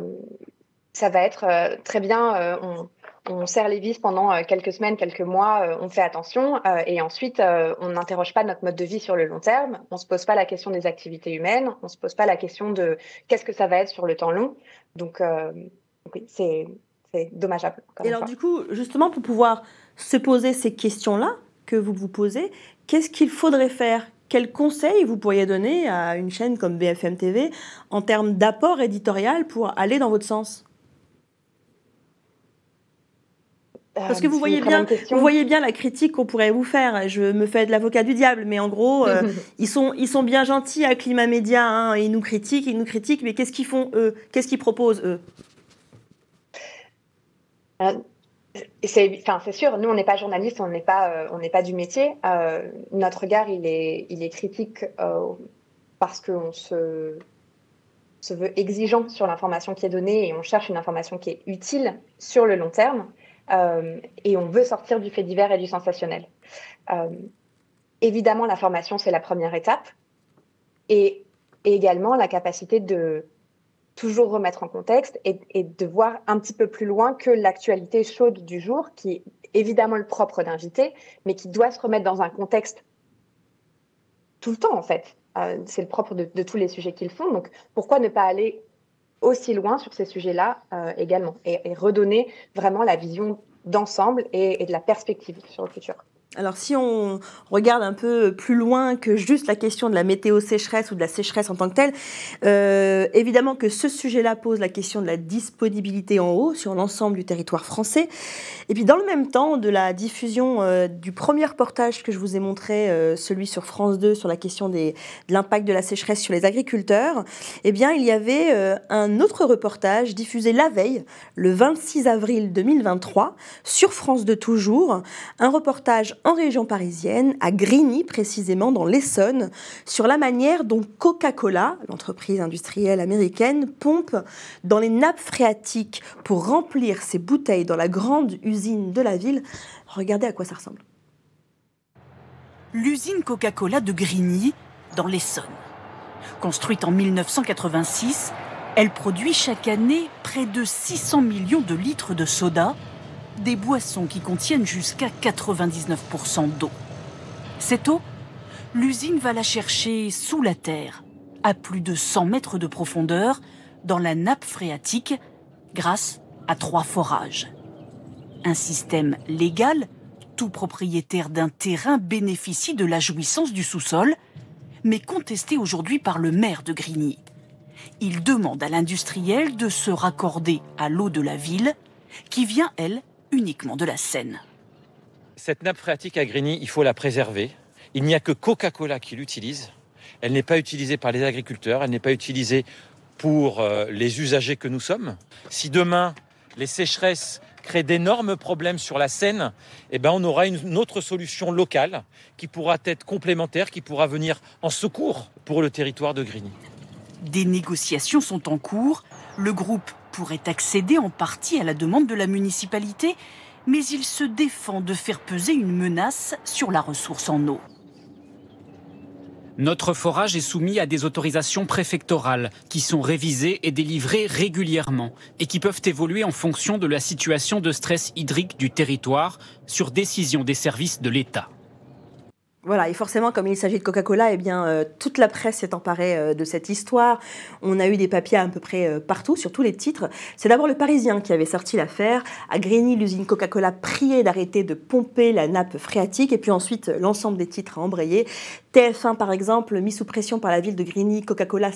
ça 0.94 1.10
va 1.10 1.24
être 1.24 1.44
euh, 1.44 1.76
très 1.84 2.00
bien, 2.00 2.60
on, 2.62 2.90
on, 3.28 3.46
serre 3.46 3.68
les 3.68 3.80
vis 3.80 4.00
pendant 4.00 4.44
quelques 4.44 4.74
semaines, 4.74 4.98
quelques 4.98 5.22
mois, 5.22 5.78
on 5.82 5.90
fait 5.90 6.02
attention, 6.02 6.62
et 6.86 7.02
ensuite, 7.02 7.42
on 7.80 7.90
n'interroge 7.90 8.34
pas 8.34 8.44
notre 8.44 8.64
mode 8.64 8.76
de 8.76 8.86
vie 8.86 9.00
sur 9.00 9.16
le 9.16 9.26
long 9.26 9.40
terme, 9.40 9.80
on 9.92 9.96
ne 9.96 10.00
se 10.00 10.08
pose 10.08 10.26
pas 10.26 10.36
la 10.36 10.46
question 10.46 10.72
des 10.72 10.86
activités 10.86 11.34
humaines, 11.34 11.70
on 11.82 11.86
ne 11.86 11.90
se 11.90 11.98
pose 11.98 12.16
pas 12.16 12.26
la 12.26 12.38
question 12.38 12.72
de 12.72 12.98
qu'est-ce 13.28 13.46
que 13.46 13.54
ça 13.54 13.68
va 13.68 13.78
être 13.78 13.90
sur 13.90 14.06
le 14.06 14.16
temps 14.16 14.32
long. 14.32 14.56
Donc, 14.96 15.22
oui, 16.14 16.26
c'est 16.28 16.68
dommageable. 17.32 17.82
Et 18.04 18.08
alors, 18.08 18.26
du 18.26 18.38
coup, 18.38 18.64
justement, 18.72 19.10
pour 19.10 19.22
pouvoir 19.22 19.64
se 19.96 20.18
poser 20.18 20.54
ces 20.54 20.74
questions-là 20.74 21.36
que 21.66 21.76
vous 21.76 21.94
vous 21.94 22.08
posez, 22.08 22.52
qu'est-ce 22.88 23.10
qu'il 23.10 23.30
faudrait 23.30 23.70
faire? 23.70 24.08
Quel 24.28 24.52
conseil 24.52 25.06
vous 25.06 25.18
pourriez 25.18 25.48
donner 25.48 25.90
à 25.90 26.16
une 26.16 26.30
chaîne 26.30 26.58
comme 26.58 26.78
BFM 26.78 27.18
TV 27.18 27.50
en 27.90 28.02
termes 28.02 28.34
d'apport 28.34 28.80
éditorial 28.80 29.48
pour 29.48 29.78
aller 29.78 29.98
dans 29.98 30.10
votre 30.10 30.26
sens? 30.26 30.66
Parce 34.08 34.22
que 34.22 34.28
vous 34.28 34.40
voyez, 34.40 34.62
bien, 34.62 34.86
vous 35.12 35.20
voyez 35.20 35.46
bien 35.46 35.60
la 35.60 35.72
critique 35.72 36.14
qu'on 36.14 36.26
pourrait 36.26 36.52
vous 36.52 36.64
faire. 36.64 37.08
Je 37.08 37.32
me 37.32 37.46
fais 37.46 37.66
de 37.66 37.72
l'avocat 37.72 38.04
du 38.04 38.14
diable, 38.14 38.44
mais 38.46 38.60
en 38.60 38.70
gros, 38.70 39.08
euh, 39.08 39.24
ils, 39.60 39.68
sont, 39.68 39.94
ils 39.94 40.08
sont 40.08 40.24
bien 40.24 40.44
gentils 40.44 40.86
à 40.86 40.96
Climat 40.96 41.28
Média. 41.28 41.66
Hein, 41.66 41.98
ils 41.98 42.12
nous 42.12 42.22
critiquent, 42.22 42.68
ils 42.68 42.78
nous 42.78 42.86
critiquent, 42.86 43.22
mais 43.22 43.34
qu'est-ce 43.34 43.52
qu'ils 43.52 43.66
font 43.66 43.92
eux? 43.94 44.16
Qu'est-ce 44.32 44.48
qu'ils 44.48 44.60
proposent 44.60 45.02
eux? 45.04 45.20
Euh, 47.82 47.94
c'est 48.84 49.22
enfin, 49.28 49.52
sûr, 49.52 49.78
nous, 49.78 49.90
on 49.90 49.94
n'est 49.94 50.04
pas 50.04 50.16
journaliste, 50.16 50.60
on 50.60 50.68
n'est 50.68 50.82
pas, 50.82 51.12
euh, 51.12 51.28
on 51.32 51.38
n'est 51.38 51.50
pas 51.50 51.62
du 51.62 51.74
métier. 51.74 52.16
Euh, 52.26 52.68
notre 52.92 53.22
regard, 53.22 53.50
il 53.50 53.66
est, 53.66 54.08
il 54.10 54.24
est 54.24 54.30
critique 54.30 54.86
euh, 55.00 55.34
parce 56.00 56.20
qu'on 56.20 56.52
se, 56.52 57.20
se 58.22 58.34
veut 58.34 58.58
exigeant 58.60 59.08
sur 59.08 59.28
l'information 59.28 59.76
qui 59.76 59.86
est 59.86 59.90
donnée 59.90 60.28
et 60.28 60.34
on 60.34 60.42
cherche 60.42 60.70
une 60.70 60.78
information 60.78 61.18
qui 61.18 61.30
est 61.30 61.42
utile 61.46 62.00
sur 62.18 62.46
le 62.46 62.56
long 62.56 62.70
terme. 62.70 63.08
Et 63.52 64.38
on 64.38 64.46
veut 64.46 64.64
sortir 64.64 65.00
du 65.00 65.10
fait 65.10 65.24
divers 65.24 65.52
et 65.52 65.58
du 65.58 65.68
sensationnel. 65.68 66.28
évidemment, 68.02 68.46
l'information, 68.46 68.98
c'est 68.98 69.12
la 69.12 69.20
première 69.20 69.54
étape. 69.54 69.88
et 70.90 71.26
également 71.66 72.16
la 72.16 72.28
capacité 72.28 72.80
de 72.80 73.26
toujours 74.00 74.30
remettre 74.30 74.64
en 74.64 74.70
contexte 74.70 75.20
et, 75.26 75.64
de 75.64 75.86
voir 75.86 76.20
un 76.26 76.40
petit 76.40 76.54
peu 76.54 76.68
plus 76.68 76.86
loin 76.86 77.14
que 77.14 77.30
l'actualité 77.30 78.06
chaude 78.06 78.46
du 78.46 78.62
jour, 78.62 78.92
qui 78.96 79.12
est 79.12 79.24
évidemment 79.54 79.98
le 79.98 80.08
propre 80.08 80.42
d'invité, 80.42 80.94
mais 81.26 81.36
qui 81.36 81.50
doit 81.50 81.70
se 81.72 81.82
remettre 81.82 82.06
dans 82.06 82.22
un 82.22 82.30
contexte 82.30 82.86
tout 84.40 84.52
le 84.52 84.58
temps, 84.58 84.74
en 84.74 84.82
fait. 84.82 85.18
Euh, 85.38 85.58
c'est 85.66 85.82
le 85.82 85.90
propre 85.90 86.16
de, 86.16 86.44
tous 86.44 86.56
les 86.56 86.70
sujets 86.70 86.94
qu'ils 86.94 87.10
font. 87.10 87.30
Donc, 87.34 87.52
pourquoi 87.74 88.00
ne 88.00 88.08
pas 88.08 88.24
aller 88.24 88.64
aussi 89.22 89.54
loin 89.54 89.78
sur 89.78 89.94
ces 89.94 90.06
sujets-là 90.06 90.62
euh, 90.74 90.94
également 90.98 91.36
et, 91.46 91.74
redonner 91.74 92.32
vraiment 92.56 92.84
la 92.84 92.96
vision 92.96 93.40
d'ensemble 93.66 94.26
et, 94.34 94.62
et 94.62 94.66
de 94.66 94.72
la 94.72 94.80
perspective 94.80 95.38
sur 95.48 95.64
le 95.66 95.70
futur 95.70 95.96
alors 96.36 96.58
si 96.58 96.76
on 96.76 97.20
regarde 97.50 97.82
un 97.82 97.94
peu 97.94 98.36
plus 98.36 98.54
loin 98.54 98.96
que 98.96 99.16
juste 99.16 99.48
la 99.48 99.56
question 99.56 99.90
de 99.90 99.96
la 99.96 100.04
météo 100.04 100.40
sécheresse 100.40 100.92
ou 100.92 100.96
de 100.96 101.00
la 101.00 101.08
sécheresse 101.08 101.50
en 101.50 101.56
tant 101.56 101.70
que 101.70 101.74
telle, 101.74 101.92
euh, 102.46 103.08
évidemment 103.16 103.56
que 103.56 103.68
ce 103.68 103.90
sujet-là 103.90 104.36
pose 104.36 104.60
la 104.60 104.70
question 104.70 105.02
de 105.02 105.08
la 105.08 105.18
disponibilité 105.18 106.20
en 106.20 106.30
eau 106.30 106.54
sur 106.54 106.76
l'ensemble 106.76 107.18
du 107.18 107.26
territoire 107.26 107.66
français. 107.66 108.10
Et 108.70 108.76
puis 108.76 108.86
dans 108.86 108.96
le 108.96 109.08
même 109.08 109.32
temps, 109.32 109.58
de 109.58 109.70
la 109.70 109.92
diffusion 109.92 110.62
euh, 110.62 110.88
du 110.88 111.14
premier 111.14 111.48
reportage 111.48 112.04
que 112.04 112.12
je 112.12 112.20
vous 112.20 112.36
ai 112.36 112.40
montré, 112.40 112.92
euh, 112.92 113.16
celui 113.16 113.48
sur 113.48 113.66
France 113.66 113.98
2 113.98 114.14
sur 114.14 114.28
la 114.28 114.38
question 114.38 114.70
de 114.70 114.94
l'impact 115.30 115.68
de 115.68 115.74
la 115.74 115.82
sécheresse 115.82 116.22
sur 116.22 116.36
les 116.36 116.46
agriculteurs, 116.46 117.26
eh 117.64 117.72
bien 117.72 117.92
il 117.92 118.04
y 118.04 118.12
avait 118.12 118.78
un 118.90 119.20
autre 119.20 119.46
reportage 119.46 120.14
diffusé 120.14 120.54
la 120.54 120.70
veille, 120.70 121.04
le 121.34 121.52
26 121.52 122.08
avril 122.08 122.54
2023, 122.54 123.36
sur 123.64 123.94
France 123.94 124.26
2 124.26 124.36
toujours, 124.36 125.02
un 125.40 125.50
reportage 125.50 126.19
en 126.24 126.34
région 126.34 126.66
parisienne, 126.66 127.36
à 127.40 127.52
Grigny 127.52 128.04
précisément, 128.04 128.72
dans 128.72 128.86
l'Essonne, 128.86 129.52
sur 129.86 130.08
la 130.08 130.18
manière 130.18 130.64
dont 130.64 130.82
Coca-Cola, 130.98 131.78
l'entreprise 131.88 132.42
industrielle 132.42 133.00
américaine, 133.00 133.68
pompe 133.68 134.16
dans 134.64 134.80
les 134.80 134.90
nappes 134.90 135.20
phréatiques 135.20 136.02
pour 136.24 136.48
remplir 136.48 137.02
ses 137.02 137.20
bouteilles 137.20 137.66
dans 137.66 137.76
la 137.76 137.88
grande 137.88 138.38
usine 138.44 138.92
de 138.94 139.02
la 139.02 139.18
ville. 139.18 139.44
Regardez 139.88 140.28
à 140.28 140.34
quoi 140.34 140.46
ça 140.46 140.56
ressemble. 140.56 140.82
L'usine 142.74 143.24
Coca-Cola 143.24 143.82
de 143.82 143.92
Grigny, 143.92 144.54
dans 144.96 145.08
l'Essonne. 145.08 145.44
Construite 146.42 146.84
en 146.84 146.92
1986, 146.92 148.34
elle 148.76 148.92
produit 148.92 149.34
chaque 149.34 149.68
année 149.68 150.10
près 150.24 150.46
de 150.46 150.64
600 150.64 151.22
millions 151.22 151.62
de 151.62 151.76
litres 151.76 152.14
de 152.14 152.26
soda 152.26 152.76
des 153.44 153.56
boissons 153.56 154.06
qui 154.06 154.20
contiennent 154.20 154.66
jusqu'à 154.66 155.10
99% 155.22 156.50
d'eau. 156.58 156.72
Cette 157.60 157.88
eau, 157.88 158.02
l'usine 158.74 159.18
va 159.18 159.34
la 159.34 159.44
chercher 159.44 160.12
sous 160.12 160.42
la 160.42 160.56
terre, 160.56 161.04
à 161.44 161.54
plus 161.54 161.82
de 161.82 161.96
100 161.96 162.26
mètres 162.26 162.58
de 162.58 162.68
profondeur, 162.68 163.42
dans 163.84 164.00
la 164.00 164.16
nappe 164.16 164.46
phréatique, 164.46 165.20
grâce 165.74 166.22
à 166.48 166.56
trois 166.56 166.84
forages. 166.84 167.52
Un 168.46 168.54
système 168.54 169.18
légal, 169.28 169.88
tout 170.36 170.50
propriétaire 170.50 171.30
d'un 171.30 171.50
terrain 171.50 171.98
bénéficie 171.98 172.74
de 172.74 172.86
la 172.86 173.00
jouissance 173.00 173.54
du 173.54 173.64
sous-sol, 173.64 174.16
mais 174.84 175.00
contesté 175.00 175.58
aujourd'hui 175.58 176.00
par 176.00 176.18
le 176.18 176.32
maire 176.32 176.64
de 176.64 176.74
Grigny. 176.74 177.20
Il 178.02 178.24
demande 178.24 178.64
à 178.64 178.70
l'industriel 178.70 179.56
de 179.56 179.70
se 179.70 179.92
raccorder 179.92 180.62
à 180.78 180.90
l'eau 180.90 181.10
de 181.10 181.22
la 181.22 181.36
ville, 181.36 181.74
qui 182.30 182.46
vient, 182.46 182.72
elle, 182.78 183.02
uniquement 183.32 183.76
de 183.76 183.86
la 183.86 183.98
Seine. 183.98 184.40
Cette 185.36 185.64
nappe 185.64 185.78
phréatique 185.78 186.18
à 186.18 186.26
Grigny, 186.26 186.60
il 186.62 186.70
faut 186.70 186.84
la 186.84 186.94
préserver. 186.94 187.52
Il 187.94 188.04
n'y 188.04 188.14
a 188.14 188.20
que 188.20 188.32
Coca-Cola 188.32 189.00
qui 189.00 189.16
l'utilise. 189.16 189.72
Elle 190.22 190.34
n'est 190.34 190.44
pas 190.44 190.58
utilisée 190.58 190.98
par 190.98 191.12
les 191.12 191.24
agriculteurs, 191.24 191.84
elle 191.84 191.90
n'est 191.90 192.00
pas 192.00 192.12
utilisée 192.12 192.66
pour 193.18 193.60
euh, 193.60 193.86
les 193.90 194.22
usagers 194.22 194.58
que 194.58 194.68
nous 194.68 194.80
sommes. 194.80 195.16
Si 195.50 195.70
demain 195.70 196.16
les 196.58 196.68
sécheresses 196.68 197.42
créent 197.64 197.84
d'énormes 197.84 198.36
problèmes 198.36 198.80
sur 198.80 198.98
la 198.98 199.08
Seine, 199.08 199.54
eh 199.92 200.00
ben 200.00 200.12
on 200.12 200.24
aura 200.24 200.48
une 200.48 200.78
autre 200.78 201.02
solution 201.02 201.52
locale 201.52 202.04
qui 202.38 202.48
pourra 202.48 202.78
être 202.86 203.06
complémentaire, 203.06 203.70
qui 203.70 203.82
pourra 203.82 204.08
venir 204.08 204.42
en 204.62 204.70
secours 204.70 205.30
pour 205.46 205.62
le 205.62 205.70
territoire 205.70 206.14
de 206.14 206.24
Grigny. 206.24 206.52
Des 207.22 207.46
négociations 207.46 208.22
sont 208.22 208.50
en 208.50 208.58
cours. 208.58 209.04
Le 209.38 209.54
groupe 209.54 209.92
pourrait 210.20 210.42
accéder 210.48 210.98
en 210.98 211.10
partie 211.10 211.62
à 211.62 211.64
la 211.64 211.74
demande 211.74 212.06
de 212.06 212.14
la 212.14 212.28
municipalité, 212.28 213.16
mais 213.68 213.86
il 213.86 214.04
se 214.04 214.26
défend 214.26 214.82
de 214.82 214.94
faire 214.94 215.22
peser 215.22 215.54
une 215.54 215.72
menace 215.72 216.36
sur 216.44 216.72
la 216.72 216.82
ressource 216.82 217.30
en 217.30 217.48
eau. 217.48 217.62
Notre 219.58 219.94
forage 219.94 220.36
est 220.36 220.42
soumis 220.42 220.78
à 220.78 220.86
des 220.86 221.06
autorisations 221.06 221.66
préfectorales 221.66 222.50
qui 222.68 222.82
sont 222.82 223.00
révisées 223.00 223.66
et 223.66 223.72
délivrées 223.72 224.26
régulièrement 224.26 225.14
et 225.40 225.46
qui 225.46 225.62
peuvent 225.62 225.82
évoluer 225.86 226.26
en 226.26 226.32
fonction 226.32 226.78
de 226.78 226.88
la 226.88 227.00
situation 227.00 227.62
de 227.62 227.72
stress 227.72 228.12
hydrique 228.18 228.60
du 228.60 228.72
territoire 228.72 229.40
sur 229.68 229.90
décision 229.90 230.44
des 230.44 230.54
services 230.54 231.02
de 231.02 231.10
l'État. 231.10 231.48
Voilà, 232.70 232.88
et 232.88 232.94
forcément, 232.94 233.32
comme 233.32 233.48
il 233.48 233.58
s'agit 233.58 233.80
de 233.80 233.84
Coca-Cola, 233.84 234.32
eh 234.32 234.38
bien, 234.38 234.64
euh, 234.68 234.86
toute 235.00 235.18
la 235.18 235.28
presse 235.28 235.56
s'est 235.56 235.74
emparée 235.74 236.16
euh, 236.16 236.34
de 236.36 236.46
cette 236.46 236.70
histoire. 236.70 237.20
On 237.64 237.80
a 237.80 237.88
eu 237.88 237.98
des 237.98 238.08
papiers 238.08 238.38
à 238.38 238.48
peu 238.48 238.60
près 238.60 238.86
euh, 238.86 239.00
partout, 239.00 239.36
sur 239.36 239.52
tous 239.52 239.64
les 239.64 239.74
titres. 239.74 240.08
C'est 240.38 240.50
d'abord 240.50 240.68
le 240.68 240.76
Parisien 240.76 241.20
qui 241.20 241.34
avait 241.34 241.48
sorti 241.48 241.78
l'affaire. 241.78 242.24
À 242.48 242.60
Grigny, 242.60 242.96
l'usine 242.96 243.26
Coca-Cola 243.26 243.72
priait 243.72 244.22
d'arrêter 244.22 244.64
de 244.64 244.76
pomper 244.76 245.34
la 245.34 245.48
nappe 245.48 245.80
phréatique. 245.80 246.32
Et 246.32 246.38
puis 246.38 246.52
ensuite, 246.52 246.92
l'ensemble 247.00 247.40
des 247.40 247.48
titres 247.48 247.80
a 247.80 247.82
embrayé. 247.82 248.28
TF1, 248.76 249.18
par 249.18 249.32
exemple, 249.32 249.82
mis 249.82 249.92
sous 249.92 250.06
pression 250.06 250.38
par 250.38 250.52
la 250.52 250.60
ville 250.60 250.76
de 250.76 250.84
Grigny, 250.84 251.24
Coca-Cola 251.24 251.72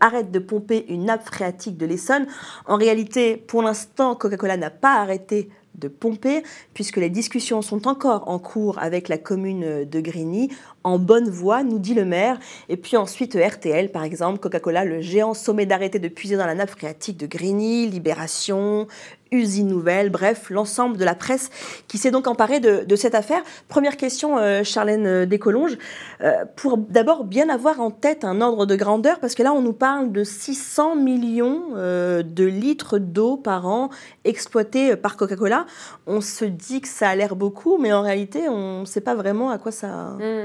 arrête 0.00 0.30
de 0.30 0.38
pomper 0.38 0.86
une 0.88 1.04
nappe 1.04 1.26
phréatique 1.26 1.76
de 1.76 1.84
l'Essonne. 1.84 2.26
En 2.64 2.78
réalité, 2.78 3.36
pour 3.36 3.60
l'instant, 3.60 4.14
Coca-Cola 4.14 4.56
n'a 4.56 4.70
pas 4.70 4.94
arrêté 4.94 5.50
de 5.74 5.88
pomper, 5.88 6.42
puisque 6.74 6.96
les 6.96 7.10
discussions 7.10 7.62
sont 7.62 7.88
encore 7.88 8.28
en 8.28 8.38
cours 8.38 8.78
avec 8.78 9.08
la 9.08 9.18
commune 9.18 9.84
de 9.84 10.00
Grigny, 10.00 10.50
en 10.84 10.98
bonne 10.98 11.28
voie, 11.28 11.62
nous 11.62 11.78
dit 11.78 11.94
le 11.94 12.04
maire. 12.04 12.38
Et 12.68 12.76
puis 12.76 12.96
ensuite 12.96 13.34
RTL, 13.34 13.90
par 13.90 14.04
exemple, 14.04 14.38
Coca-Cola, 14.38 14.84
le 14.84 15.00
géant 15.00 15.34
sommet 15.34 15.66
d'arrêter 15.66 15.98
de 15.98 16.08
puiser 16.08 16.36
dans 16.36 16.46
la 16.46 16.54
nappe 16.54 16.70
phréatique 16.70 17.16
de 17.16 17.26
Grigny, 17.26 17.88
Libération, 17.88 18.86
Usine 19.32 19.68
Nouvelle, 19.68 20.10
bref, 20.10 20.50
l'ensemble 20.50 20.96
de 20.96 21.04
la 21.04 21.14
presse 21.14 21.50
qui 21.88 21.98
s'est 21.98 22.10
donc 22.10 22.26
emparée 22.26 22.60
de, 22.60 22.96
cette 22.96 23.14
affaire. 23.14 23.42
Première 23.68 23.96
question, 23.96 24.38
euh, 24.38 24.62
Charlène 24.64 25.06
euh, 25.06 25.26
Descolonges, 25.26 25.78
euh, 26.22 26.44
pour 26.56 26.76
d'abord 26.76 27.24
bien 27.24 27.48
avoir 27.48 27.80
en 27.80 27.90
tête 27.90 28.24
un 28.24 28.40
ordre 28.40 28.66
de 28.66 28.76
grandeur, 28.76 29.20
parce 29.20 29.34
que 29.34 29.42
là 29.42 29.52
on 29.52 29.62
nous 29.62 29.72
parle 29.72 30.12
de 30.12 30.24
600 30.24 30.96
millions 30.96 31.70
de 31.70 32.44
litres 32.44 32.98
d'eau 32.98 33.36
par 33.36 33.66
an 33.66 33.90
exploités 34.24 34.96
par 34.96 35.16
Coca-Cola. 35.16 35.66
On 36.06 36.20
se 36.20 36.44
dit 36.44 36.80
que 36.80 36.88
ça 36.88 37.08
a 37.08 37.14
l'air 37.14 37.36
beaucoup, 37.36 37.78
mais 37.78 37.92
en 37.92 38.02
réalité 38.02 38.48
on 38.48 38.80
ne 38.80 38.84
sait 38.84 39.00
pas 39.00 39.14
vraiment 39.14 39.50
à 39.50 39.58
quoi 39.58 39.72
ça, 39.72 40.16
hmm. 40.18 40.44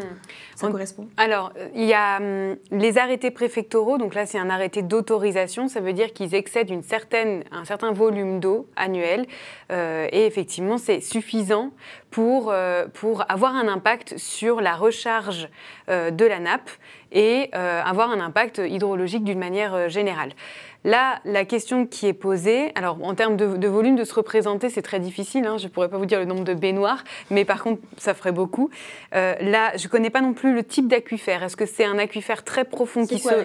ça 0.56 0.68
correspond. 0.70 1.08
Alors, 1.18 1.52
il 1.74 1.86
y 1.86 1.94
a 1.94 2.18
hum, 2.18 2.56
les 2.72 2.98
arrêtés 2.98 3.32
préfectoraux, 3.32 3.98
donc 3.98 4.16
là 4.16 4.26
c'est 4.26 4.40
un 4.40 4.50
arrêté 4.50 4.82
d'autorisation, 4.82 5.68
ça 5.68 5.82
veut 5.82 5.94
dire 5.94 6.14
qu'ils 6.14 6.36
excèdent 6.36 6.70
une 6.70 6.84
certaine, 6.84 7.44
un 7.52 7.66
certain 7.66 7.92
volume 7.92 8.40
d'eau 8.40 8.68
annuel. 8.76 9.26
Euh, 9.72 10.08
et 10.12 10.26
effectivement, 10.26 10.78
c'est 10.78 11.02
suffisant 11.02 11.72
pour, 12.12 12.52
euh, 12.52 12.86
pour 12.94 13.30
avoir 13.30 13.56
un 13.56 13.68
impact 13.68 14.18
sur 14.18 14.62
la 14.62 14.76
recharge 14.76 15.50
euh, 15.90 16.12
de 16.12 16.26
la 16.26 16.40
nappe 16.40 16.70
et 17.12 17.54
avoir 17.54 18.12
un 18.12 18.20
impact 18.20 18.58
hydrologique 18.58 19.24
d'une 19.24 19.40
manière 19.40 19.88
générale. 19.88 20.34
Là, 20.84 21.22
la 21.24 21.46
question 21.46 21.86
qui 21.86 22.08
est 22.08 22.14
posée, 22.14 22.74
alors 22.76 22.98
en 23.02 23.16
termes 23.16 23.38
de, 23.38 23.68
volume, 23.68 23.96
de 23.96 24.04
se 24.04 24.14
représenter, 24.14 24.70
c'est 24.70 24.82
très 24.82 25.00
difficile. 25.00 25.46
Hein, 25.46 25.58
je 25.58 25.64
ne 25.64 25.70
pourrais 25.70 25.88
pas 25.88 25.98
vous 25.98 26.06
dire 26.06 26.20
le 26.20 26.26
nombre 26.26 26.44
de 26.44 26.54
baignoires, 26.54 27.06
mais 27.30 27.46
par 27.46 27.64
contre, 27.64 27.82
ça 27.96 28.14
ferait 28.14 28.34
beaucoup. 28.34 28.70
là, 29.14 29.78
je 29.78 29.86
ne 29.86 29.88
connais 29.90 30.10
pas 30.10 30.20
non 30.20 30.34
plus 30.34 30.54
le 30.54 30.64
type 30.66 30.90
d'aquifère. 30.90 31.42
Est-ce 31.42 31.56
que 31.56 31.66
c'est 31.66 31.86
un 31.86 31.98
aquifère 31.98 32.44
très 32.44 32.66
profond 32.66 33.06
qui 33.06 33.22
quoi, 33.22 33.32
se... 33.32 33.38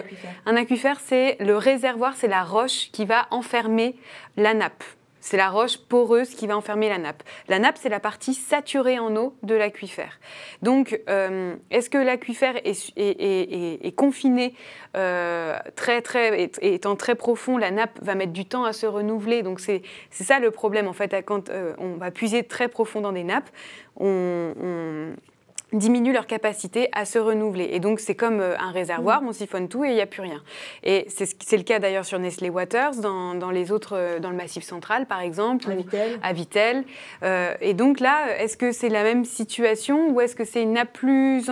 Un 0.45 0.57
aquifère, 0.57 0.99
c'est 0.99 1.37
le 1.39 1.55
réservoir, 1.55 2.15
c'est 2.17 2.27
la 2.27 2.43
roche 2.43 2.89
qui 2.91 3.05
va 3.05 3.27
enfermer 3.31 3.95
la 4.35 4.53
nappe. 4.53 4.83
C'est 5.21 5.37
la 5.37 5.49
roche 5.49 5.77
poreuse 5.77 6.31
qui 6.31 6.47
va 6.47 6.57
enfermer 6.57 6.89
la 6.89 6.97
nappe. 6.97 7.23
La 7.47 7.59
nappe, 7.59 7.77
c'est 7.79 7.89
la 7.89 7.99
partie 7.99 8.33
saturée 8.33 8.99
en 8.99 9.15
eau 9.15 9.35
de 9.43 9.55
l'aquifère. 9.55 10.19
Donc, 10.61 10.99
euh, 11.09 11.55
est-ce 11.69 11.89
que 11.89 11.97
l'aquifère 11.97 12.55
est, 12.65 13.95
confiné 13.95 14.55
euh, 14.97 15.57
très, 15.75 16.01
très, 16.01 16.49
étant 16.61 16.95
très 16.95 17.15
profond 17.15 17.57
La 17.57 17.71
nappe 17.71 17.99
va 18.01 18.15
mettre 18.15 18.33
du 18.33 18.45
temps 18.45 18.65
à 18.65 18.73
se 18.73 18.87
renouveler. 18.87 19.43
Donc, 19.43 19.59
c'est 19.59 19.83
ça 20.09 20.39
le 20.39 20.51
problème, 20.51 20.87
en 20.87 20.93
fait, 20.93 21.23
quand 21.23 21.49
euh, 21.49 21.73
on 21.77 21.93
va 21.93 22.11
puiser 22.11 22.43
très 22.43 22.67
profond 22.67 23.01
dans 23.01 23.11
des 23.11 23.23
nappes. 23.23 23.49
on, 23.97 25.13
diminuent 25.73 26.13
leur 26.13 26.27
capacité 26.27 26.89
à 26.91 27.05
se 27.05 27.17
renouveler. 27.17 27.69
Et 27.71 27.79
donc, 27.79 27.99
c'est 27.99 28.15
comme 28.15 28.41
euh, 28.41 28.57
un 28.59 28.71
réservoir, 28.71 29.21
mm. 29.21 29.27
on 29.27 29.33
siphonne 29.33 29.69
tout 29.69 29.85
et 29.85 29.89
il 29.89 29.95
n'y 29.95 30.01
a 30.01 30.05
plus 30.05 30.21
rien. 30.21 30.41
Et 30.83 31.07
c'est 31.09 31.57
le 31.57 31.63
cas 31.63 31.79
d'ailleurs 31.79 32.05
sur 32.05 32.19
Nestlé 32.19 32.49
Waters, 32.49 32.95
dans, 32.95 33.35
dans, 33.35 33.51
les 33.51 33.71
autres, 33.71 33.95
euh, 33.95 34.19
dans 34.19 34.29
le 34.29 34.35
Massif 34.35 34.63
central, 34.63 35.05
par 35.05 35.21
exemple, 35.21 35.69
à 35.69 35.75
Vitel. 35.75 36.19
À 36.23 36.33
Vitel. 36.33 36.83
Euh, 37.23 37.53
et 37.61 37.73
donc 37.73 37.99
là, 37.99 38.37
est-ce 38.39 38.57
que 38.57 38.71
c'est 38.71 38.89
la 38.89 39.03
même 39.03 39.23
situation 39.25 40.09
ou 40.09 40.21
est-ce 40.21 40.35
que 40.35 40.45
c'est 40.45 40.61
une 40.61 40.73
nappe 40.73 40.93
plus... 40.93 41.49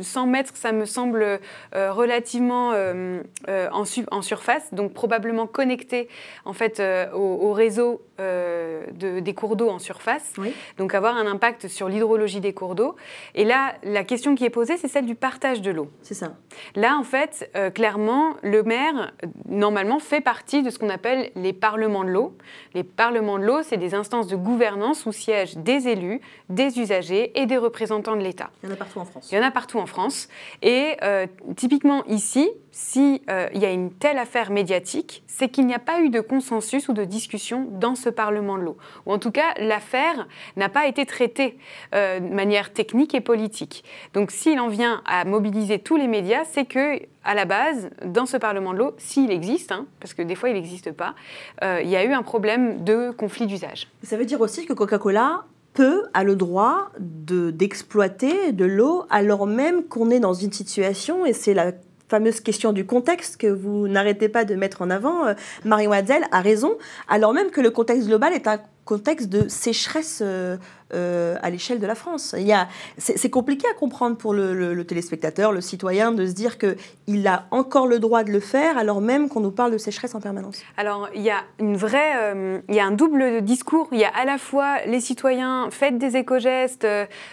100 0.00 0.26
mètres, 0.26 0.52
ça 0.54 0.72
me 0.72 0.84
semble 0.84 1.40
relativement 1.74 2.70
en, 2.70 3.84
en, 4.10 4.22
surface, 4.22 4.72
donc 4.72 4.92
probablement 4.92 5.46
connecté 5.46 6.08
en 6.44 6.52
fait 6.52 6.82
au, 7.14 7.52
réseau 7.52 8.02
de, 8.18 9.20
des 9.20 9.34
cours 9.34 9.56
d'eau 9.56 9.68
en 9.68 9.78
surface. 9.78 10.34
Donc 10.78 10.94
avoir 10.94 11.16
un 11.16 11.26
impact 11.26 11.68
sur 11.68 11.88
l'hydrologie 11.88 12.40
des 12.40 12.52
cours 12.52 12.74
d'eau. 12.74 12.96
Et 13.34 13.44
là, 13.44 13.57
la 13.82 14.04
question 14.04 14.34
qui 14.34 14.44
est 14.44 14.50
posée, 14.50 14.76
c'est 14.76 14.88
celle 14.88 15.06
du 15.06 15.14
partage 15.14 15.62
de 15.62 15.70
l'eau. 15.70 15.90
C'est 16.02 16.14
ça. 16.14 16.34
Là, 16.74 16.96
en 16.98 17.02
fait, 17.02 17.50
euh, 17.56 17.70
clairement, 17.70 18.34
le 18.42 18.62
maire, 18.62 19.12
normalement, 19.48 19.98
fait 19.98 20.20
partie 20.20 20.62
de 20.62 20.70
ce 20.70 20.78
qu'on 20.78 20.88
appelle 20.88 21.30
les 21.34 21.52
parlements 21.52 22.04
de 22.04 22.10
l'eau. 22.10 22.36
Les 22.74 22.84
parlements 22.84 23.38
de 23.38 23.44
l'eau, 23.44 23.62
c'est 23.62 23.76
des 23.76 23.94
instances 23.94 24.26
de 24.26 24.36
gouvernance 24.36 25.06
où 25.06 25.12
siègent 25.12 25.56
des 25.56 25.88
élus, 25.88 26.20
des 26.48 26.78
usagers 26.78 27.38
et 27.40 27.46
des 27.46 27.56
représentants 27.56 28.16
de 28.16 28.22
l'État. 28.22 28.50
Il 28.62 28.68
y 28.68 28.72
en 28.72 28.74
a 28.74 28.76
partout 28.76 29.00
en 29.00 29.04
France. 29.04 29.28
Il 29.30 29.36
y 29.36 29.38
en 29.38 29.44
a 29.44 29.50
partout 29.50 29.78
en 29.78 29.86
France. 29.86 30.28
Et 30.62 30.96
euh, 31.02 31.26
typiquement 31.56 32.04
ici, 32.06 32.50
s'il 32.80 33.20
euh, 33.28 33.48
y 33.54 33.64
a 33.64 33.70
une 33.72 33.90
telle 33.90 34.18
affaire 34.18 34.52
médiatique, 34.52 35.24
c'est 35.26 35.48
qu'il 35.48 35.66
n'y 35.66 35.74
a 35.74 35.80
pas 35.80 36.00
eu 36.00 36.10
de 36.10 36.20
consensus 36.20 36.88
ou 36.88 36.92
de 36.92 37.04
discussion 37.04 37.66
dans 37.72 37.96
ce 37.96 38.08
Parlement 38.08 38.56
de 38.56 38.62
l'eau. 38.62 38.76
Ou 39.06 39.12
en 39.12 39.18
tout 39.18 39.32
cas, 39.32 39.52
l'affaire 39.58 40.28
n'a 40.56 40.68
pas 40.68 40.86
été 40.86 41.04
traitée 41.04 41.58
de 41.92 42.34
manière 42.34 42.72
technique 42.72 43.14
et 43.14 43.20
politique. 43.20 43.84
Donc 44.14 44.30
s'il 44.30 44.60
en 44.60 44.68
vient 44.68 45.02
à 45.06 45.24
mobiliser 45.24 45.78
tous 45.78 45.96
les 45.96 46.06
médias, 46.06 46.44
c'est 46.44 46.64
que 46.64 47.00
à 47.28 47.34
la 47.34 47.44
base, 47.44 47.90
dans 48.06 48.24
ce 48.24 48.38
Parlement 48.38 48.72
de 48.72 48.78
l'eau, 48.78 48.94
s'il 48.96 49.30
existe, 49.30 49.70
hein, 49.70 49.86
parce 50.00 50.14
que 50.14 50.22
des 50.22 50.34
fois 50.34 50.48
il 50.48 50.54
n'existe 50.54 50.92
pas, 50.92 51.14
euh, 51.62 51.80
il 51.82 51.90
y 51.90 51.96
a 51.96 52.04
eu 52.04 52.12
un 52.12 52.22
problème 52.22 52.84
de 52.84 53.10
conflit 53.10 53.46
d'usage. 53.46 53.88
Ça 54.02 54.16
veut 54.16 54.24
dire 54.24 54.40
aussi 54.40 54.64
que 54.64 54.72
Coca-Cola 54.72 55.44
peut, 55.74 56.04
a 56.14 56.24
le 56.24 56.36
droit 56.36 56.90
d'exploiter 56.98 58.52
de, 58.52 58.64
l'eau 58.64 59.04
alors 59.10 59.46
même 59.46 59.84
qu'on 59.84 60.10
est 60.10 60.20
dans 60.20 60.32
une 60.32 60.52
situation, 60.52 61.26
et 61.26 61.34
c'est 61.34 61.54
la 61.54 61.72
fameuse 62.08 62.40
question 62.40 62.72
du 62.72 62.86
contexte 62.86 63.36
que 63.36 63.46
vous 63.46 63.88
n'arrêtez 63.88 64.28
pas 64.28 64.44
de 64.44 64.54
mettre 64.54 64.82
en 64.82 64.90
avant, 64.90 65.26
euh, 65.26 65.34
Marie-Wazel 65.64 66.24
a 66.32 66.40
raison, 66.40 66.76
alors 67.08 67.32
même 67.32 67.50
que 67.50 67.60
le 67.60 67.70
contexte 67.70 68.06
global 68.06 68.32
est 68.32 68.46
un 68.46 68.60
contexte 68.84 69.28
de 69.28 69.48
sécheresse 69.48 70.20
euh, 70.22 70.56
euh, 70.94 71.36
à 71.42 71.50
l'échelle 71.50 71.80
de 71.80 71.86
la 71.86 71.94
France. 71.94 72.34
Il 72.38 72.46
y 72.46 72.52
a, 72.52 72.68
c'est, 72.96 73.30
compliqué 73.30 73.66
à 73.70 73.74
comprendre 73.74 74.16
pour 74.16 74.32
le, 74.32 74.82
téléspectateur, 74.84 75.52
le 75.52 75.60
citoyen, 75.60 76.12
de 76.12 76.26
se 76.26 76.32
dire 76.32 76.56
qu'il 76.58 77.26
a 77.26 77.46
encore 77.50 77.86
le 77.86 77.98
droit 77.98 78.24
de 78.24 78.30
le 78.30 78.40
faire 78.40 78.78
alors 78.78 79.00
même 79.00 79.28
qu'on 79.28 79.40
nous 79.40 79.50
parle 79.50 79.72
de 79.72 79.78
sécheresse 79.78 80.14
en 80.14 80.20
permanence. 80.20 80.62
Alors 80.76 81.08
il 81.14 81.22
y 81.22 81.30
a 81.30 81.42
une 81.58 81.76
vraie, 81.76 82.12
euh, 82.16 82.60
il 82.68 82.74
y 82.74 82.80
a 82.80 82.86
un 82.86 82.90
double 82.90 83.42
discours. 83.42 83.88
Il 83.92 83.98
y 83.98 84.04
a 84.04 84.10
à 84.16 84.24
la 84.24 84.38
fois 84.38 84.78
les 84.86 85.00
citoyens 85.00 85.68
faites 85.70 85.98
des 85.98 86.16
éco-gestes, 86.16 86.86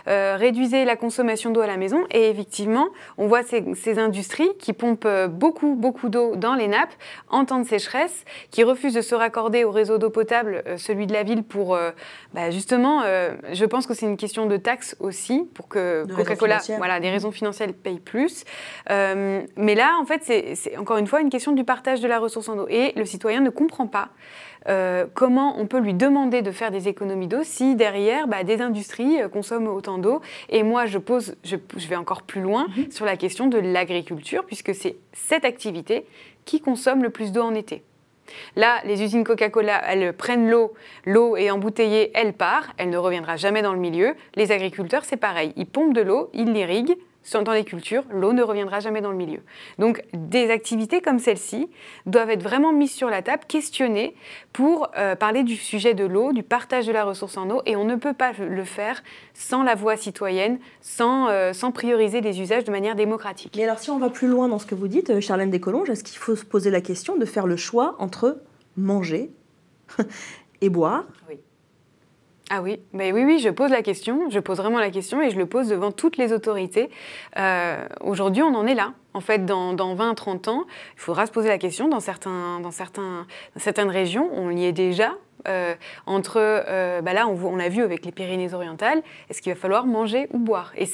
réduisez 0.05 0.85
la 0.85 0.95
consommation 0.95 1.51
d'eau 1.51 1.61
à 1.61 1.67
la 1.67 1.77
maison, 1.77 2.03
et 2.11 2.29
effectivement 2.29 2.87
on 3.17 3.27
voit 3.27 3.43
ces, 3.43 3.99
industries 3.99 4.49
qui 4.59 4.73
pompent 4.73 5.07
beaucoup 5.29 5.75
beaucoup 5.75 6.09
d'eau 6.09 6.35
dans 6.35 6.55
les 6.55 6.67
nappes 6.67 6.93
en 7.29 7.45
temps 7.45 7.59
de 7.59 7.67
sécheresse, 7.67 8.25
qui 8.51 8.63
refusent 8.63 8.93
de 8.93 9.01
se 9.01 9.15
raccorder 9.15 9.63
au 9.63 9.71
réseau 9.71 9.97
d'eau 9.97 10.09
potable, 10.09 10.63
celui 10.77 11.07
de 11.07 11.13
la 11.13 11.23
ville 11.23 11.43
pour 11.43 11.75
euh, 11.75 11.91
bah, 12.33 12.51
justement, 12.51 13.01
euh, 13.05 13.31
je 13.51 13.65
pense 13.65 13.87
que 13.87 13.93
c'est 13.93 14.05
une 14.05 14.17
question 14.17 14.45
de 14.45 14.57
taxes 14.57 14.95
aussi 14.99 15.47
pour 15.53 15.67
que 15.67 16.05
Coca-Cola, 16.15 16.59
voilà, 16.77 16.99
des 16.99 17.09
raisons 17.09 17.31
financières 17.31 17.69
paye 17.73 17.99
plus. 17.99 18.43
Euh, 18.89 19.41
mais 19.57 19.75
là, 19.75 19.97
en 19.99 20.05
fait, 20.05 20.21
c'est 20.55 20.77
encore 20.77 20.97
une 20.97 21.07
fois 21.07 21.21
une 21.21 21.29
question 21.29 21.51
du 21.51 21.63
partage 21.63 22.01
de 22.01 22.07
la 22.07 22.19
ressource 22.19 22.49
en 22.49 22.57
eau 22.57 22.67
et 22.69 22.93
le 22.95 23.05
citoyen 23.05 23.41
ne 23.41 23.49
comprend 23.49 23.87
pas. 23.87 24.09
comment 25.13 25.59
on 25.59 25.67
peut 25.67 25.79
lui 25.79 25.93
demander 25.93 26.41
de 26.41 26.51
faire 26.51 26.71
des 26.71 26.87
économies 26.87 27.27
d'eau 27.27 27.43
si 27.43 27.75
derrière 27.75 28.27
bah, 28.27 28.43
des 28.43 28.61
industries 28.61 29.17
consomment 29.31 29.67
autant 29.67 29.97
d'eau 29.97 30.21
Et 30.49 30.63
moi, 30.63 30.85
je 30.85 30.97
pose, 30.97 31.35
je, 31.43 31.57
vais 31.87 31.95
encore 31.95 32.23
plus 32.23 32.41
loin 32.41 32.67
mhm. 32.75 32.91
sur 32.91 33.05
la 33.05 33.17
question 33.17 33.47
de 33.47 33.57
l'agriculture, 33.57 34.45
puisque 34.45 34.73
c'est 34.73 34.97
cette 35.13 35.45
activité 35.45 36.05
qui 36.45 36.61
consomme 36.61 37.03
le 37.03 37.09
plus 37.09 37.31
d'eau 37.31 37.41
en 37.41 37.53
été. 37.53 37.83
Là, 38.55 38.81
les 38.85 39.03
usines 39.03 39.23
Coca-Cola, 39.23 39.81
elles 39.87 40.13
prennent 40.13 40.49
l'eau, 40.49 40.73
l'eau 41.05 41.35
est 41.37 41.51
embouteillée, 41.51 42.11
elle 42.13 42.33
part, 42.33 42.73
elle 42.77 42.89
ne 42.89 42.97
reviendra 42.97 43.35
jamais 43.37 43.61
dans 43.61 43.73
le 43.73 43.79
milieu. 43.79 44.15
Les 44.35 44.51
agriculteurs, 44.51 45.05
c'est 45.05 45.17
pareil, 45.17 45.53
ils 45.55 45.67
pompent 45.67 45.93
de 45.93 46.01
l'eau, 46.01 46.29
ils 46.33 46.51
l'irriguent, 46.51 46.97
dans 47.43 47.53
les 47.53 47.63
cultures, 47.63 48.03
l'eau 48.11 48.33
ne 48.33 48.43
reviendra 48.43 48.79
jamais 48.79 49.01
dans 49.01 49.11
le 49.11 49.17
milieu. 49.17 49.39
Donc 49.79 50.03
des 50.13 50.49
activités 50.51 51.01
comme 51.01 51.19
celle-ci 51.19 51.69
doivent 52.05 52.29
être 52.29 52.43
vraiment 52.43 52.71
mises 52.71 52.93
sur 52.93 53.09
la 53.09 53.21
table, 53.21 53.43
questionnées 53.47 54.15
pour 54.53 54.89
euh, 54.97 55.15
parler 55.15 55.43
du 55.43 55.55
sujet 55.55 55.93
de 55.93 56.05
l'eau, 56.05 56.33
du 56.33 56.43
partage 56.43 56.87
de 56.87 56.91
la 56.91 57.03
ressource 57.03 57.37
en 57.37 57.49
eau, 57.49 57.61
et 57.65 57.75
on 57.75 57.83
ne 57.83 57.95
peut 57.95 58.13
pas 58.13 58.31
le 58.39 58.63
faire 58.63 59.03
sans 59.33 59.63
la 59.63 59.75
voix 59.75 59.97
citoyenne, 59.97 60.59
sans, 60.81 61.29
euh, 61.29 61.53
sans 61.53 61.71
prioriser 61.71 62.21
les 62.21 62.41
usages 62.41 62.63
de 62.63 62.71
manière 62.71 62.95
démocratique. 62.95 63.53
Mais 63.57 63.63
alors 63.63 63.79
si 63.79 63.89
on 63.89 63.97
va 63.97 64.09
plus 64.09 64.27
loin 64.27 64.47
dans 64.47 64.59
ce 64.59 64.65
que 64.65 64.75
vous 64.75 64.87
dites, 64.87 65.09
euh, 65.09 65.19
Charlène 65.19 65.49
Descolonges, 65.49 65.89
est-ce 65.89 66.03
qu'il 66.03 66.17
faut 66.17 66.35
se 66.35 66.45
poser 66.45 66.69
la 66.69 66.81
question 66.81 67.17
de 67.17 67.25
faire 67.25 67.47
le 67.47 67.57
choix 67.57 67.95
entre 67.99 68.41
manger 68.77 69.31
et 70.61 70.69
boire? 70.69 71.05
Oui. 71.29 71.39
Ah 72.51 72.61
oui, 72.61 72.79
mais 72.93 73.11
oui, 73.11 73.23
oui, 73.23 73.39
je 73.39 73.49
pose 73.49 73.71
la 73.71 73.81
question, 73.81 74.29
je 74.29 74.39
pose 74.39 74.57
vraiment 74.57 74.77
la 74.77 74.91
question 74.91 75.19
et 75.19 75.31
je 75.31 75.37
le 75.37 75.47
pose 75.47 75.67
devant 75.69 75.91
toutes 75.91 76.17
les 76.17 76.31
autorités. 76.31 76.91
Euh, 77.37 77.87
aujourd'hui, 78.01 78.43
on 78.43 78.53
en 78.53 78.67
est 78.67 78.75
là. 78.75 78.93
En 79.15 79.19
fait, 79.19 79.45
dans, 79.45 79.73
dans 79.73 79.95
20, 79.95 80.13
30 80.13 80.47
ans, 80.49 80.65
il 80.95 80.99
faudra 80.99 81.25
se 81.25 81.31
poser 81.31 81.49
la 81.49 81.57
question 81.57 81.87
dans, 81.87 81.99
certaines 81.99 83.89
régions, 83.89 84.29
on 84.31 84.51
y 84.51 84.65
est 84.65 84.73
déjà. 84.73 85.13
Euh, 85.47 85.73
entre, 86.05 86.37
euh, 86.37 87.01
bah 87.01 87.13
là, 87.13 87.27
on, 87.27 87.35
on 87.45 87.59
a 87.59 87.69
vu 87.69 87.81
avec 87.81 88.05
les 88.05 88.11
Pyrénées-Orientales, 88.11 89.01
est-ce 89.29 89.41
qu'il 89.41 89.51
va 89.51 89.59
falloir 89.59 89.87
manger 89.87 90.27
ou 90.31 90.37
boire? 90.37 90.71
Et 90.75 90.85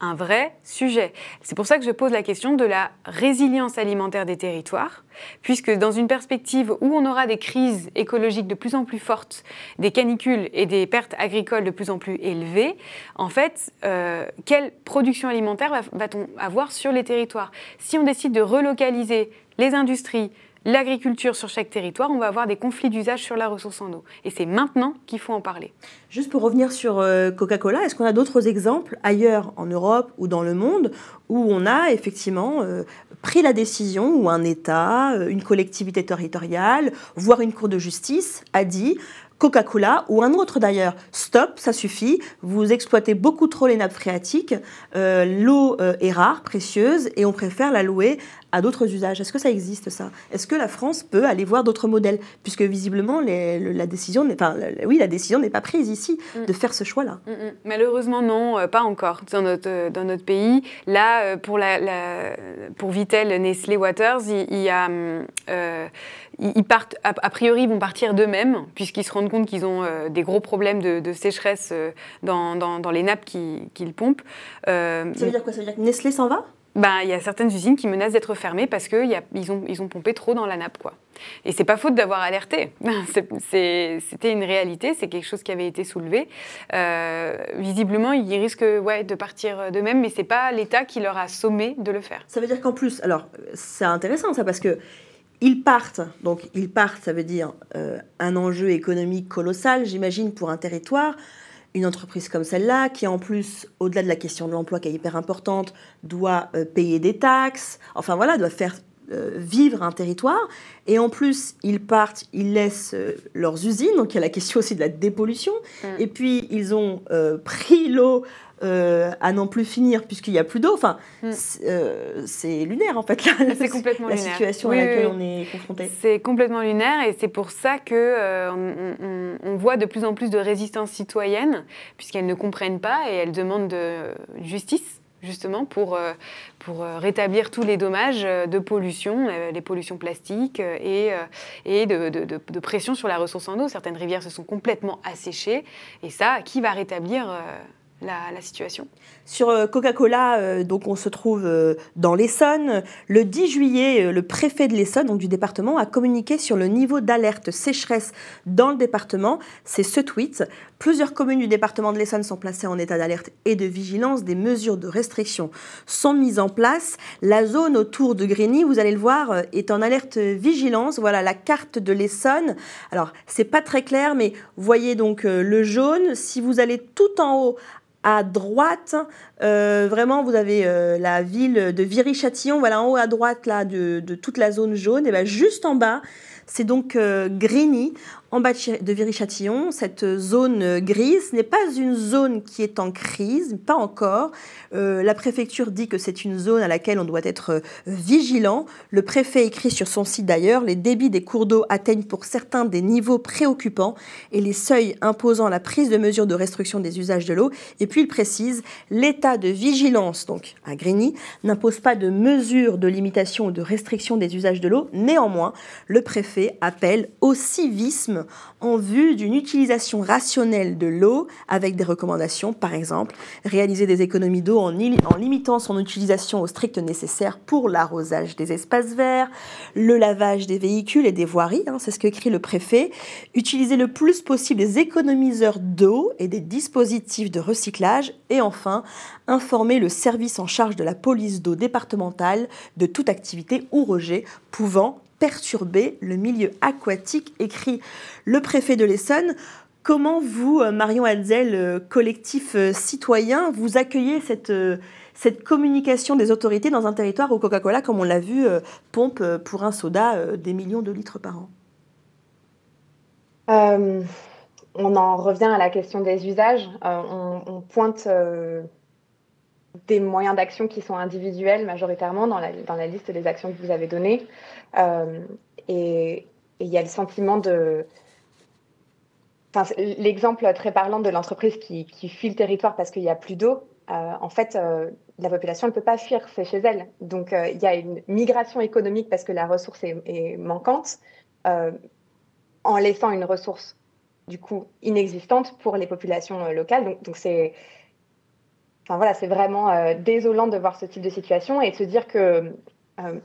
un 0.00 0.14
vrai 0.14 0.52
sujet. 0.64 1.12
C'est 1.42 1.54
pour 1.54 1.66
ça 1.66 1.78
que 1.78 1.84
je 1.84 1.90
pose 1.90 2.12
la 2.12 2.22
question 2.22 2.54
de 2.54 2.64
la 2.64 2.90
résilience 3.04 3.78
alimentaire 3.78 4.26
des 4.26 4.36
territoires, 4.36 5.04
puisque 5.42 5.70
dans 5.70 5.92
une 5.92 6.08
perspective 6.08 6.72
où 6.80 6.94
on 6.94 7.04
aura 7.04 7.26
des 7.26 7.38
crises 7.38 7.90
écologiques 7.94 8.46
de 8.46 8.54
plus 8.54 8.74
en 8.74 8.84
plus 8.84 8.98
fortes, 8.98 9.44
des 9.78 9.90
canicules 9.90 10.48
et 10.52 10.66
des 10.66 10.86
pertes 10.86 11.14
agricoles 11.18 11.64
de 11.64 11.70
plus 11.70 11.90
en 11.90 11.98
plus 11.98 12.16
élevées, 12.20 12.76
en 13.16 13.28
fait, 13.28 13.72
euh, 13.84 14.26
quelle 14.44 14.72
production 14.84 15.28
alimentaire 15.28 15.82
va-t-on 15.92 16.28
avoir 16.38 16.72
sur 16.72 16.92
les 16.92 17.04
territoires? 17.04 17.52
Si 17.78 17.98
on 17.98 18.04
décide 18.04 18.32
de 18.32 18.40
relocaliser 18.40 19.30
les 19.58 19.74
industries, 19.74 20.30
l'agriculture 20.64 21.34
sur 21.34 21.48
chaque 21.48 21.70
territoire, 21.70 22.10
on 22.10 22.18
va 22.18 22.26
avoir 22.26 22.46
des 22.46 22.56
conflits 22.56 22.90
d'usage 22.90 23.22
sur 23.22 23.36
la 23.36 23.48
ressource 23.48 23.80
en 23.80 23.92
eau. 23.92 24.04
Et 24.24 24.30
c'est 24.30 24.46
maintenant 24.46 24.94
qu'il 25.06 25.18
faut 25.18 25.32
en 25.32 25.40
parler. 25.40 25.72
Juste 26.10 26.30
pour 26.30 26.42
revenir 26.42 26.72
sur 26.72 26.98
euh, 26.98 27.30
Coca-Cola, 27.30 27.82
est-ce 27.84 27.94
qu'on 27.94 28.04
a 28.04 28.12
d'autres 28.12 28.46
exemples 28.46 28.98
ailleurs 29.02 29.52
en 29.56 29.66
Europe 29.66 30.12
ou 30.18 30.28
dans 30.28 30.42
le 30.42 30.54
monde 30.54 30.92
où 31.28 31.46
on 31.48 31.66
a 31.66 31.90
effectivement 31.92 32.62
euh, 32.62 32.82
pris 33.22 33.42
la 33.42 33.52
décision, 33.52 34.14
où 34.14 34.28
un 34.28 34.44
État, 34.44 35.12
euh, 35.12 35.28
une 35.28 35.42
collectivité 35.42 36.04
territoriale, 36.04 36.92
voire 37.16 37.40
une 37.40 37.52
cour 37.52 37.68
de 37.68 37.78
justice 37.78 38.44
a 38.52 38.64
dit 38.64 38.98
Coca-Cola 39.40 40.04
ou 40.08 40.22
un 40.22 40.32
autre 40.34 40.60
d'ailleurs. 40.60 40.94
Stop, 41.10 41.54
ça 41.56 41.72
suffit. 41.72 42.20
Vous 42.42 42.72
exploitez 42.72 43.14
beaucoup 43.14 43.48
trop 43.48 43.66
les 43.66 43.76
nappes 43.76 43.92
phréatiques. 43.92 44.54
L'eau 44.94 45.76
est 45.78 46.12
rare, 46.12 46.42
précieuse, 46.42 47.08
et 47.16 47.24
on 47.24 47.32
préfère 47.32 47.72
la 47.72 47.82
louer 47.82 48.18
à 48.52 48.62
d'autres 48.62 48.92
usages. 48.92 49.20
Est-ce 49.20 49.32
que 49.32 49.38
ça 49.38 49.50
existe 49.50 49.90
ça? 49.90 50.10
Est-ce 50.32 50.46
que 50.46 50.54
la 50.54 50.68
France 50.68 51.02
peut 51.02 51.24
aller 51.24 51.44
voir 51.44 51.64
d'autres 51.64 51.88
modèles? 51.88 52.18
Puisque 52.42 52.62
visiblement, 52.62 53.20
la 53.20 53.86
décision 53.86 54.24
n'est 54.24 54.36
pas, 54.36 54.54
oui, 54.86 54.98
la 54.98 55.06
décision 55.06 55.38
n'est 55.38 55.50
pas 55.50 55.60
prise 55.60 55.88
ici 55.88 56.18
mm. 56.36 56.46
de 56.46 56.52
faire 56.52 56.74
ce 56.74 56.84
choix-là. 56.84 57.20
Mm, 57.26 57.30
mm. 57.30 57.52
Malheureusement, 57.64 58.22
non, 58.22 58.58
euh, 58.58 58.66
pas 58.66 58.82
encore 58.82 59.20
dans 59.30 59.42
notre, 59.42 59.68
euh, 59.68 59.90
dans 59.90 60.04
notre 60.04 60.24
pays. 60.24 60.62
Là, 60.86 61.22
euh, 61.22 61.36
pour, 61.36 61.58
la, 61.58 61.78
pour 62.76 62.90
Vitel, 62.90 63.40
Nestlé 63.40 63.76
Waters, 63.76 64.20
il, 64.28 64.58
y 64.58 64.68
a, 64.68 64.88
ils 66.40 66.64
partent, 66.64 66.96
a, 67.04 67.30
priori, 67.30 67.62
ils 67.62 67.68
vont 67.68 67.78
partir 67.78 68.14
d'eux-mêmes, 68.14 68.64
puisqu'ils 68.74 69.04
se 69.04 69.12
rendent 69.12 69.30
compte 69.30 69.46
qu'ils 69.46 69.66
ont 69.66 69.84
des 70.08 70.22
gros 70.22 70.40
problèmes 70.40 70.80
de, 70.80 71.12
sécheresse 71.12 71.72
dans, 72.22 72.56
dans, 72.56 72.78
dans, 72.78 72.90
les 72.90 73.02
nappes 73.02 73.24
qu'ils 73.24 73.94
pompent. 73.94 74.22
ça 74.66 75.04
veut 75.04 75.30
dire 75.30 75.42
quoi? 75.42 75.52
Ça 75.52 75.58
veut 75.58 75.66
dire 75.66 75.76
que 75.76 75.80
Nestlé 75.80 76.10
s'en 76.10 76.28
va? 76.28 76.46
Ben, 76.76 77.00
il 77.02 77.08
y 77.08 77.12
a 77.12 77.20
certaines 77.20 77.48
usines 77.48 77.76
qui 77.76 77.88
menacent 77.88 78.12
d'être 78.12 78.34
fermées 78.34 78.68
parce 78.68 78.86
qu'ils 78.86 79.12
ont, 79.50 79.64
ils 79.68 79.82
ont 79.82 79.88
pompé 79.88 80.14
trop 80.14 80.34
dans 80.34 80.46
la 80.46 80.56
nappe. 80.56 80.78
Quoi. 80.78 80.94
Et 81.44 81.50
c'est 81.50 81.64
pas 81.64 81.76
faute 81.76 81.96
d'avoir 81.96 82.20
alerté. 82.20 82.72
C'était 83.50 84.32
une 84.32 84.44
réalité, 84.44 84.94
c'est 84.94 85.08
quelque 85.08 85.26
chose 85.26 85.42
qui 85.42 85.50
avait 85.50 85.66
été 85.66 85.82
soulevé. 85.82 86.28
Euh, 86.72 87.36
visiblement, 87.56 88.12
ils 88.12 88.40
risquent 88.40 88.64
ouais, 88.82 89.02
de 89.02 89.16
partir 89.16 89.72
d'eux-mêmes, 89.72 90.00
mais 90.00 90.10
c'est 90.10 90.24
pas 90.24 90.52
l'État 90.52 90.84
qui 90.84 91.00
leur 91.00 91.18
a 91.18 91.26
sommé 91.26 91.74
de 91.76 91.90
le 91.90 92.00
faire. 92.00 92.22
Ça 92.28 92.40
veut 92.40 92.46
dire 92.46 92.60
qu'en 92.60 92.72
plus, 92.72 93.00
alors 93.02 93.26
c'est 93.54 93.84
intéressant 93.84 94.32
ça 94.32 94.44
parce 94.44 94.60
que 94.60 94.78
ils 95.40 95.62
partent, 95.62 96.02
donc 96.22 96.48
ils 96.54 96.70
partent, 96.70 97.02
ça 97.02 97.12
veut 97.12 97.24
dire 97.24 97.52
euh, 97.74 97.98
un 98.18 98.36
enjeu 98.36 98.70
économique 98.70 99.28
colossal, 99.28 99.86
j'imagine, 99.86 100.32
pour 100.32 100.50
un 100.50 100.56
territoire. 100.56 101.16
Une 101.74 101.86
entreprise 101.86 102.28
comme 102.28 102.44
celle-là, 102.44 102.88
qui 102.88 103.06
en 103.06 103.18
plus, 103.18 103.66
au-delà 103.78 104.02
de 104.02 104.08
la 104.08 104.16
question 104.16 104.48
de 104.48 104.52
l'emploi 104.52 104.80
qui 104.80 104.88
est 104.88 104.92
hyper 104.92 105.16
importante, 105.16 105.72
doit 106.02 106.50
euh, 106.54 106.64
payer 106.64 106.98
des 106.98 107.16
taxes, 107.16 107.78
enfin 107.94 108.16
voilà, 108.16 108.36
doit 108.36 108.50
faire 108.50 108.76
euh, 109.12 109.30
vivre 109.36 109.82
un 109.82 109.92
territoire. 109.92 110.48
Et 110.86 110.98
en 110.98 111.08
plus, 111.08 111.54
ils 111.62 111.80
partent, 111.80 112.24
ils 112.32 112.52
laissent 112.52 112.94
leurs 113.32 113.66
usines, 113.66 113.96
donc 113.96 114.12
il 114.12 114.16
y 114.16 114.18
a 114.18 114.22
la 114.22 114.28
question 114.28 114.58
aussi 114.58 114.74
de 114.74 114.80
la 114.80 114.88
dépollution. 114.88 115.52
Et 115.98 116.06
puis, 116.06 116.48
ils 116.50 116.74
ont 116.74 117.02
pris 117.44 117.88
l'eau 117.88 118.24
euh, 118.62 119.10
à 119.22 119.32
n'en 119.32 119.46
plus 119.46 119.64
finir 119.64 120.04
puisqu'il 120.04 120.32
n'y 120.32 120.38
a 120.38 120.44
plus 120.44 120.60
d'eau. 120.60 120.74
Enfin, 120.74 120.98
mm. 121.22 121.30
euh, 121.64 122.22
c'est 122.26 122.66
lunaire 122.66 122.98
en 122.98 123.02
fait, 123.02 123.18
c'est 123.58 123.70
complètement 123.70 124.08
la 124.08 124.16
lunaire. 124.16 124.32
situation 124.32 124.70
à 124.70 124.76
laquelle 124.76 125.10
on 125.10 125.18
est 125.18 125.46
confronté. 125.50 125.90
C'est 126.00 126.20
complètement 126.20 126.60
lunaire 126.60 127.08
et 127.08 127.16
c'est 127.18 127.28
pour 127.28 127.52
ça 127.52 127.78
que 127.78 127.94
euh, 127.94 129.36
on, 129.42 129.56
voit 129.56 129.78
de 129.78 129.86
plus 129.86 130.04
en 130.04 130.12
plus 130.12 130.28
de 130.28 130.36
résistance 130.36 130.90
citoyenne 130.90 131.64
puisqu'elles 131.96 132.26
ne 132.26 132.34
comprennent 132.34 132.80
pas 132.80 133.10
et 133.10 133.14
elles 133.14 133.32
demandent 133.32 133.68
de 133.68 134.12
justice 134.42 135.00
justement 135.22 135.64
pour, 135.64 135.98
pour 136.58 136.80
rétablir 136.80 137.50
tous 137.50 137.62
les 137.62 137.78
dommages 137.78 138.22
de 138.22 138.58
pollution, 138.58 139.28
les 139.52 139.60
pollutions 139.62 139.96
plastiques 139.96 140.60
et, 140.60 141.12
et 141.66 141.86
de, 141.86 142.08
de, 142.08 142.24
de, 142.24 142.60
pression 142.60 142.94
sur 142.94 143.06
la 143.06 143.18
ressource 143.18 143.48
en 143.48 143.58
eau. 143.58 143.68
Certaines 143.68 143.98
rivières 143.98 144.22
se 144.22 144.30
sont 144.30 144.44
complètement 144.44 144.98
asséchées 145.04 145.64
et 146.02 146.08
ça, 146.08 146.40
qui 146.42 146.62
va 146.62 146.70
rétablir 146.70 147.26
la, 148.02 148.40
situation. 148.40 148.86
Sur 149.26 149.50
euh, 149.50 149.66
Coca-Cola, 149.66 150.38
euh, 150.38 150.64
donc 150.64 150.86
on 150.86 150.96
se 150.96 151.08
trouve 151.08 151.44
euh, 151.44 151.74
dans 151.96 152.14
l'Essonne. 152.14 152.82
Le 153.08 153.24
10 153.24 153.48
juillet, 153.48 154.12
le 154.12 154.22
préfet 154.22 154.68
de 154.68 154.74
l'Essonne, 154.74 155.06
donc 155.06 155.18
du 155.18 155.28
département, 155.28 155.76
a 155.76 155.86
communiqué 155.86 156.38
sur 156.38 156.56
le 156.56 156.66
niveau 156.66 157.00
d'alerte 157.00 157.50
sécheresse 157.50 158.12
dans 158.46 158.70
le 158.70 158.76
département. 158.76 159.38
C'est 159.64 159.82
ce 159.82 160.00
tweet. 160.00 160.44
Plusieurs 160.78 161.12
communes 161.12 161.40
du 161.40 161.48
département 161.48 161.92
de 161.92 161.98
l'Essonne 161.98 162.22
sont 162.22 162.38
placées 162.38 162.66
en 162.66 162.78
état 162.78 162.96
d'alerte 162.96 163.30
et 163.44 163.54
de 163.54 163.66
vigilance. 163.66 164.24
Des 164.24 164.34
mesures 164.34 164.78
de 164.78 164.88
restriction 164.88 165.50
sont 165.84 166.14
mises 166.14 166.38
en 166.38 166.48
place. 166.48 166.96
La 167.20 167.44
zone 167.44 167.76
autour 167.76 168.14
de 168.14 168.24
Grigny, 168.24 168.64
vous 168.64 168.78
allez 168.78 168.92
le 168.92 168.98
voir, 168.98 169.42
est 169.52 169.70
en 169.70 169.82
alerte 169.82 170.16
vigilance. 170.16 170.98
Voilà 170.98 171.20
la 171.20 171.34
carte 171.34 171.78
de 171.78 171.92
l'Essonne. 171.92 172.56
Alors, 172.90 173.12
c'est 173.26 173.44
pas 173.44 173.60
très 173.60 173.82
clair, 173.82 174.14
mais 174.14 174.32
voyez 174.56 174.94
donc 174.94 175.24
le 175.24 175.62
jaune. 175.62 176.14
Si 176.14 176.40
vous 176.40 176.60
allez 176.60 176.78
tout 176.78 177.20
en 177.20 177.36
haut 177.42 177.56
à 178.02 178.22
droite, 178.22 178.94
euh, 179.42 179.86
vraiment, 179.90 180.24
vous 180.24 180.34
avez 180.34 180.66
euh, 180.66 180.98
la 180.98 181.22
ville 181.22 181.74
de 181.74 181.82
Viry-Châtillon, 181.82 182.58
voilà 182.58 182.80
en 182.80 182.88
haut 182.88 182.96
à 182.96 183.06
droite 183.06 183.46
là 183.46 183.64
de, 183.64 184.00
toute 184.20 184.38
la 184.38 184.50
zone 184.50 184.74
jaune, 184.74 185.06
et 185.06 185.10
bien 185.10 185.24
juste 185.24 185.66
en 185.66 185.74
bas, 185.74 186.00
c'est 186.46 186.64
donc 186.64 186.96
euh, 186.96 187.28
Grigny 187.30 187.94
en 188.32 188.40
bas 188.40 188.52
de 188.52 188.92
Viry-Châtillon, 188.92 189.72
cette 189.72 190.06
zone 190.16 190.78
grise 190.78 191.32
n'est 191.32 191.42
pas 191.42 191.72
une 191.76 191.96
zone 191.96 192.42
qui 192.44 192.62
est 192.62 192.78
en 192.78 192.92
crise, 192.92 193.58
pas 193.66 193.74
encore. 193.74 194.30
Euh, 194.72 195.02
la 195.02 195.14
préfecture 195.14 195.72
dit 195.72 195.88
que 195.88 195.98
c'est 195.98 196.24
une 196.24 196.38
zone 196.38 196.62
à 196.62 196.68
laquelle 196.68 197.00
on 197.00 197.04
doit 197.04 197.24
être 197.24 197.54
euh, 197.54 197.60
vigilant. 197.88 198.66
Le 198.90 199.02
préfet 199.02 199.44
écrit 199.46 199.72
sur 199.72 199.88
son 199.88 200.04
site 200.04 200.26
d'ailleurs, 200.26 200.62
les 200.62 200.76
débits 200.76 201.10
des 201.10 201.24
cours 201.24 201.44
d'eau 201.44 201.64
atteignent 201.68 202.04
pour 202.04 202.24
certains 202.24 202.64
des 202.64 202.82
niveaux 202.82 203.18
préoccupants 203.18 203.96
et 204.30 204.40
les 204.40 204.52
seuils 204.52 204.94
imposant 205.00 205.48
la 205.48 205.58
prise 205.58 205.90
de 205.90 205.96
mesures 205.96 206.28
de 206.28 206.34
restriction 206.34 206.78
des 206.78 207.00
usages 207.00 207.24
de 207.24 207.34
l'eau. 207.34 207.50
Et 207.80 207.88
puis 207.88 208.02
il 208.02 208.08
précise, 208.08 208.62
l'état 208.90 209.38
de 209.38 209.48
vigilance, 209.48 210.26
donc 210.26 210.54
à 210.64 210.76
Grigny, 210.76 211.14
n'impose 211.42 211.80
pas 211.80 211.96
de 211.96 212.10
mesures 212.10 212.78
de 212.78 212.86
limitation 212.86 213.46
ou 213.46 213.50
de 213.50 213.60
restriction 213.62 214.16
des 214.16 214.36
usages 214.36 214.60
de 214.60 214.68
l'eau. 214.68 214.88
Néanmoins, 214.92 215.52
le 215.88 216.02
préfet 216.02 216.56
appelle 216.60 217.08
au 217.20 217.34
civisme 217.34 218.19
en 218.60 218.76
vue 218.76 219.16
d'une 219.16 219.34
utilisation 219.34 220.00
rationnelle 220.00 220.78
de 220.78 220.86
l'eau 220.86 221.26
avec 221.48 221.76
des 221.76 221.84
recommandations, 221.84 222.52
par 222.52 222.74
exemple, 222.74 223.16
réaliser 223.44 223.86
des 223.86 224.02
économies 224.02 224.42
d'eau 224.42 224.58
en, 224.58 224.70
limitant 224.70 225.58
son 225.58 225.78
utilisation 225.78 226.42
au 226.42 226.46
strict 226.46 226.78
nécessaire 226.78 227.38
pour 227.38 227.68
l'arrosage 227.68 228.36
des 228.36 228.52
espaces 228.52 228.94
verts, 228.94 229.30
le 229.74 229.96
lavage 229.96 230.46
des 230.46 230.58
véhicules 230.58 231.06
et 231.06 231.12
des 231.12 231.24
voiries, 231.24 231.64
hein, 231.66 231.78
c'est 231.78 231.90
ce 231.90 231.98
que 231.98 232.10
écrit 232.10 232.30
le 232.30 232.38
préfet, 232.38 232.90
utiliser 233.34 233.76
le 233.76 233.88
plus 233.88 234.20
possible 234.20 234.60
des 234.60 234.78
économiseurs 234.78 235.58
d'eau 235.60 236.12
et 236.18 236.28
des 236.28 236.40
dispositifs 236.40 237.30
de 237.30 237.40
recyclage 237.40 238.12
et 238.28 238.40
enfin 238.40 238.82
informer 239.26 239.78
le 239.78 239.88
service 239.88 240.38
en 240.38 240.46
charge 240.46 240.76
de 240.76 240.84
la 240.84 240.94
police 240.94 241.40
d'eau 241.40 241.54
départementale 241.54 242.48
de 242.76 242.86
toute 242.86 243.08
activité 243.08 243.66
ou 243.70 243.84
rejet 243.84 244.24
pouvant 244.50 245.00
perturber 245.20 245.98
le 246.00 246.16
milieu 246.16 246.50
aquatique, 246.60 247.34
écrit 247.38 247.80
le 248.24 248.40
préfet 248.40 248.74
de 248.74 248.84
l'Essonne. 248.84 249.36
Comment 249.84 250.20
vous, 250.20 250.60
euh, 250.60 250.72
Marion 250.72 251.04
Alzel, 251.04 251.54
euh, 251.54 251.78
collectif 251.78 252.54
euh, 252.56 252.72
citoyen, 252.72 253.52
vous 253.52 253.78
accueillez 253.78 254.20
cette, 254.20 254.52
cette 255.14 255.44
communication 255.44 256.16
des 256.16 256.32
autorités 256.32 256.70
dans 256.70 256.86
un 256.86 256.92
territoire 256.92 257.30
où 257.30 257.38
Coca-Cola, 257.38 257.82
comme 257.82 258.00
on 258.00 258.04
l'a 258.04 258.18
vu, 258.18 258.46
pompe 258.90 259.22
pour 259.44 259.62
un 259.62 259.72
soda 259.72 260.36
des 260.36 260.54
millions 260.54 260.82
de 260.82 260.90
litres 260.90 261.20
par 261.20 261.38
an? 261.38 261.48
On 264.74 264.96
en 264.96 265.16
revient 265.16 265.44
à 265.44 265.58
la 265.58 265.68
question 265.68 266.00
des 266.00 266.26
usages. 266.26 266.68
on, 266.82 267.62
pointe 267.68 268.08
des 269.86 270.00
moyens 270.00 270.36
d'action 270.36 270.68
qui 270.68 270.80
sont 270.80 270.96
individuels 270.96 271.64
majoritairement 271.64 272.26
dans 272.26 272.38
la, 272.38 272.52
dans 272.52 272.74
la, 272.74 272.86
liste 272.86 273.10
des 273.10 273.26
actions 273.26 273.52
que 273.52 273.62
vous 273.62 273.70
avez 273.70 273.86
données. 273.86 274.26
Euh, 274.78 275.24
et 275.68 276.26
il 276.58 276.68
y 276.68 276.76
a 276.76 276.82
le 276.82 276.88
sentiment 276.88 277.38
de, 277.38 277.86
L'exemple 279.76 280.52
très 280.54 280.70
parlant 280.70 281.00
de 281.00 281.08
l'entreprise 281.08 281.56
qui, 281.56 281.84
fuit 282.08 282.28
le 282.28 282.36
territoire 282.36 282.76
parce 282.76 282.90
qu'il 282.92 283.02
n'y 283.02 283.10
a 283.10 283.16
plus 283.16 283.34
d'eau, 283.34 283.64
en 283.88 284.28
fait, 284.28 284.56
la 285.18 285.28
population 285.28 285.66
ne 285.66 285.72
peut 285.72 285.80
pas 285.80 285.98
fuir, 285.98 286.20
c'est 286.34 286.44
chez 286.44 286.58
elle. 286.58 286.86
Donc, 287.00 287.32
il 287.32 287.58
y 287.60 287.66
a 287.66 287.74
une 287.74 288.00
migration 288.06 288.60
économique 288.60 289.08
parce 289.08 289.24
que 289.24 289.32
la 289.32 289.48
ressource 289.48 289.82
est, 289.82 290.36
manquante, 290.36 290.98
en 291.44 292.76
laissant 292.78 293.10
une 293.10 293.24
ressource, 293.24 293.76
du 294.28 294.38
coup, 294.38 294.66
inexistante 294.82 295.58
pour 295.58 295.76
les 295.76 295.88
populations 295.88 296.52
locales. 296.52 296.98
Donc, 297.02 297.16
c'est 297.16 297.52
Enfin, 298.84 298.96
voilà, 298.96 299.14
c'est 299.14 299.26
vraiment 299.26 299.70
euh, 299.70 299.94
désolant 299.94 300.46
de 300.46 300.56
voir 300.56 300.78
ce 300.78 300.86
type 300.86 301.02
de 301.02 301.10
situation 301.10 301.60
et 301.60 301.70
de 301.70 301.76
se 301.76 301.84
dire 301.84 302.06
que, 302.06 302.52
euh, 303.00 303.20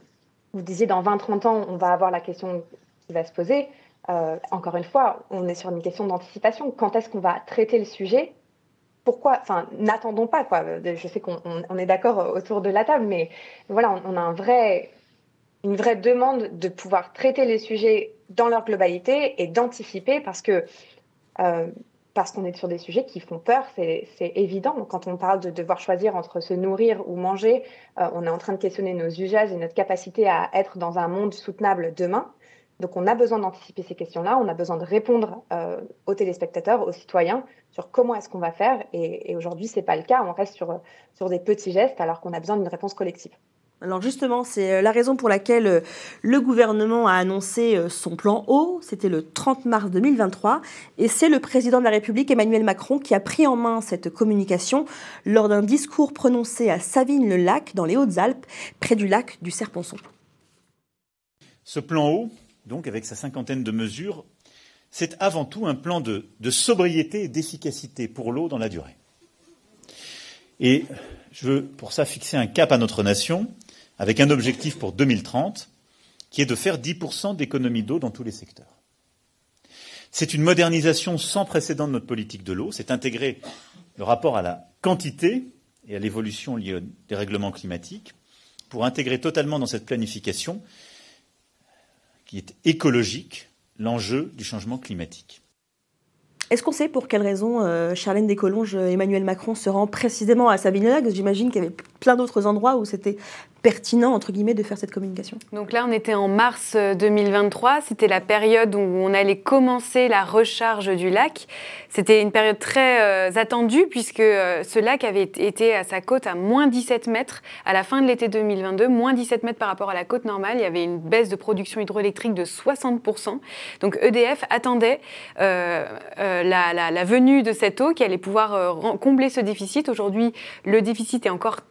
vous 0.54 0.62
disiez, 0.62 0.86
dans 0.86 1.02
20-30 1.02 1.48
ans, 1.48 1.66
on 1.68 1.78
va 1.78 1.92
avoir 1.92 2.12
la 2.12 2.20
question 2.20 2.64
qui 3.06 3.14
va 3.14 3.24
se 3.24 3.34
poser. 3.34 3.68
Euh, 4.10 4.38
encore 4.52 4.76
une 4.76 4.84
fois, 4.84 5.24
on 5.32 5.48
est 5.48 5.56
sur 5.56 5.72
une 5.72 5.82
question 5.82 6.06
d'anticipation. 6.06 6.72
Quand 6.72 6.96
est-ce 6.96 7.10
qu'on 7.10 7.20
va 7.20 7.42
traiter 7.48 7.80
le 7.80 7.86
sujet? 7.86 8.34
Pourquoi? 9.04 9.40
Enfin, 9.42 9.68
n'attendons 9.78 10.28
pas, 10.28 10.44
quoi. 10.44 10.64
Je 10.84 11.08
sais 11.08 11.20
qu'on 11.20 11.78
est 11.78 11.86
d'accord 11.86 12.34
autour 12.36 12.62
de 12.62 12.70
la 12.70 12.86
table, 12.86 13.06
mais 13.06 13.30
voilà, 13.70 14.02
on, 14.06 14.18
a 14.18 14.22
un 14.22 14.34
vrai, 14.34 14.92
une 15.64 15.76
vraie 15.76 15.96
demande 15.96 16.58
de 16.58 16.70
pouvoir 16.70 17.14
traiter 17.14 17.46
les 17.46 17.60
sujets 17.60 18.14
dans 18.30 18.48
leur 18.48 18.66
globalité 18.66 19.42
et 19.42 19.48
d'anticiper 19.48 20.22
parce 20.22 20.42
que 20.42 20.66
parce 22.16 22.32
qu'on 22.32 22.46
est 22.46 22.56
sur 22.56 22.70
des 22.70 22.78
sujets 22.78 23.06
qui 23.06 23.20
font 23.20 23.40
peur, 23.40 23.66
c'est 23.76 24.08
évident. 24.20 24.74
Quand 24.90 25.06
on 25.06 25.18
parle 25.18 25.42
de 25.42 25.50
devoir 25.50 25.82
choisir 25.82 26.16
entre 26.16 26.40
se 26.40 26.54
nourrir 26.54 27.08
ou 27.10 27.18
manger, 27.18 27.64
euh, 28.00 28.08
on 28.14 28.24
est 28.24 28.30
en 28.30 28.38
train 28.38 28.54
de 28.54 28.58
questionner 28.58 28.94
nos 28.94 29.10
usages 29.10 29.52
et 29.52 29.58
notre 29.58 29.74
capacité 29.74 30.28
à 30.28 30.50
être 30.54 30.78
dans 30.78 30.98
un 30.98 31.10
monde 31.10 31.34
soutenable 31.34 31.94
demain. 31.94 32.32
Donc 32.80 32.96
on 32.96 33.06
a 33.06 33.16
besoin 33.16 33.40
d'anticiper 33.40 33.84
ces 33.84 33.96
questions-là, 33.96 34.38
on 34.42 34.48
a 34.48 34.54
besoin 34.54 34.78
de 34.78 34.86
répondre 34.86 35.44
euh, 35.52 35.82
aux 36.06 36.16
téléspectateurs, 36.16 36.88
aux 36.88 36.94
citoyens 36.94 37.44
sur 37.72 37.92
comment 37.92 38.16
est-ce 38.16 38.30
qu'on 38.30 38.40
va 38.40 38.54
faire. 38.54 38.82
Et, 38.94 39.36
aujourd'hui, 39.36 39.68
ce 39.68 39.76
n'est 39.76 39.86
pas 39.86 39.98
le 39.98 40.04
cas, 40.04 40.24
on 40.26 40.32
reste 40.32 40.56
sur, 40.56 40.80
sur 41.16 41.28
des 41.28 41.40
petits 41.40 41.74
gestes 41.74 42.00
alors 42.00 42.22
qu'on 42.22 42.32
a 42.32 42.40
besoin 42.40 42.56
d'une 42.56 42.70
réponse 42.70 42.94
collective. 42.94 43.34
Alors 43.82 44.02
justement, 44.02 44.46
c'est 44.46 44.72
euh, 44.72 44.82
la 44.82 44.92
raison 44.92 45.18
pour 45.18 45.28
laquelle 45.28 45.68
euh, 45.68 45.82
le 46.22 46.40
gouvernement 46.40 47.08
a 47.08 47.14
annoncé 47.14 47.76
euh, 47.76 47.90
son 47.90 48.16
plan 48.16 48.46
eau. 48.48 48.80
C'était 48.82 49.10
le 49.10 49.30
30 49.30 49.66
mars 49.66 49.92
2023. 49.92 50.62
Et 50.98 51.10
c'est 51.10 51.28
le 51.28 51.40
président 51.40 51.80
de 51.80 51.84
la 51.84 51.90
République, 51.90 52.32
Emmanuel 52.32 52.64
Macron, 52.64 53.00
qui 53.00 53.14
a 53.14 53.20
pris 53.20 53.46
en 53.46 53.58
main 53.58 53.82
cette 53.82 54.10
communication 54.10 54.86
lors 55.26 55.50
d'un 55.50 55.62
discours 55.62 56.14
prononcé 56.14 56.70
à 56.70 56.80
Savines-le-Lac, 56.80 57.76
dans 57.76 57.86
les 57.86 57.98
Hautes-Alpes, 57.98 58.46
près 58.80 58.96
du 58.96 59.08
lac 59.08 59.38
du 59.42 59.52
Serponçon. 59.52 59.98
Ce 61.66 61.82
plan 61.82 62.10
eau, 62.10 62.30
donc 62.66 62.88
avec 62.88 63.04
sa 63.04 63.16
cinquantaine 63.16 63.64
de 63.64 63.72
mesures, 63.72 64.24
c'est 64.90 65.18
avant 65.20 65.44
tout 65.44 65.68
un 65.68 65.76
plan 65.76 66.00
de, 66.00 66.28
de 66.40 66.50
sobriété 66.50 67.24
et 67.24 67.28
d'efficacité 67.28 68.08
pour 68.08 68.32
l'eau 68.32 68.48
dans 68.48 68.58
la 68.58 68.70
durée. 68.70 68.96
Et 70.62 70.86
je 71.34 71.48
veux 71.48 71.66
pour 71.66 71.92
ça 71.92 72.06
fixer 72.06 72.38
un 72.38 72.48
cap 72.48 72.72
à 72.72 72.78
notre 72.78 73.04
nation 73.04 73.48
avec 73.98 74.20
un 74.20 74.30
objectif 74.30 74.78
pour 74.78 74.94
2030 74.94 75.70
qui 76.30 76.42
est 76.42 76.46
de 76.46 76.56
faire 76.56 76.78
10% 76.78 77.36
d'économie 77.36 77.84
d'eau 77.84 78.00
dans 78.00 78.12
tous 78.12 78.24
les 78.24 78.32
secteurs. 78.32 78.82
C'est 80.12 80.34
une 80.34 80.42
modernisation 80.42 81.18
sans 81.18 81.46
précédent 81.46 81.88
de 81.88 81.94
notre 81.94 82.06
politique 82.06 82.44
de 82.44 82.54
l'eau, 82.54 82.72
c'est 82.72 82.92
intégrer 82.92 83.42
le 83.98 84.04
rapport 84.04 84.38
à 84.38 84.42
la 84.42 84.70
quantité 84.82 85.48
et 85.88 85.96
à 85.96 86.00
l'évolution 86.00 86.56
liée 86.56 86.76
aux 86.76 86.82
dérèglements 87.08 87.52
climatiques 87.52 88.14
pour 88.70 88.86
intégrer 88.86 89.20
totalement 89.20 89.60
dans 89.60 89.66
cette 89.66 89.86
planification 89.86 90.62
qui 92.26 92.38
est 92.38 92.56
écologique 92.66 93.50
l'enjeu 93.78 94.32
du 94.36 94.44
changement 94.44 94.78
climatique. 94.78 95.42
Est-ce 96.52 96.62
qu'on 96.62 96.72
sait 96.72 96.90
pour 96.90 97.08
quelle 97.08 97.24
raison 97.24 97.64
euh, 97.64 97.96
Charlène 97.96 98.28
Descolonges, 98.28 98.76
Emmanuel 98.76 99.24
Macron 99.24 99.56
se 99.56 99.70
rend 99.70 99.88
précisément 99.88 100.48
à 100.48 100.58
Savigny-Lac 100.58 101.10
J'imagine 101.10 101.50
qu'il 101.50 101.64
y 101.64 101.66
avait 101.66 101.76
plein 102.00 102.16
d'autres 102.16 102.46
endroits 102.46 102.78
où 102.78 102.86
c'était 102.86 103.18
pertinent, 103.66 104.14
entre 104.14 104.32
guillemets, 104.32 104.54
de 104.54 104.62
faire 104.62 104.78
cette 104.78 104.92
communication 104.92 105.40
Donc 105.52 105.72
là, 105.72 105.88
on 105.90 105.92
était 105.92 106.14
en 106.14 106.28
mars 106.28 106.76
2023. 106.78 107.72
Euh, 107.72 107.82
C'était 107.84 108.08
la 108.08 108.22
période 108.22 108.76
où 108.76 108.80
on 108.80 109.12
allait 109.12 109.40
commencer 109.40 110.08
la 110.08 110.24
recharge 110.24 110.96
du 110.96 111.10
lac. 111.10 111.48
C'était 111.90 112.22
une 112.22 112.32
période 112.32 112.60
très 112.60 113.02
euh, 113.02 113.32
attendue 113.36 113.88
puisque 113.90 114.20
euh, 114.20 114.62
ce 114.62 114.78
lac 114.78 115.04
avait 115.04 115.24
été 115.24 115.74
à 115.74 115.84
sa 115.84 116.00
côte 116.00 116.28
à 116.28 116.36
moins 116.36 116.68
17 116.68 117.08
mètres 117.08 117.42
à 117.66 117.74
la 117.74 117.82
fin 117.82 118.04
de 118.04 118.08
l'été 118.08 118.28
2022, 118.28 118.88
moins 118.88 119.14
17 119.14 119.42
mètres 119.42 119.58
par 119.58 119.70
rapport 119.70 119.90
à 119.90 119.96
la 119.96 120.06
côte 120.06 120.26
normale. 120.26 120.58
Il 120.58 120.62
y 120.62 120.66
avait 120.66 120.84
une 120.84 121.00
baisse 121.00 121.30
de 121.30 121.36
production 121.36 121.82
hydroélectrique 121.82 122.36
de 122.36 122.46
60%. 122.46 123.40
Donc 123.80 123.98
EDF 124.00 124.44
attendait 124.52 125.00
la, 125.40 125.84
la, 126.14 127.04
venue 127.04 127.42
de 127.42 127.52
cette 127.52 127.82
eau 127.82 127.94
qui 127.96 128.04
allait 128.04 128.20
pouvoir 128.20 128.78
combler 129.00 129.30
ce 129.30 129.40
déficit. 129.40 129.90
Aujourd'hui, 129.90 130.34
le 130.66 130.84
déficit 130.84 131.26
est 131.26 131.32
encore 131.32 131.62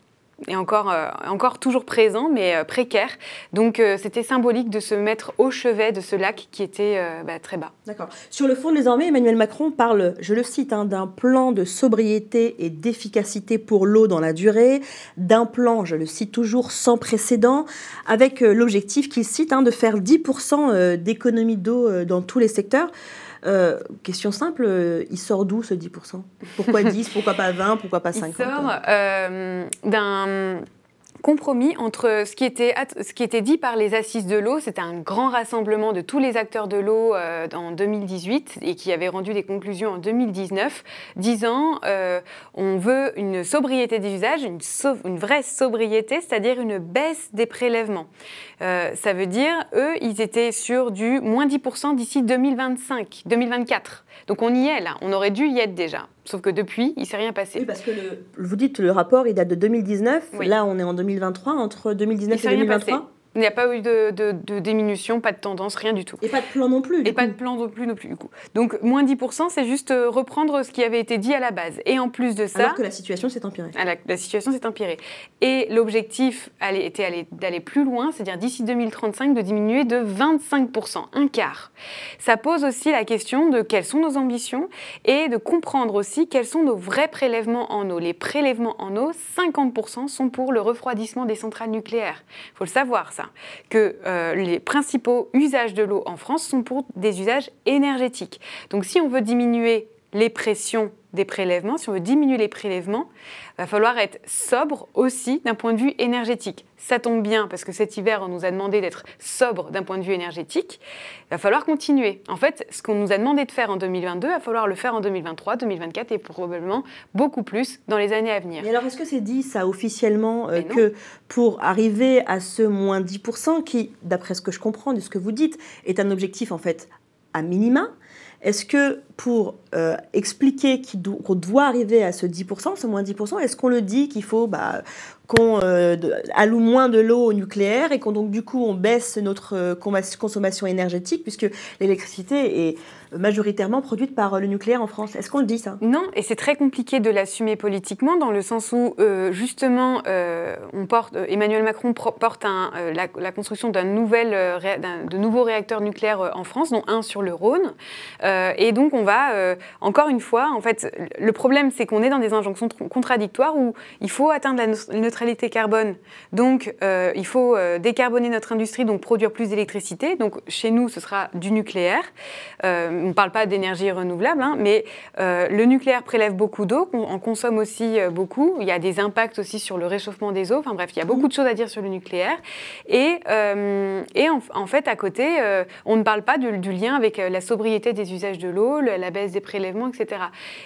est 0.48 0.56
encore, 0.56 0.90
euh, 0.90 1.08
encore 1.26 1.58
toujours 1.58 1.84
présent, 1.84 2.28
mais 2.28 2.54
euh, 2.54 2.64
précaire. 2.64 3.08
Donc 3.52 3.80
euh, 3.80 3.96
c'était 4.00 4.22
symbolique 4.22 4.70
de 4.70 4.80
se 4.80 4.94
mettre 4.94 5.32
au 5.38 5.50
chevet 5.50 5.92
de 5.92 6.00
ce 6.00 6.16
lac 6.16 6.48
qui 6.50 6.62
était 6.62 7.00
bah, 7.26 7.38
très 7.38 7.56
bas. 7.56 7.72
D'accord. 7.86 8.08
Sur 8.30 8.48
le 8.48 8.54
fond, 8.54 8.72
désormais, 8.72 9.08
Emmanuel 9.08 9.36
Macron 9.36 9.70
parle, 9.70 10.14
je 10.20 10.34
le 10.34 10.42
cite, 10.42 10.72
hein, 10.72 10.84
d'un 10.84 11.06
plan 11.06 11.52
de 11.52 11.64
sobriété 11.64 12.56
et 12.58 12.70
d'efficacité 12.70 13.58
pour 13.58 13.86
l'eau 13.86 14.06
dans 14.06 14.20
la 14.20 14.32
durée, 14.32 14.80
d'un 15.16 15.46
plan, 15.46 15.84
je 15.84 15.96
le 15.96 16.06
cite 16.06 16.32
toujours, 16.32 16.70
sans 16.70 16.98
précédent, 16.98 17.64
avec 18.06 18.40
l'objectif 18.40 19.08
qu'il 19.08 19.24
cite 19.24 19.52
hein, 19.52 19.62
de 19.62 19.70
faire 19.70 19.98
10% 19.98 20.96
d'économie 20.96 21.56
d'eau 21.56 22.04
dans 22.04 22.22
tous 22.22 22.38
les 22.38 22.48
secteurs. 22.48 22.90
Euh, 23.46 23.78
question 24.02 24.32
simple, 24.32 24.64
euh, 24.66 25.04
il 25.10 25.18
sort 25.18 25.44
d'où 25.44 25.62
ce 25.62 25.74
10% 25.74 26.22
Pourquoi 26.56 26.82
10 26.84 27.10
Pourquoi 27.10 27.34
pas 27.34 27.52
20 27.52 27.76
Pourquoi 27.76 28.00
pas 28.00 28.12
50 28.12 28.34
Il 28.38 28.44
sort 28.44 28.72
euh, 28.88 29.66
d'un 29.84 30.62
compromis 31.24 31.74
entre 31.78 32.24
ce 32.26 32.36
qui 32.36 32.44
était, 32.44 32.74
ce 33.00 33.14
qui 33.14 33.22
était 33.22 33.40
dit 33.40 33.56
par 33.56 33.76
les 33.76 33.94
assises 33.94 34.26
de 34.26 34.36
l'eau, 34.36 34.60
c'était 34.60 34.82
un 34.82 34.98
grand 34.98 35.30
rassemblement 35.30 35.94
de 35.94 36.02
tous 36.02 36.18
les 36.18 36.36
acteurs 36.36 36.68
de 36.68 36.76
l'eau 36.76 37.14
euh, 37.14 37.48
en 37.54 37.72
2018 37.72 38.58
et 38.60 38.74
qui 38.74 38.92
avait 38.92 39.08
rendu 39.08 39.32
des 39.32 39.42
conclusions 39.42 39.92
en 39.92 39.96
2019, 39.96 40.84
disant 41.16 41.80
euh, 41.86 42.20
on 42.52 42.76
veut 42.76 43.18
une 43.18 43.42
sobriété 43.42 44.00
des 44.00 44.16
usages, 44.16 44.42
une, 44.42 44.58
une 45.06 45.16
vraie 45.16 45.42
sobriété, 45.42 46.20
c'est-à-dire 46.20 46.60
une 46.60 46.76
baisse 46.76 47.30
des 47.32 47.46
prélèvements. 47.46 48.08
Euh, 48.64 48.94
ça 48.94 49.12
veut 49.12 49.26
dire, 49.26 49.52
eux, 49.74 49.92
ils 50.00 50.20
étaient 50.20 50.50
sur 50.50 50.90
du 50.90 51.20
moins 51.20 51.46
10% 51.46 51.96
d'ici 51.96 52.22
2025, 52.22 53.22
2024. 53.26 54.04
Donc 54.26 54.40
on 54.40 54.54
y 54.54 54.68
est 54.68 54.80
là, 54.80 54.96
on 55.02 55.12
aurait 55.12 55.30
dû 55.30 55.46
y 55.46 55.58
être 55.58 55.74
déjà. 55.74 56.06
Sauf 56.24 56.40
que 56.40 56.48
depuis, 56.48 56.94
il 56.96 57.00
ne 57.00 57.06
s'est 57.06 57.18
rien 57.18 57.34
passé. 57.34 57.60
Oui, 57.60 57.66
parce 57.66 57.82
que 57.82 57.90
vous 58.38 58.56
dites 58.56 58.78
le 58.78 58.90
rapport, 58.90 59.26
il 59.26 59.34
date 59.34 59.48
de 59.48 59.54
2019. 59.54 60.38
Là, 60.40 60.64
on 60.64 60.78
est 60.78 60.82
en 60.82 60.94
2023. 60.94 61.52
Entre 61.52 61.92
2019 61.92 62.42
et 62.42 62.48
2023 62.48 63.13
il 63.34 63.40
n'y 63.40 63.46
a 63.46 63.50
pas 63.50 63.74
eu 63.74 63.80
de, 63.80 64.12
diminution, 64.60 65.20
pas 65.20 65.32
de 65.32 65.38
tendance, 65.38 65.74
rien 65.74 65.92
du 65.92 66.04
tout. 66.04 66.16
Et 66.22 66.28
pas 66.28 66.40
de 66.40 66.46
plan 66.46 66.68
non 66.68 66.80
plus. 66.80 67.06
Et 67.06 67.12
pas 67.12 67.26
de 67.26 67.32
plan 67.32 67.56
non 67.56 67.68
plus, 67.68 67.86
non 67.86 67.96
plus, 67.96 68.08
du 68.08 68.16
coup. 68.16 68.30
Donc, 68.54 68.80
moins 68.82 69.02
10%, 69.02 69.48
c'est 69.48 69.64
juste 69.64 69.90
euh, 69.90 70.08
reprendre 70.08 70.62
ce 70.62 70.70
qui 70.70 70.84
avait 70.84 71.00
été 71.00 71.18
dit 71.18 71.34
à 71.34 71.40
la 71.40 71.50
base. 71.50 71.80
Et 71.84 71.98
en 71.98 72.08
plus 72.08 72.36
de 72.36 72.46
ça. 72.46 72.60
Alors 72.60 72.74
que 72.74 72.82
la 72.82 72.92
situation 72.92 73.28
s'est 73.28 73.44
empirée. 73.44 73.70
Ah, 73.76 73.84
la, 74.06 74.16
situation 74.16 74.52
s'est 74.52 74.64
empirée. 74.66 74.98
Et 75.40 75.66
l'objectif 75.70 76.50
était 76.72 77.26
d'aller 77.32 77.60
plus 77.60 77.84
loin, 77.84 78.12
c'est-à-dire 78.12 78.38
d'ici 78.38 78.62
2035, 78.62 79.34
de 79.34 79.40
diminuer 79.40 79.84
de 79.84 79.96
25%, 79.96 81.06
un 81.12 81.26
quart. 81.26 81.72
Ça 82.18 82.36
pose 82.36 82.64
aussi 82.64 82.92
la 82.92 83.04
question 83.04 83.50
de 83.50 83.62
quelles 83.62 83.84
sont 83.84 84.00
nos 84.00 84.16
ambitions 84.16 84.68
et 85.04 85.28
de 85.28 85.36
comprendre 85.36 85.96
aussi 85.96 86.28
quels 86.28 86.46
sont 86.46 86.62
nos 86.62 86.76
vrais 86.76 87.08
prélèvements 87.08 87.72
en 87.72 87.90
eau. 87.90 87.98
Les 87.98 88.14
prélèvements 88.14 88.76
en 88.78 88.96
eau, 88.96 89.10
50% 89.10 90.06
sont 90.06 90.28
pour 90.28 90.52
le 90.52 90.60
refroidissement 90.60 91.24
des 91.24 91.34
centrales 91.34 91.70
nucléaires. 91.70 92.22
Il 92.52 92.58
faut 92.58 92.64
le 92.64 92.70
savoir, 92.70 93.12
ça 93.12 93.23
que 93.70 93.96
euh, 94.06 94.34
les 94.34 94.60
principaux 94.60 95.28
usages 95.32 95.74
de 95.74 95.82
l'eau 95.82 96.02
en 96.06 96.16
France 96.16 96.46
sont 96.46 96.62
pour 96.62 96.86
des 96.96 97.20
usages 97.20 97.50
énergétiques. 97.66 98.40
Donc 98.70 98.84
si 98.84 99.00
on 99.00 99.08
veut 99.08 99.20
diminuer 99.20 99.88
les 100.12 100.30
pressions 100.30 100.92
des 101.12 101.24
prélèvements, 101.24 101.76
si 101.76 101.88
on 101.88 101.92
veut 101.92 102.00
diminuer 102.00 102.38
les 102.38 102.48
prélèvements, 102.48 103.08
va 103.58 103.66
falloir 103.66 103.98
être 103.98 104.20
sobre 104.26 104.88
aussi 104.94 105.40
d'un 105.44 105.54
point 105.54 105.72
de 105.72 105.80
vue 105.80 105.94
énergétique. 105.98 106.66
Ça 106.76 106.98
tombe 106.98 107.22
bien 107.22 107.46
parce 107.48 107.64
que 107.64 107.72
cet 107.72 107.96
hiver, 107.96 108.20
on 108.22 108.28
nous 108.28 108.44
a 108.44 108.50
demandé 108.50 108.80
d'être 108.80 109.04
sobre 109.18 109.70
d'un 109.70 109.82
point 109.82 109.96
de 109.96 110.02
vue 110.02 110.12
énergétique. 110.12 110.80
Il 111.26 111.30
va 111.30 111.38
falloir 111.38 111.64
continuer. 111.64 112.22
En 112.28 112.36
fait, 112.36 112.66
ce 112.70 112.82
qu'on 112.82 112.94
nous 112.94 113.12
a 113.12 113.18
demandé 113.18 113.44
de 113.44 113.52
faire 113.52 113.70
en 113.70 113.76
2022, 113.76 114.28
il 114.28 114.30
va 114.30 114.40
falloir 114.40 114.66
le 114.66 114.74
faire 114.74 114.94
en 114.94 115.00
2023, 115.00 115.56
2024 115.56 116.12
et 116.12 116.18
probablement 116.18 116.84
beaucoup 117.14 117.42
plus 117.42 117.80
dans 117.88 117.98
les 117.98 118.12
années 118.12 118.32
à 118.32 118.40
venir. 118.40 118.64
Et 118.64 118.70
alors, 118.70 118.84
est-ce 118.84 118.96
que 118.96 119.04
c'est 119.04 119.20
dit 119.20 119.42
ça 119.42 119.66
officiellement 119.66 120.50
euh, 120.50 120.62
que 120.62 120.94
pour 121.28 121.62
arriver 121.62 122.26
à 122.26 122.40
ce 122.40 122.62
moins 122.62 123.00
10%, 123.00 123.64
qui, 123.64 123.92
d'après 124.02 124.34
ce 124.34 124.42
que 124.42 124.52
je 124.52 124.58
comprends 124.58 124.92
de 124.92 125.00
ce 125.00 125.08
que 125.08 125.18
vous 125.18 125.32
dites, 125.32 125.58
est 125.86 126.00
un 126.00 126.10
objectif 126.10 126.52
en 126.52 126.58
fait 126.58 126.88
à 127.32 127.42
minima, 127.42 127.88
est-ce 128.42 128.66
que 128.66 129.00
pour 129.16 129.54
euh, 129.74 129.96
expliquer 130.12 130.82
qu'on 131.24 131.34
doit 131.34 131.64
arriver 131.64 132.04
à 132.04 132.12
ce 132.12 132.26
10%, 132.26 132.76
ce 132.76 132.86
moins 132.86 133.02
10%, 133.02 133.40
est-ce 133.40 133.56
qu'on 133.56 133.68
le 133.68 133.80
dit 133.80 134.08
qu'il 134.08 134.24
faut 134.24 134.46
bah, 134.46 134.82
qu'on 135.26 135.60
euh, 135.62 135.96
alloue 136.34 136.58
moins 136.60 136.88
de 136.88 137.00
l'eau 137.00 137.24
au 137.24 137.32
nucléaire 137.32 137.92
et 137.92 137.98
qu'on 137.98 138.12
donc 138.12 138.30
du 138.30 138.42
coup 138.42 138.62
on 138.62 138.74
baisse 138.74 139.16
notre 139.16 139.56
euh, 139.56 139.74
consommation 139.74 140.66
énergétique 140.66 141.22
puisque 141.22 141.50
l'électricité 141.80 142.68
est 142.68 142.78
majoritairement 143.16 143.80
produite 143.80 144.14
par 144.14 144.40
le 144.40 144.48
nucléaire 144.48 144.82
en 144.82 144.88
France? 144.88 145.14
Est-ce 145.14 145.30
qu'on 145.30 145.38
le 145.38 145.46
dit 145.46 145.58
ça? 145.58 145.78
Non, 145.80 146.02
et 146.14 146.22
c'est 146.22 146.34
très 146.34 146.56
compliqué 146.56 146.98
de 146.98 147.10
l'assumer 147.10 147.54
politiquement 147.54 148.16
dans 148.16 148.32
le 148.32 148.42
sens 148.42 148.72
où 148.72 148.96
justement 149.30 150.02
on 150.72 150.86
porte, 150.86 151.14
Emmanuel 151.28 151.62
Macron 151.62 151.92
porte 151.92 152.44
la, 152.44 153.32
construction 153.32 153.70
d'un 153.70 153.84
nouvel, 153.84 154.30
de 154.30 155.16
nouveaux 155.16 155.44
réacteurs 155.44 155.80
nucléaires 155.80 156.32
en 156.34 156.42
France, 156.42 156.70
dont 156.70 156.82
un 156.88 157.02
sur 157.02 157.22
le 157.22 157.32
Rhône, 157.32 157.74
et 158.20 158.72
donc 158.72 158.94
on 158.94 159.03
va 159.04 159.56
encore 159.80 160.08
une 160.08 160.20
fois, 160.20 160.50
en 160.56 160.60
fait, 160.60 160.92
le 161.18 161.32
problème 161.32 161.70
c'est 161.70 161.86
qu'on 161.86 162.02
est 162.02 162.10
dans 162.10 162.18
des 162.18 162.32
injonctions 162.32 162.68
contradictoires 162.90 163.56
où 163.56 163.74
il 164.00 164.10
faut 164.10 164.30
atteindre 164.30 164.60
la 164.60 164.98
neutralité 164.98 165.50
carbone. 165.50 165.96
Donc, 166.32 166.74
euh, 166.82 167.12
il 167.14 167.26
faut 167.26 167.56
euh, 167.56 167.78
décarboner 167.78 168.28
notre 168.28 168.52
industrie, 168.52 168.84
donc 168.84 169.00
produire 169.00 169.30
plus 169.30 169.50
d'électricité. 169.50 170.16
Donc, 170.16 170.34
chez 170.48 170.70
nous, 170.70 170.88
ce 170.88 171.00
sera 171.00 171.28
du 171.34 171.50
nucléaire. 171.50 172.02
Euh, 172.64 172.88
on 173.04 173.08
ne 173.08 173.12
parle 173.12 173.30
pas 173.30 173.46
d'énergie 173.46 173.90
renouvelable, 173.90 174.42
hein, 174.42 174.56
mais 174.58 174.84
le 175.18 175.64
nucléaire 175.64 176.02
prélève 176.02 176.34
beaucoup 176.34 176.66
d'eau, 176.66 176.88
on 176.92 177.04
en 177.04 177.18
consomme 177.18 177.58
aussi 177.58 177.98
beaucoup. 178.10 178.56
Il 178.60 178.66
y 178.66 178.70
a 178.70 178.78
des 178.78 179.00
impacts 179.00 179.38
aussi 179.38 179.58
sur 179.58 179.78
le 179.78 179.86
réchauffement 179.86 180.32
des 180.32 180.52
eaux. 180.52 180.58
Enfin 180.58 180.74
bref, 180.74 180.90
il 180.94 180.98
y 180.98 181.02
a 181.02 181.04
beaucoup 181.04 181.28
de 181.28 181.32
choses 181.32 181.46
à 181.46 181.54
dire 181.54 181.68
sur 181.68 181.82
le 181.82 181.88
nucléaire. 181.88 182.36
Et, 182.88 183.20
en, 183.26 184.66
fait, 184.66 184.88
à 184.88 184.96
côté, 184.96 185.26
on 185.84 185.96
ne 185.96 186.02
parle 186.02 186.22
pas 186.22 186.38
du 186.38 186.72
lien 186.72 186.94
avec 186.94 187.18
la 187.18 187.40
sobriété 187.40 187.92
des 187.92 188.12
usages 188.12 188.38
de 188.38 188.48
l'eau, 188.48 188.80
la 188.98 189.10
baisse 189.10 189.32
des 189.32 189.40
prélèvements, 189.40 189.88
etc. 189.88 190.22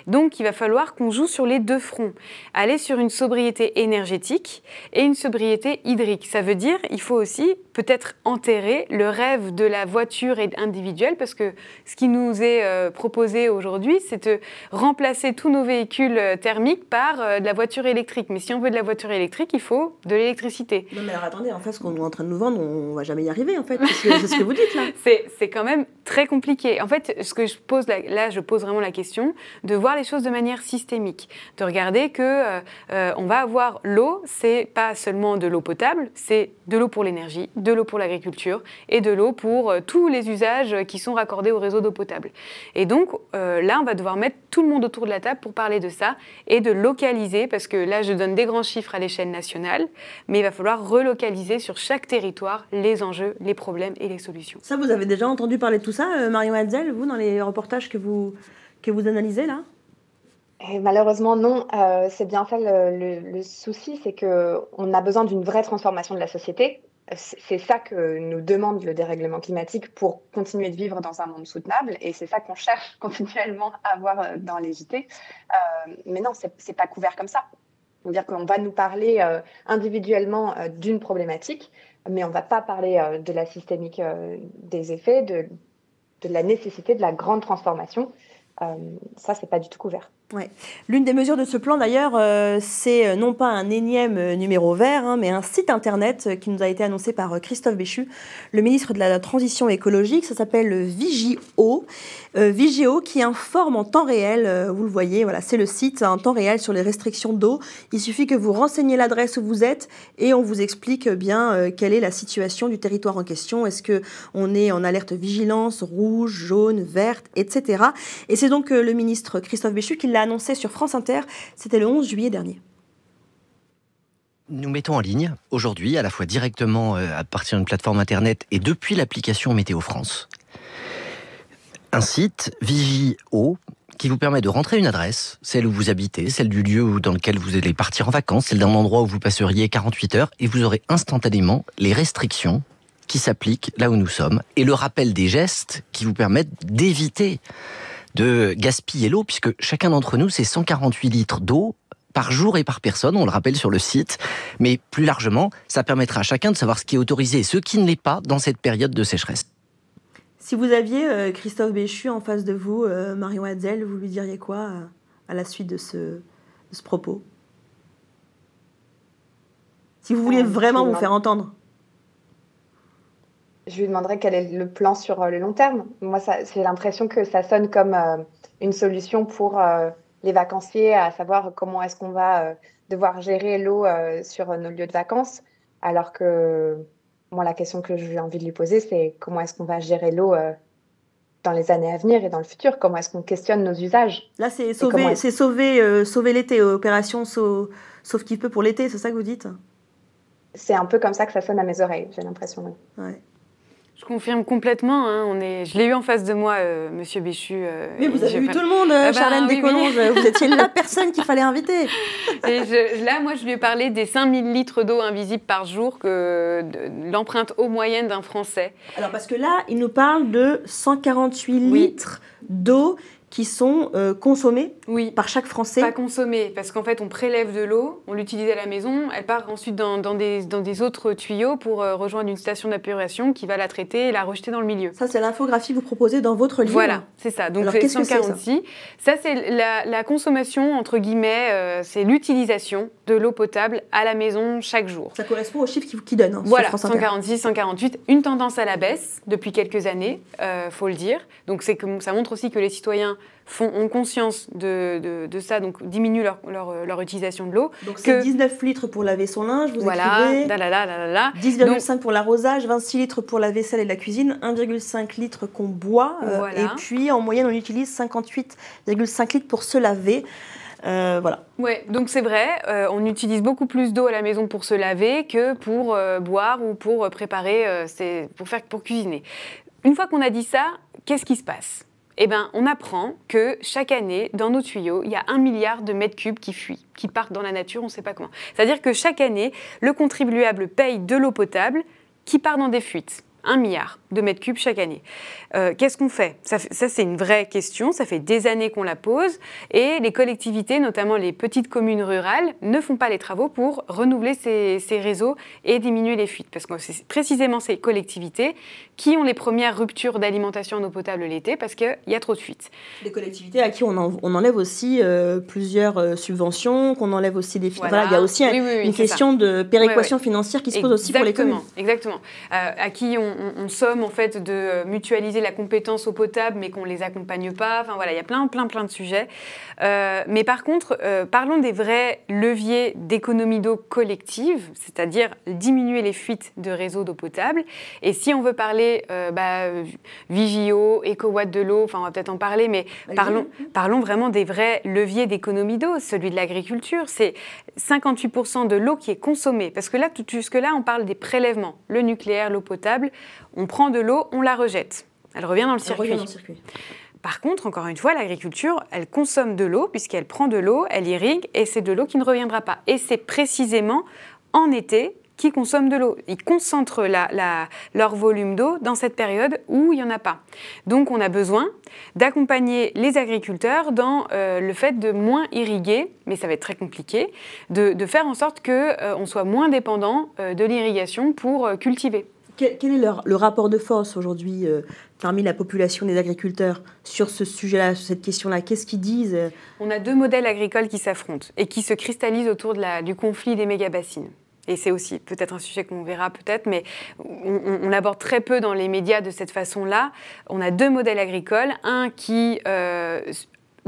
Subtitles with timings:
[0.07, 2.13] Donc, il va falloir qu'on joue sur les deux fronts.
[2.55, 4.63] Aller sur une sobriété énergétique
[4.93, 6.27] et une sobriété hydrique.
[6.27, 11.35] Ça veut dire il faut aussi peut-être enterrer le rêve de la voiture individuelle parce
[11.35, 11.53] que
[11.85, 14.41] ce qui nous est euh, proposé aujourd'hui, c'est de
[14.73, 18.31] remplacer tous nos véhicules euh, thermiques par euh, de la voiture électrique.
[18.31, 20.89] Mais si on veut de la voiture électrique, il faut de l'électricité.
[20.93, 22.95] Non mais alors attendez, en fait ce qu'on est en train de nous vendre, on
[22.95, 23.79] va jamais y arriver en fait.
[24.03, 24.83] C'est ce que vous dites là.
[25.39, 26.81] c'est quand même très compliqué.
[26.81, 29.97] En fait, ce que je pose là, là, je pose vraiment la question de voir
[29.97, 32.61] les choses de manière systémique, de regarder que
[32.91, 37.51] on va avoir l'eau c'est pas seulement de l'eau potable, c'est de l'eau pour l'énergie,
[37.57, 41.51] de l'eau pour l'agriculture et de l'eau pour euh, tous les usages qui sont raccordés
[41.51, 42.31] au réseau d'eau potable.
[42.75, 45.41] Et donc euh, là, on va devoir mettre tout le monde autour de la table
[45.41, 46.17] pour parler de ça
[46.47, 49.87] et de localiser, parce que là, je donne des grands chiffres à l'échelle nationale,
[50.29, 54.59] mais il va falloir relocaliser sur chaque territoire les enjeux, les problèmes et les solutions.
[54.63, 57.43] Ça, vous avez déjà entendu parler de tout ça, euh, Marion Hadzel, vous, dans les
[57.43, 58.08] reportages que vous,
[58.83, 59.63] que vous analysez là?
[60.81, 61.67] Malheureusement, non.
[61.73, 66.27] Euh, c'est bien ça le, souci, c'est qu'on a besoin d'une vraie transformation de la
[66.27, 66.83] société.
[67.15, 71.47] C'est ça que nous demande le dérèglement climatique pour continuer de vivre dans un monde
[71.47, 71.97] soutenable.
[72.03, 74.97] Et c'est ça qu'on cherche continuellement à avoir euh, dans les JT.
[74.97, 77.45] Euh, mais non, c'est pas couvert comme ça.
[78.03, 79.21] C'est-à-dire qu'on va nous parler
[79.67, 81.71] individuellement d'une problématique,
[82.09, 84.01] mais on ne va pas parler de la systémique
[84.63, 85.49] des effets, de,
[86.23, 88.13] de la nécessité de la grande transformation.
[89.17, 90.11] ça, c'est pas du tout couvert.
[90.35, 90.51] Ouais.
[90.91, 94.37] L'une des mesures de ce plan, d'ailleurs, euh, c'est euh, non pas un énième euh,
[94.37, 98.09] numéro vert, hein, mais un site internet qui nous a été annoncé par Christophe Béchu,
[98.53, 100.27] le ministre de la Transition écologique.
[100.27, 101.87] Ça s'appelle Vigio.
[102.35, 106.35] Vigio qui informe en temps réel, vous le voyez, voilà, c'est le site en temps
[106.35, 107.59] réel sur les restrictions d'eau.
[107.93, 111.95] Il suffit que vous renseigniez l'adresse où vous êtes et on vous explique bien quelle
[111.95, 113.67] est la situation du territoire en question.
[113.67, 114.03] Est-ce que
[114.35, 117.85] on est en alerte vigilance rouge, jaune, verte, etc.
[118.29, 121.21] Et c'est donc le ministre Christophe Béchu qui l'a annoncé sur France Inter,
[121.57, 122.61] c'était le 11 juillet dernier.
[124.51, 128.47] Nous mettons en ligne aujourd'hui, à la fois directement euh, à partir d'une plateforme internet
[128.51, 130.29] et depuis l'application Météo France,
[131.93, 133.59] un site Vigio
[133.99, 137.13] qui vous permet de rentrer une adresse, celle où vous habitez, celle du lieu dans
[137.13, 140.47] lequel vous allez partir en vacances, celle d'un endroit où vous passeriez 48 heures, et
[140.47, 142.63] vous aurez instantanément les restrictions
[143.09, 147.41] qui s'appliquent là où nous sommes, et le rappel des gestes qui vous permettent d'éviter
[148.19, 151.77] de gaspiller l'eau, puisque chacun d'entre nous, c'est 148 litres d'eau
[152.13, 154.19] par jour et par personne, on le rappelle sur le site.
[154.59, 157.59] Mais plus largement, ça permettra à chacun de savoir ce qui est autorisé et ce
[157.59, 159.47] qui ne l'est pas dans cette période de sécheresse.
[160.39, 164.09] Si vous aviez euh, Christophe Béchu en face de vous, euh, Marion Hadzel, vous lui
[164.09, 164.81] diriez quoi euh,
[165.29, 166.21] à la suite de ce,
[166.73, 167.23] ce propos?
[170.01, 171.53] Si vous vouliez vraiment vous faire entendre
[173.69, 175.87] je lui demanderais quel est le plan sur euh, le long terme.
[176.01, 176.19] Moi,
[176.55, 178.17] j'ai l'impression que ça sonne comme euh,
[178.61, 179.91] une solution pour euh,
[180.23, 182.55] les vacanciers, à savoir comment est-ce qu'on va
[182.89, 183.87] devoir gérer l'eau
[184.25, 185.43] sur nos lieux de vacances,
[185.81, 186.77] alors que
[187.31, 190.11] moi, la question que j'ai envie de lui poser, c'est comment est-ce qu'on va gérer
[190.11, 190.35] l'eau
[191.45, 192.81] dans les années à venir et dans le futur?
[192.81, 194.29] Comment est-ce qu'on questionne nos usages?
[194.39, 199.11] Là, c'est sauver, c'est sauver, sauver l'été, opération sauf qui peut pour l'été, c'est ça
[199.11, 199.47] que vous dites?
[200.55, 202.77] C'est un peu comme ça que ça sonne à mes oreilles, j'ai l'impression.
[202.97, 203.23] Ouais.
[203.99, 205.09] Je confirme complètement.
[205.09, 205.65] Hein, on est...
[205.65, 207.55] Je l'ai eu en face de moi, euh, Monsieur Béchu.
[207.57, 209.99] Euh, mais vous avez eu tout le monde, ah bah, Charlène Descolonges.
[209.99, 211.89] Vous étiez la personne qu'il fallait inviter.
[212.49, 212.61] Et
[213.03, 216.63] là, moi, je lui ai parlé des 5000 litres d'eau invisible par jour, que
[217.11, 218.73] l'empreinte eau moyenne d'un Français.
[218.97, 222.97] Alors, parce que là, il nous parle de 148 litres d'eau
[223.31, 225.11] qui sont euh, consommées oui.
[225.11, 228.55] par chaque Français Pas consommées, parce qu'en fait, on prélève de l'eau, on l'utilise à
[228.55, 232.31] la maison, elle part ensuite dans, dans, des, dans des, autres tuyaux pour euh, rejoindre
[232.31, 234.93] une station d'épuration qui va la traiter et la rejeter dans le milieu.
[234.95, 237.51] Ça, c'est l'infographie que vous proposez dans votre livre Voilà, c'est ça.
[237.51, 238.63] Donc, Alors, qu'est-ce que c'est, ça,
[238.99, 244.15] ça c'est la, la, consommation, entre guillemets, euh, c'est l'utilisation de l'eau potable à la
[244.15, 245.13] maison chaque jour.
[245.17, 246.37] Ça correspond aux chiffres qui, qui donnent.
[246.37, 250.95] Hein, voilà, 146, 148, une tendance à la baisse depuis quelques années, euh, faut le
[250.95, 251.21] dire.
[251.47, 255.41] Donc c'est que ça montre aussi que les citoyens font, ont conscience de, de, de
[255.41, 257.71] ça, donc diminuent leur, leur, leur utilisation de l'eau.
[257.87, 260.47] Donc c'est 19 litres pour laver son linge, vous voilà, écrivez
[261.41, 266.19] 10,5 pour l'arrosage, 26 litres pour la vaisselle et la cuisine, 1,5 litres qu'on boit,
[266.23, 266.61] euh, voilà.
[266.61, 270.25] et puis en moyenne on utilise 58,5 litres pour se laver.
[270.85, 271.45] Euh, voilà.
[271.59, 274.75] Ouais, donc c'est vrai, euh, on utilise beaucoup plus d'eau à la maison pour se
[274.75, 277.65] laver que pour euh, boire ou pour préparer,
[278.37, 279.23] pour faire pour cuisiner.
[279.85, 280.67] Une fois qu'on a dit ça,
[281.05, 281.85] qu'est-ce qui se passe?
[282.19, 285.83] Eh ben, on apprend que chaque année, dans nos tuyaux, il y a un milliard
[285.83, 288.31] de mètres cubes qui fuient, qui partent dans la nature, on ne sait pas comment.
[288.55, 291.85] C'est-à-dire que chaque année, le contribuable paye de l'eau potable
[292.25, 293.25] qui part dans des fuites.
[293.45, 295.03] Un milliard de mètres cubes chaque année.
[295.55, 296.37] Euh, Qu'est-ce qu'on fait?
[296.43, 299.39] Ça, ça c'est une vraie question, ça fait des années qu'on la pose,
[299.71, 304.35] et les collectivités, notamment les petites communes rurales, ne font pas les travaux pour renouveler
[304.35, 306.49] ces, ces réseaux et diminuer les fuites.
[306.51, 308.55] Parce que c'est précisément ces collectivités
[308.97, 312.35] qui ont les premières ruptures d'alimentation en eau potable l'été, parce qu'il y a trop
[312.35, 312.71] de fuites.
[313.05, 317.37] Des collectivités à qui on, en, on enlève aussi euh, plusieurs euh, subventions, qu'on enlève
[317.37, 317.69] aussi des...
[317.69, 317.89] Voilà.
[317.89, 318.07] voilà.
[318.07, 319.37] il y a aussi un, oui, oui, oui, une question ça.
[319.37, 321.61] de péréquation financière qui se pose aussi pour les communes.
[321.77, 322.21] Exactement,
[322.53, 326.59] euh, à qui on, on, on somme en fait de mutualiser la compétence eau potable,
[326.59, 327.83] mais qu'on les accompagne pas.
[327.83, 329.29] Enfin voilà, il y a plein, plein, plein de sujets.
[329.83, 336.13] Euh, mais par contre, euh, parlons des vrais leviers d'économie d'eau collective, c'est-à-dire diminuer les
[336.13, 337.65] fuites de réseaux d'eau potable.
[338.03, 339.71] Et si on veut parler euh, bah,
[340.31, 344.45] Vigio, EcoWatt de l'eau, enfin on va peut-être en parler, mais parlons, parlons vraiment des
[344.45, 347.05] vrais leviers d'économie d'eau, celui de l'agriculture.
[347.07, 347.35] C'est
[347.79, 349.71] 58% de l'eau qui est consommée.
[349.71, 353.11] Parce que là, tout jusque-là, on parle des prélèvements, le nucléaire, l'eau potable.
[353.57, 355.07] On prend de l'eau, on la rejette.
[355.35, 356.09] Elle revient dans le circuit.
[356.09, 356.63] Revient dans le circuit.
[357.23, 361.09] Par contre, encore une fois, l'agriculture, elle consomme de l'eau, puisqu'elle prend de l'eau, elle
[361.09, 362.79] irrigue, et c'est de l'eau qui ne reviendra pas.
[362.87, 364.05] Et c'est précisément
[364.53, 366.17] en été qui consomment de l'eau.
[366.27, 370.19] Ils concentrent la, la, leur volume d'eau dans cette période où il n'y en a
[370.19, 370.41] pas.
[370.87, 371.69] Donc on a besoin
[372.17, 376.75] d'accompagner les agriculteurs dans euh, le fait de moins irriguer, mais ça va être très
[376.75, 377.33] compliqué,
[377.71, 382.27] de, de faire en sorte qu'on euh, soit moins dépendant euh, de l'irrigation pour cultiver.
[382.59, 384.83] Quel, est le rapport de force aujourd'hui euh,
[385.21, 388.63] parmi la population des agriculteurs sur ce sujet-là, sur cette question-là?
[388.63, 389.39] Qu'est-ce qu'ils disent
[389.79, 393.15] On a deux modèles agricoles qui s'affrontent et qui se cristallisent autour de la, du
[393.15, 394.31] conflit des méga-bassines.
[394.67, 396.83] Et c'est aussi peut-être un sujet qu'on verra peut-être, mais
[397.25, 400.11] on, on l'aborde très peu dans les médias de cette façon-là.
[400.51, 403.23] On a deux modèles agricoles, un qui euh,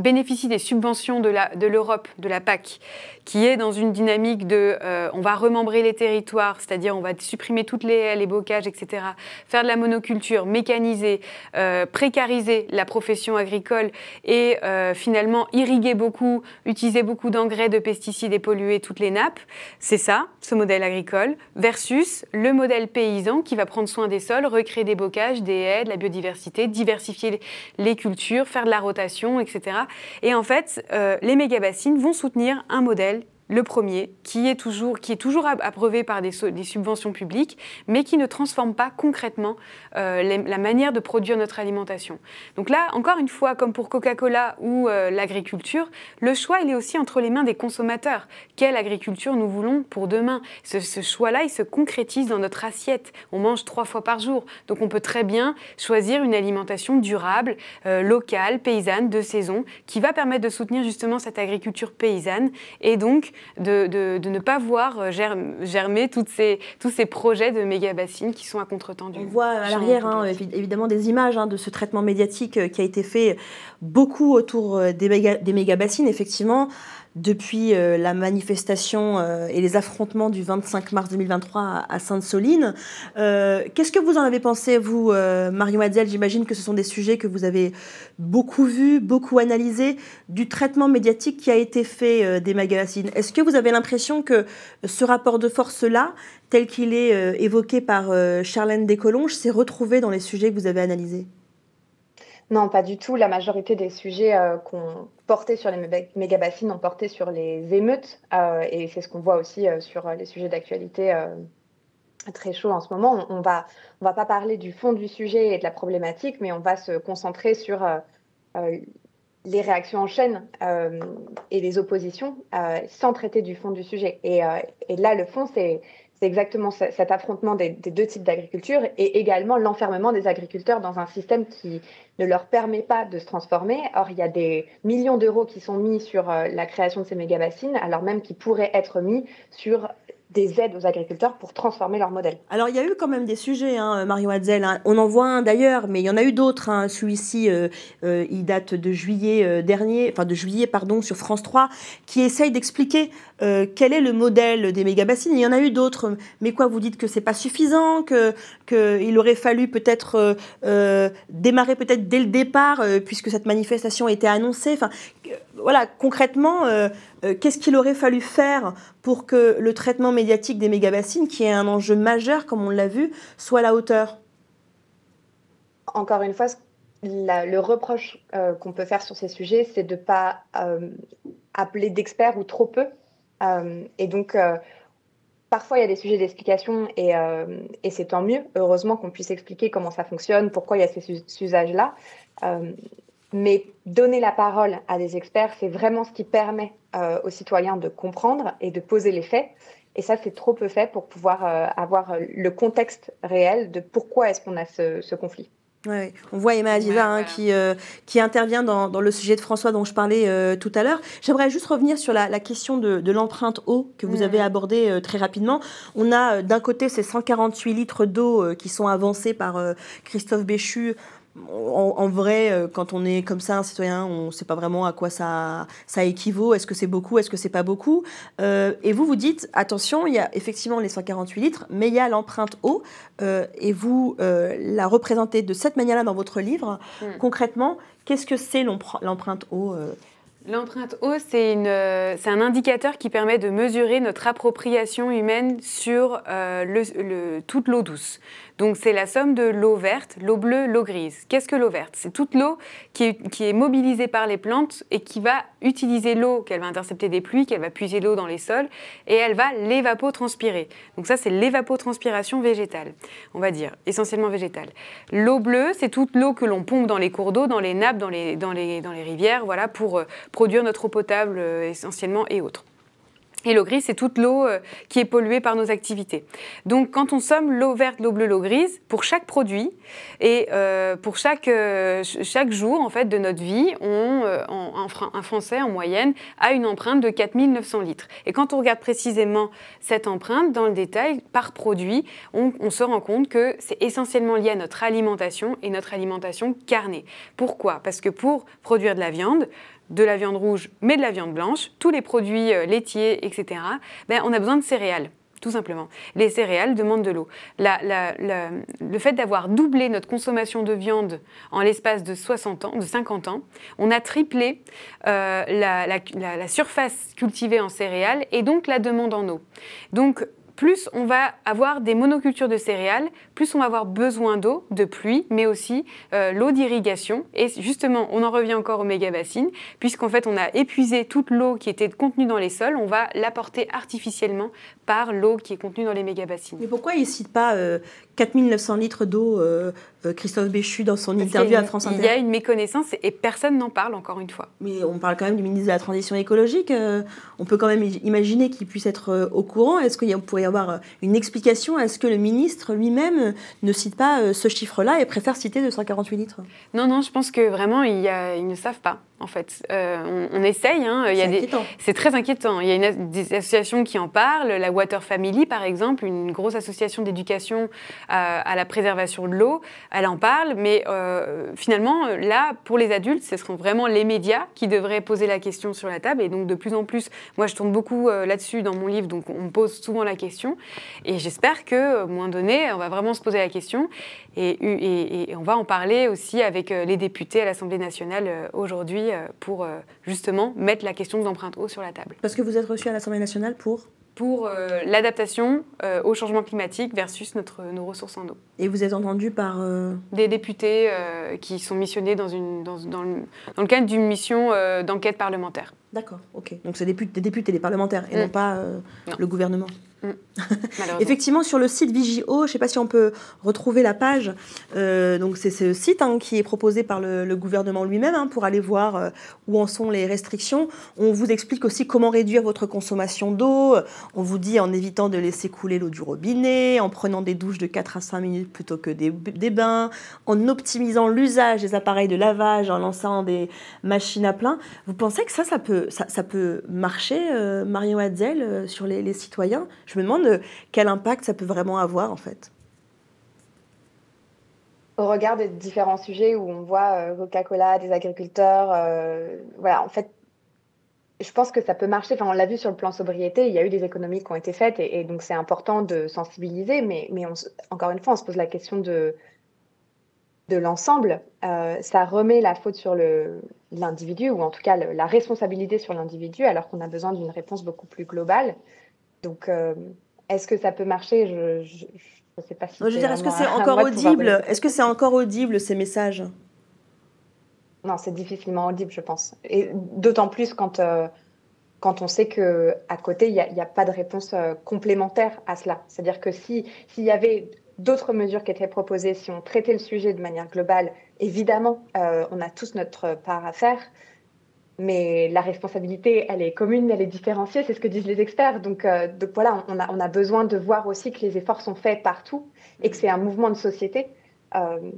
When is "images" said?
71.09-71.37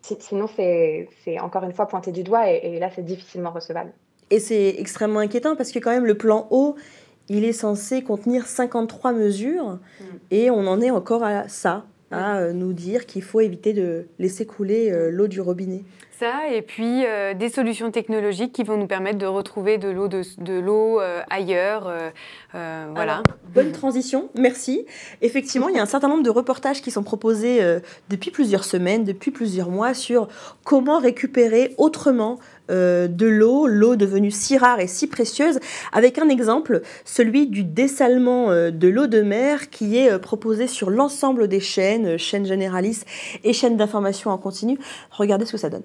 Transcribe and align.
sinon, 0.00 0.46
c'est 0.56 1.06
encore 1.40 1.62
une 1.64 1.72
fois 1.72 1.86
pointé 1.88 2.10
du 2.10 2.22
doigt 2.22 2.50
et, 2.50 2.78
là, 2.78 2.88
c'est 2.94 3.04
difficilement 3.04 3.50
recevable. 3.50 3.92
Et 4.30 4.40
c'est 4.40 4.76
extrêmement 4.78 5.20
inquiétant 5.20 5.56
parce 5.56 5.72
que 5.72 5.78
quand 5.78 5.90
même, 5.90 6.06
le 6.06 6.16
plan 6.16 6.46
haut, 6.50 6.74
il 7.28 7.44
est 7.44 7.52
censé 7.52 8.02
contenir 8.02 8.46
53 8.46 9.12
mesures 9.12 9.72
mm. 9.72 10.04
et 10.30 10.50
on 10.50 10.66
en 10.66 10.80
est 10.80 10.90
encore 10.90 11.22
à 11.22 11.48
ça, 11.48 11.84
à 12.10 12.38
euh, 12.38 12.52
nous 12.54 12.72
dire 12.72 13.04
qu'il 13.04 13.22
faut 13.22 13.40
éviter 13.40 13.74
de 13.74 14.08
laisser 14.18 14.46
couler 14.46 14.90
l'eau 15.10 15.28
du 15.28 15.42
robinet 15.42 15.84
et 16.50 16.62
puis 16.62 17.04
euh, 17.04 17.34
des 17.34 17.48
solutions 17.48 17.90
technologiques 17.90 18.52
qui 18.52 18.62
vont 18.62 18.76
nous 18.76 18.86
permettre 18.86 19.18
de 19.18 19.26
retrouver 19.26 19.78
de 19.78 19.88
l'eau 19.88 20.08
de, 20.08 20.58
l'eau 20.58 21.00
euh, 21.00 21.22
ailleurs. 21.30 21.88
Euh, 22.54 22.86
voilà. 22.94 23.22
bonne 23.54 23.72
transition, 23.72 24.28
merci. 24.36 24.84
Effectivement, 25.22 25.68
il 25.68 25.76
y 25.76 25.78
a 25.78 25.82
un 25.82 25.86
certain 25.86 26.08
nombre 26.08 26.22
de 26.22 26.30
reportages 26.30 26.82
qui 26.82 26.90
sont 26.90 27.02
proposés 27.02 27.60
depuis 28.08 28.30
plusieurs 28.30 28.64
semaines, 28.64 29.04
depuis 29.04 29.30
plusieurs 29.30 29.70
mois, 29.70 29.94
sur 29.94 30.28
comment 30.64 30.98
récupérer 30.98 31.74
autrement 31.78 32.38
de 32.68 33.26
l'eau, 33.26 33.66
l'eau 33.66 33.96
devenue 33.96 34.30
si 34.30 34.58
rare 34.58 34.80
et 34.80 34.86
si 34.86 35.06
précieuse, 35.06 35.60
avec 35.92 36.18
un 36.18 36.28
exemple, 36.28 36.82
celui 37.04 37.46
du 37.46 37.64
dessalement 37.64 38.48
de 38.48 38.88
l'eau 38.88 39.06
de 39.06 39.22
mer 39.22 39.70
qui 39.70 39.96
est 39.96 40.18
proposé 40.18 40.66
sur 40.66 40.90
l'ensemble 40.90 41.48
des 41.48 41.60
chaînes, 41.60 42.18
chaînes 42.18 42.46
généralistes 42.46 43.06
et 43.44 43.52
chaînes 43.52 43.76
d'information 43.76 44.30
en 44.30 44.38
continu. 44.38 44.78
Regardez 45.10 45.46
ce 45.46 45.52
que 45.52 45.58
ça 45.58 45.70
donne. 45.70 45.84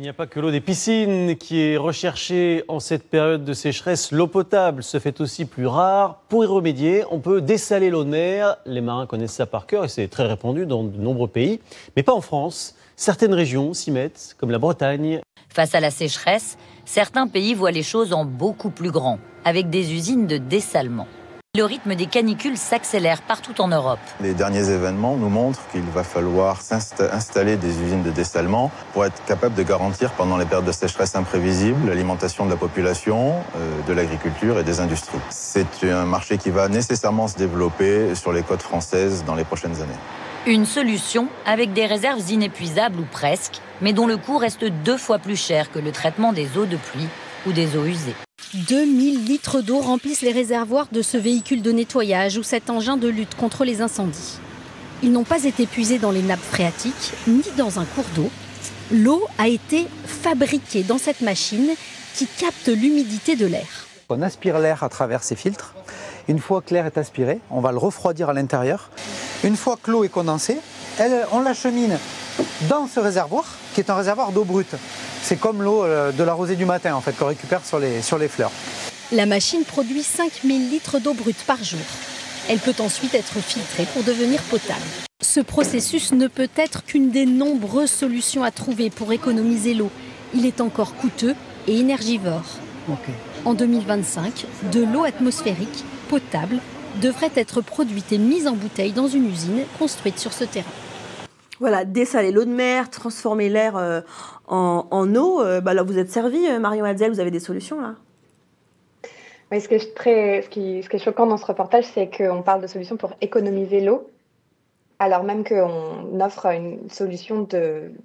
Il 0.00 0.04
n'y 0.04 0.10
a 0.10 0.12
pas 0.12 0.28
que 0.28 0.38
l'eau 0.38 0.52
des 0.52 0.60
piscines 0.60 1.36
qui 1.36 1.60
est 1.60 1.76
recherchée 1.76 2.62
en 2.68 2.78
cette 2.78 3.10
période 3.10 3.44
de 3.44 3.52
sécheresse. 3.52 4.12
L'eau 4.12 4.28
potable 4.28 4.84
se 4.84 5.00
fait 5.00 5.20
aussi 5.20 5.44
plus 5.44 5.66
rare. 5.66 6.20
Pour 6.28 6.44
y 6.44 6.46
remédier, 6.46 7.02
on 7.10 7.18
peut 7.18 7.40
dessaler 7.40 7.90
l'eau 7.90 8.04
de 8.04 8.08
mer. 8.08 8.58
Les 8.64 8.80
marins 8.80 9.06
connaissent 9.06 9.32
ça 9.32 9.46
par 9.46 9.66
cœur 9.66 9.84
et 9.84 9.88
c'est 9.88 10.06
très 10.06 10.24
répandu 10.24 10.66
dans 10.66 10.84
de 10.84 10.96
nombreux 10.96 11.26
pays, 11.26 11.58
mais 11.96 12.04
pas 12.04 12.14
en 12.14 12.20
France. 12.20 12.76
Certaines 12.94 13.34
régions 13.34 13.74
s'y 13.74 13.90
mettent, 13.90 14.36
comme 14.38 14.52
la 14.52 14.60
Bretagne. 14.60 15.20
Face 15.48 15.74
à 15.74 15.80
la 15.80 15.90
sécheresse, 15.90 16.58
certains 16.84 17.26
pays 17.26 17.54
voient 17.54 17.72
les 17.72 17.82
choses 17.82 18.12
en 18.12 18.24
beaucoup 18.24 18.70
plus 18.70 18.92
grand, 18.92 19.18
avec 19.44 19.68
des 19.68 19.92
usines 19.94 20.28
de 20.28 20.38
dessalement 20.38 21.08
le 21.58 21.64
rythme 21.64 21.96
des 21.96 22.06
canicules 22.06 22.56
s'accélère 22.56 23.20
partout 23.20 23.60
en 23.60 23.66
Europe. 23.66 23.98
Les 24.20 24.32
derniers 24.32 24.70
événements 24.70 25.16
nous 25.16 25.28
montrent 25.28 25.66
qu'il 25.72 25.82
va 25.82 26.04
falloir 26.04 26.60
installer 27.10 27.56
des 27.56 27.80
usines 27.80 28.04
de 28.04 28.12
dessalement 28.12 28.70
pour 28.92 29.04
être 29.04 29.24
capable 29.24 29.56
de 29.56 29.64
garantir 29.64 30.12
pendant 30.12 30.36
les 30.36 30.44
périodes 30.44 30.66
de 30.66 30.72
sécheresse 30.72 31.16
imprévisibles 31.16 31.88
l'alimentation 31.88 32.46
de 32.46 32.50
la 32.50 32.56
population, 32.56 33.34
euh, 33.56 33.82
de 33.88 33.92
l'agriculture 33.92 34.60
et 34.60 34.62
des 34.62 34.78
industries. 34.78 35.18
C'est 35.30 35.82
un 35.82 36.04
marché 36.04 36.38
qui 36.38 36.50
va 36.50 36.68
nécessairement 36.68 37.26
se 37.26 37.36
développer 37.36 38.14
sur 38.14 38.32
les 38.32 38.44
côtes 38.44 38.62
françaises 38.62 39.24
dans 39.26 39.34
les 39.34 39.44
prochaines 39.44 39.82
années. 39.82 39.98
Une 40.46 40.64
solution 40.64 41.26
avec 41.44 41.72
des 41.72 41.86
réserves 41.86 42.30
inépuisables 42.30 43.00
ou 43.00 43.06
presque, 43.10 43.60
mais 43.80 43.92
dont 43.92 44.06
le 44.06 44.16
coût 44.16 44.38
reste 44.38 44.64
deux 44.64 44.96
fois 44.96 45.18
plus 45.18 45.36
cher 45.36 45.72
que 45.72 45.80
le 45.80 45.90
traitement 45.90 46.32
des 46.32 46.56
eaux 46.56 46.66
de 46.66 46.76
pluie 46.76 47.08
ou 47.48 47.52
des 47.52 47.76
eaux 47.76 47.84
usées. 47.84 48.14
2000 48.54 49.24
litres 49.24 49.60
d'eau 49.60 49.78
remplissent 49.78 50.22
les 50.22 50.32
réservoirs 50.32 50.88
de 50.92 51.02
ce 51.02 51.16
véhicule 51.16 51.62
de 51.62 51.72
nettoyage 51.72 52.36
ou 52.36 52.42
cet 52.42 52.70
engin 52.70 52.96
de 52.96 53.08
lutte 53.08 53.34
contre 53.34 53.64
les 53.64 53.80
incendies. 53.80 54.38
Ils 55.02 55.12
n'ont 55.12 55.24
pas 55.24 55.44
été 55.44 55.66
puisés 55.66 55.98
dans 55.98 56.10
les 56.10 56.22
nappes 56.22 56.40
phréatiques 56.40 57.12
ni 57.26 57.44
dans 57.56 57.78
un 57.78 57.84
cours 57.84 58.04
d'eau. 58.14 58.30
L'eau 58.90 59.26
a 59.38 59.48
été 59.48 59.86
fabriquée 60.04 60.82
dans 60.82 60.98
cette 60.98 61.20
machine 61.20 61.70
qui 62.14 62.26
capte 62.26 62.68
l'humidité 62.68 63.36
de 63.36 63.46
l'air. 63.46 63.86
On 64.08 64.22
aspire 64.22 64.58
l'air 64.58 64.82
à 64.82 64.88
travers 64.88 65.22
ces 65.22 65.36
filtres. 65.36 65.74
Une 66.26 66.38
fois 66.38 66.62
que 66.62 66.74
l'air 66.74 66.86
est 66.86 66.98
aspiré, 66.98 67.40
on 67.50 67.60
va 67.60 67.72
le 67.72 67.78
refroidir 67.78 68.30
à 68.30 68.32
l'intérieur. 68.32 68.90
Une 69.44 69.56
fois 69.56 69.78
que 69.82 69.90
l'eau 69.90 70.04
est 70.04 70.08
condensée, 70.08 70.58
on 71.32 71.40
l'achemine 71.40 71.98
dans 72.68 72.86
ce 72.86 73.00
réservoir, 73.00 73.44
qui 73.74 73.80
est 73.80 73.90
un 73.90 73.94
réservoir 73.94 74.32
d'eau 74.32 74.44
brute. 74.44 74.74
C'est 75.28 75.36
comme 75.36 75.62
l'eau 75.62 75.84
euh, 75.84 76.10
de 76.10 76.24
la 76.24 76.32
rosée 76.32 76.56
du 76.56 76.64
matin 76.64 76.94
en 76.94 77.02
fait 77.02 77.12
qu'on 77.12 77.26
récupère 77.26 77.62
sur 77.62 77.78
les, 77.78 78.00
sur 78.00 78.16
les 78.16 78.28
fleurs. 78.28 78.50
La 79.12 79.26
machine 79.26 79.62
produit 79.62 80.02
5000 80.02 80.70
litres 80.70 81.00
d'eau 81.00 81.12
brute 81.12 81.44
par 81.46 81.62
jour. 81.62 81.82
Elle 82.48 82.56
peut 82.56 82.74
ensuite 82.78 83.14
être 83.14 83.38
filtrée 83.40 83.84
pour 83.92 84.04
devenir 84.04 84.40
potable. 84.44 84.80
Ce 85.20 85.40
processus 85.40 86.12
ne 86.12 86.28
peut 86.28 86.48
être 86.56 86.82
qu'une 86.82 87.10
des 87.10 87.26
nombreuses 87.26 87.90
solutions 87.90 88.42
à 88.42 88.50
trouver 88.50 88.88
pour 88.88 89.12
économiser 89.12 89.74
l'eau. 89.74 89.90
Il 90.32 90.46
est 90.46 90.62
encore 90.62 90.94
coûteux 90.94 91.34
et 91.66 91.78
énergivore. 91.78 92.46
En 93.44 93.52
2025, 93.52 94.46
de 94.72 94.82
l'eau 94.82 95.04
atmosphérique 95.04 95.84
potable 96.08 96.56
devrait 97.02 97.32
être 97.34 97.60
produite 97.60 98.12
et 98.12 98.18
mise 98.18 98.46
en 98.46 98.54
bouteille 98.54 98.92
dans 98.92 99.08
une 99.08 99.28
usine 99.28 99.64
construite 99.78 100.18
sur 100.18 100.32
ce 100.32 100.44
terrain. 100.44 100.72
Voilà, 101.60 101.84
dessaler 101.84 102.30
l'eau 102.30 102.44
de 102.44 102.50
mer, 102.50 102.88
transformer 102.88 103.48
l'air 103.48 103.76
euh, 103.76 104.00
en, 104.46 105.14
eau. 105.16 105.42
Euh, 105.42 105.60
bah 105.60 105.74
là, 105.74 105.82
vous 105.82 105.98
êtes 105.98 106.10
servi, 106.10 106.46
euh, 106.46 106.60
Marion 106.60 106.84
Hadzel, 106.84 107.10
vous 107.10 107.20
avez 107.20 107.30
des 107.30 107.40
solutions 107.40 107.80
là? 107.80 107.94
Oui, 109.50 109.60
ce, 109.60 109.68
qui 109.68 109.74
est 109.74 109.94
très, 109.94 110.42
ce, 110.42 110.48
qui, 110.50 110.82
ce 110.82 110.88
qui 110.88 110.96
est 110.96 110.98
choquant 111.00 111.26
dans 111.26 111.38
ce 111.38 111.46
reportage, 111.46 111.84
c'est 111.84 112.10
qu'on 112.14 112.42
parle 112.42 112.60
de 112.60 112.66
solutions 112.66 112.98
pour 112.98 113.14
économiser 113.22 113.80
l'eau, 113.80 114.10
alors 114.98 115.24
même 115.24 115.42
qu'on 115.42 116.20
offre 116.20 116.46
une 116.46 116.90
solution 116.90 117.48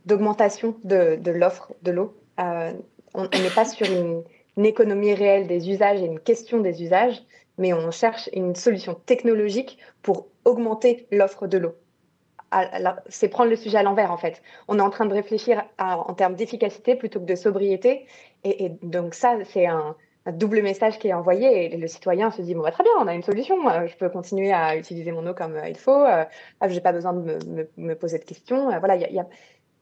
d'augmentation 0.06 0.76
de, 0.86 1.18
de, 1.18 1.32
l'offre 1.32 1.74
de 1.84 1.91
l'eau. 1.91 2.16
on 2.38 3.24
n'est 3.24 3.54
pas 3.54 3.66
sur 3.66 3.86
une, 3.88 4.24
économie 4.64 5.14
réelle 5.14 5.47
des 5.47 5.70
usages 5.70 5.99
et 6.01 6.06
une 6.06 6.20
question 6.20 6.60
des 6.60 6.82
usages, 6.82 7.22
mais 7.58 7.74
on 7.74 7.91
cherche 7.91 8.30
une 8.34 8.56
solution 8.56 8.95
technologique 9.06 9.78
pour 10.01 10.28
augmenter 10.45 11.08
l'offre 11.12 11.47
de 11.47 11.58
l'eau 11.58 11.76
c'est 13.08 13.30
prendre 13.30 13.49
le 13.49 13.56
sujet 13.56 13.78
à 13.78 13.84
l'envers 13.84 14.12
en 14.12 14.18
fait. 14.18 14.41
On 14.68 14.80
est 14.80 14.82
en 14.82 14.89
train 14.89 15.06
de 15.06 15.14
réfléchir 15.14 15.64
en 15.80 16.14
termes 16.14 16.36
d'efficacité 16.36 16.95
plutôt 16.95 17.20
que 17.20 17.26
de 17.26 17.36
sobriété. 17.36 18.08
Et, 18.43 18.70
donc 18.82 19.14
ça, 19.14 19.38
c'est 19.45 19.66
un, 19.66 19.95
double 20.32 20.62
message 20.62 20.99
qui 20.99 21.10
est 21.10 21.14
envoyé 21.14 21.74
et 21.74 21.78
le 21.78 21.86
citoyen 21.88 22.32
se 22.32 22.41
dit 22.41 22.56
bon 22.56 22.62
bah, 22.62 22.72
très 22.72 22.84
bien, 22.84 22.93
on 22.99 23.08
a 23.08 23.14
une 23.14 23.24
solution. 23.24 23.58
Je 23.86 23.95
peux 23.97 24.10
continuer 24.10 24.54
à 24.54 24.78
utiliser 24.78 25.12
mon 25.12 25.28
eau 25.28 25.34
comme 25.34 25.56
euh, 25.56 25.68
il 25.68 25.78
faut. 25.78 26.06
Euh, 26.06 26.24
je 26.62 26.74
n'ai 26.74 26.80
pas 26.80 26.93
besoin 26.93 27.14
de 27.14 27.68
me, 27.76 27.95
poser 27.95 28.20
de 28.20 28.24
questions. 28.24 28.72
Euh, 28.72 28.80
voilà, 28.80 28.95
il 28.95 29.14
y 29.14 29.20
a, 29.20 29.26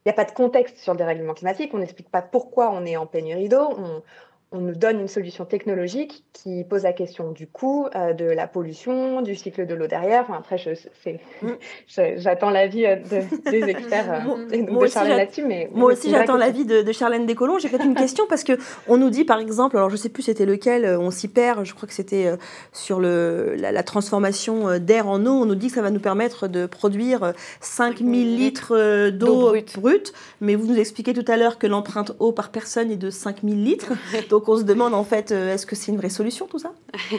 a, 0.08 0.14
pas 0.14 0.26
de 0.26 0.32
contexte 0.32 0.78
sur 0.78 0.94
le 0.94 0.98
dérèglement 0.98 1.36
climatique. 1.36 1.72
On 1.74 1.78
n'explique 1.78 2.10
pas 2.10 2.24
pourquoi 2.24 2.72
on 2.72 2.86
est 2.86 2.98
en 2.98 3.06
pénurie 3.06 3.50
d'eau. 3.50 3.70
On 4.54 4.60
nous 4.60 4.76
donne 4.76 5.00
une 5.00 5.08
solution 5.08 5.46
technologique 5.46 6.26
qui 6.34 6.66
pose 6.66 6.84
la 6.84 6.92
question 6.92 7.32
du 7.32 7.48
coût, 7.48 7.88
euh, 7.96 8.12
de 8.12 8.26
la 8.26 8.48
pollution, 8.48 9.22
du 9.22 9.34
cycle 9.36 9.66
de 9.66 9.74
l'eau 9.74 9.88
derrière. 9.88 10.26
Enfin, 10.28 10.40
après, 10.40 10.58
mm. 11.42 11.48
j'attends 12.18 12.50
l'avis 12.50 12.86
euh, 12.86 12.98
des 13.50 13.64
experts 13.70 14.26
euh, 14.28 14.62
de 14.62 14.88
Charlène 14.88 15.18
là-dessus. 15.18 15.46
Mais, 15.46 15.70
moi 15.74 15.94
aussi, 15.94 16.10
j'attends 16.10 16.36
l'avis 16.36 16.66
de, 16.66 16.82
de, 16.82 16.92
Charlène 16.92 17.26
Descolons. 17.26 17.60
J'ai 17.60 17.70
peut-être 17.70 17.86
une 17.86 17.96
question 17.96 18.26
parce 18.28 18.44
que 18.44 18.54
on 18.90 18.98
nous 18.98 19.10
dit, 19.10 19.24
par 19.24 19.40
exemple, 19.40 19.78
alors 19.78 19.90
je 19.90 19.96
sais 19.96 20.10
plus 20.10 20.24
c'était 20.24 20.46
lequel, 20.46 20.86
on 21.00 21.12
s'y 21.12 21.30
perd, 21.30 21.64
je 21.64 21.74
crois 21.74 21.88
que 21.88 21.94
c'était 21.94 22.30
sur 22.74 23.00
le, 23.00 23.56
la, 23.58 23.84
transformation 23.84 24.80
d'air 24.80 25.08
en 25.08 25.26
eau. 25.26 25.32
On 25.32 25.46
nous 25.46 25.56
dit 25.56 25.68
que 25.68 25.76
ça 25.76 25.82
va 25.82 25.92
nous 25.92 26.00
permettre 26.02 26.50
de 26.50 26.66
produire 26.66 27.34
5000 27.62 28.36
litres 28.36 29.10
d'eau 29.12 29.54
brute. 29.78 30.12
Mais 30.42 30.56
vous 30.56 30.68
nous 30.68 30.78
expliquez 30.78 31.14
tout 31.14 31.30
à 31.32 31.38
l'heure 31.38 31.58
que 31.58 31.68
l'empreinte 31.68 32.12
eau 32.20 32.34
par 32.34 32.50
personne 32.50 32.92
est 32.92 32.98
de 32.98 33.10
5000 33.10 33.64
litres. 33.64 33.94
Donc 34.30 34.41
on 34.48 34.58
se 34.58 34.64
demande 34.64 34.94
en 34.94 35.04
fait, 35.04 35.32
euh, 35.32 35.54
est-ce 35.54 35.66
que 35.66 35.76
c'est 35.76 35.92
une 35.92 35.98
vraie 35.98 36.10
solution 36.10 36.48
tout 36.48 36.60
ça? 36.60 36.72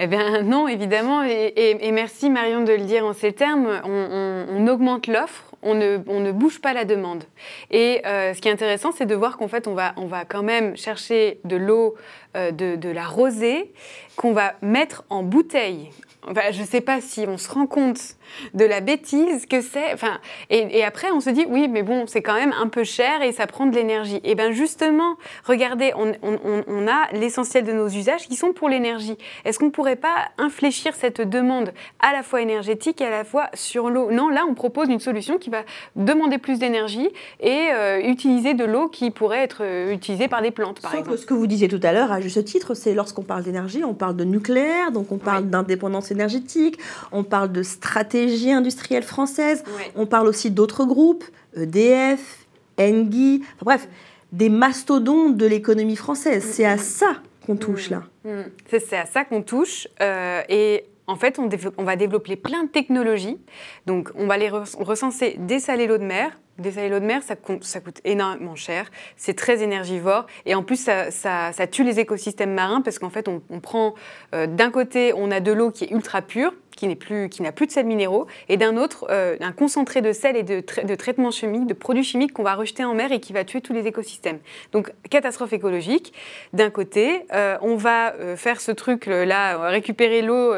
Eh 0.00 0.08
bien 0.08 0.42
non, 0.42 0.66
évidemment. 0.66 1.22
Et, 1.22 1.92
merci 1.92 2.28
Marion 2.28 2.64
de 2.64 2.72
le 2.72 2.82
dire 2.84 3.06
en 3.06 3.12
ces 3.12 3.32
termes. 3.32 3.80
On, 3.84 4.66
augmente 4.66 5.06
l'offre, 5.06 5.44
on 5.62 5.76
ne, 5.76 5.98
on 6.08 6.18
ne, 6.18 6.32
bouge 6.32 6.60
pas 6.60 6.72
la 6.72 6.84
demande. 6.84 7.22
Et 7.70 8.02
euh, 8.04 8.34
ce 8.34 8.40
qui 8.40 8.48
est 8.48 8.52
intéressant, 8.52 8.90
c'est 8.90 9.06
de 9.06 9.14
voir 9.14 9.36
qu'en 9.36 9.46
fait, 9.46 9.68
on 9.68 9.74
va, 9.74 9.94
on 9.96 10.06
va 10.06 10.24
quand 10.24 10.42
même 10.42 10.76
chercher 10.76 11.38
de 11.44 11.54
l'eau, 11.54 11.94
euh, 12.36 12.50
de, 12.50 12.74
de, 12.74 12.88
la 12.88 13.04
rosée, 13.04 13.72
qu'on 14.16 14.32
va 14.32 14.54
mettre 14.62 15.04
en 15.10 15.22
bouteille. 15.22 15.90
Enfin, 16.28 16.52
je 16.52 16.60
ne 16.60 16.66
sais 16.66 16.80
pas 16.80 17.00
si 17.00 17.26
on 17.28 17.36
se 17.36 17.50
rend 17.50 17.66
compte 17.66 18.16
de 18.54 18.64
la 18.64 18.80
bêtise 18.80 19.46
que 19.46 19.60
c'est. 19.60 19.92
Enfin, 19.92 20.18
et, 20.50 20.82
après, 20.84 21.10
on 21.10 21.20
se 21.20 21.30
dit, 21.30 21.46
oui, 21.48 21.68
mais 21.68 21.82
bon, 21.82 22.06
c'est 22.06 22.22
quand 22.22 22.34
même 22.34 22.54
un 22.60 22.68
peu 22.68 22.84
cher 22.84 23.22
et 23.22 23.32
ça 23.32 23.46
prend 23.46 23.66
de 23.66 23.74
l'énergie. 23.74 24.20
Et 24.24 24.34
bien 24.34 24.52
justement, 24.52 25.16
regardez, 25.44 25.92
on, 25.96 26.88
a 26.88 27.12
l'essentiel 27.12 27.64
de 27.64 27.72
nos 27.72 27.88
usages 27.88 28.26
qui 28.26 28.36
sont 28.36 28.52
pour 28.52 28.68
l'énergie. 28.68 29.16
Est-ce 29.44 29.58
qu'on 29.58 29.66
ne 29.66 29.70
pourrait 29.70 29.96
pas 29.96 30.28
infléchir 30.38 30.94
cette 30.94 31.20
demande 31.20 31.72
à 32.00 32.12
la 32.12 32.22
fois 32.22 32.40
énergétique 32.40 33.00
et 33.00 33.06
à 33.06 33.10
la 33.10 33.24
fois 33.24 33.48
sur 33.54 33.90
l'eau? 33.90 34.10
Non, 34.10 34.28
là, 34.28 34.44
on 34.48 34.54
propose 34.54 34.88
une 34.88 35.00
solution 35.00 35.38
qui 35.38 35.50
va 35.50 35.62
demander 35.96 36.38
plus 36.38 36.58
d'énergie 36.58 37.08
et 37.40 37.68
euh, 37.72 38.00
utiliser 38.02 38.54
de 38.54 38.64
l'eau 38.64 38.88
qui 38.88 39.10
pourrait 39.10 39.42
être 39.42 39.58
euh, 39.62 39.92
utilisée 39.92 40.28
par 40.28 40.42
des 40.42 40.50
plantes, 40.50 40.80
par 40.80 40.94
exemple. 40.94 41.10
Que 41.10 41.16
ce 41.16 41.26
que 41.26 41.34
vous 41.34 41.46
disiez 41.46 41.68
tout 41.68 41.80
à 41.82 41.92
l'heure, 41.92 42.12
à 42.12 42.20
juste 42.20 42.44
titre, 42.44 42.74
c'est 42.74 42.94
lorsqu'on 42.94 43.22
parle 43.22 43.42
d'énergie, 43.42 43.84
on 43.84 43.94
parle 43.94 44.16
de 44.16 44.24
nucléaire, 44.24 44.92
donc 44.92 45.12
on 45.12 45.18
parle 45.18 45.48
d'indépendance 45.48 46.10
énergétique, 46.14 46.78
on 47.12 47.24
parle 47.24 47.52
de 47.52 47.62
stratégie 47.62 48.52
industrielle 48.52 49.02
française. 49.02 49.64
On 49.94 50.06
parle 50.06 50.28
aussi 50.28 50.50
d'autres 50.50 50.84
groupes, 50.84 51.24
EDF, 51.56 52.46
Engie, 52.78 53.42
bref, 53.60 53.88
des 54.32 54.48
mastodontes 54.48 55.36
de 55.36 55.46
l'économie 55.46 55.96
française. 55.96 56.44
C'est 56.44 56.64
à 56.64 56.78
ça 56.78 57.16
qu'on 57.46 57.56
touche 57.56 57.90
là. 57.90 58.02
Mm. 58.24 58.30
Mm. 58.30 58.44
C'est 58.68 58.96
à 58.96 59.06
ça 59.06 59.24
qu'on 59.24 59.42
touche. 59.42 59.86
Euh, 60.00 60.42
et 60.48 60.86
en 61.06 61.16
fait, 61.16 61.38
on, 61.38 61.84
va 61.84 61.96
développer 61.96 62.36
plein 62.36 62.64
de 62.64 62.68
technologies. 62.68 63.38
Donc, 63.86 64.10
on 64.14 64.26
va 64.26 64.38
les 64.38 64.48
recenser, 64.48 65.36
dessaler 65.38 65.86
l'eau 65.86 65.98
de 65.98 66.04
mer, 66.04 66.32
Dessaler 66.58 66.88
l'eau 66.88 67.00
de 67.00 67.04
mer, 67.04 67.20
ça, 67.24 67.34
coûte 67.34 68.00
énormément 68.04 68.54
cher, 68.54 68.88
c'est 69.16 69.34
très 69.34 69.64
énergivore. 69.64 70.26
Et 70.46 70.54
en 70.54 70.62
plus 70.62 70.76
ça, 70.76 71.10
ça, 71.10 71.66
tue 71.66 71.82
les 71.82 71.98
écosystèmes 71.98 72.54
marins 72.54 72.80
parce 72.80 73.00
qu'en 73.00 73.10
fait 73.10 73.26
on, 73.26 73.40
prend 73.58 73.94
euh, 74.34 74.46
d'un 74.46 74.70
côté 74.70 75.12
on 75.16 75.32
a 75.32 75.40
de 75.40 75.50
l'eau 75.50 75.72
qui 75.72 75.84
est 75.84 75.90
ultra 75.90 76.22
pure, 76.22 76.54
qui 76.84 76.88
n'est 76.88 76.96
plus, 76.96 77.28
qui 77.30 77.42
n'a 77.42 77.52
plus 77.52 77.66
de 77.66 77.72
sels 77.72 77.86
minéraux, 77.86 78.26
et 78.48 78.56
d'un 78.56 78.76
autre 78.76 79.06
euh, 79.10 79.36
un 79.40 79.52
concentré 79.52 80.02
de 80.02 80.12
sel 80.12 80.36
et 80.36 80.42
de, 80.42 80.62
de 80.84 80.94
traitements 80.94 81.30
chimiques, 81.30 81.66
de 81.66 81.74
produits 81.74 82.04
chimiques 82.04 82.32
qu'on 82.34 82.42
va 82.42 82.54
rejeter 82.54 82.84
en 82.84 82.94
mer 82.94 83.10
et 83.10 83.20
qui 83.20 83.32
va 83.32 83.44
tuer 83.44 83.60
tous 83.60 83.72
les 83.72 83.86
écosystèmes. 83.86 84.38
Donc 84.72 84.92
catastrophe 85.08 85.52
écologique. 85.52 86.12
D'un 86.52 86.70
côté, 86.70 87.26
euh, 87.32 87.56
on 87.62 87.76
va 87.76 88.14
faire 88.36 88.60
ce 88.60 88.70
truc 88.70 89.06
là, 89.06 89.68
récupérer 89.70 90.22
l'eau 90.22 90.52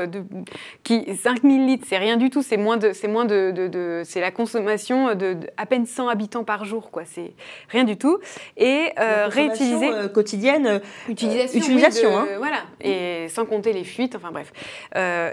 qui 0.83 1.17
5000 1.17 1.67
litres, 1.67 1.87
c'est 1.89 1.99
rien 1.99 2.17
du 2.17 2.31
tout, 2.31 2.43
c'est 2.43 2.57
moins 2.57 2.77
de, 2.77 2.93
c'est 2.93 3.09
moins 3.09 3.25
de, 3.25 3.53
de 3.53 4.03
c'est 4.05 4.21
la 4.21 4.31
consommation 4.31 5.15
de, 5.15 5.37
à 5.57 5.67
peine 5.67 5.87
100 5.87 6.09
habitants 6.09 6.45
par 6.45 6.65
jour, 6.65 6.91
quoi. 6.91 7.03
C'est 7.05 7.33
rien 7.69 7.85
du 7.85 7.97
tout. 7.97 8.19
Et 8.57 8.91
euh, 8.99 9.29
réutiliser. 9.29 9.91
Euh, 9.91 10.09
quotidienne, 10.09 10.67
euh, 10.67 10.79
utilisation. 11.09 11.59
utilisation 11.59 12.19
hein. 12.19 12.27
Voilà. 12.39 12.59
Et 12.81 13.29
sans 13.29 13.45
compter 13.45 13.73
les 13.73 13.85
fuites, 13.85 14.17
enfin 14.17 14.31
bref. 14.33 14.53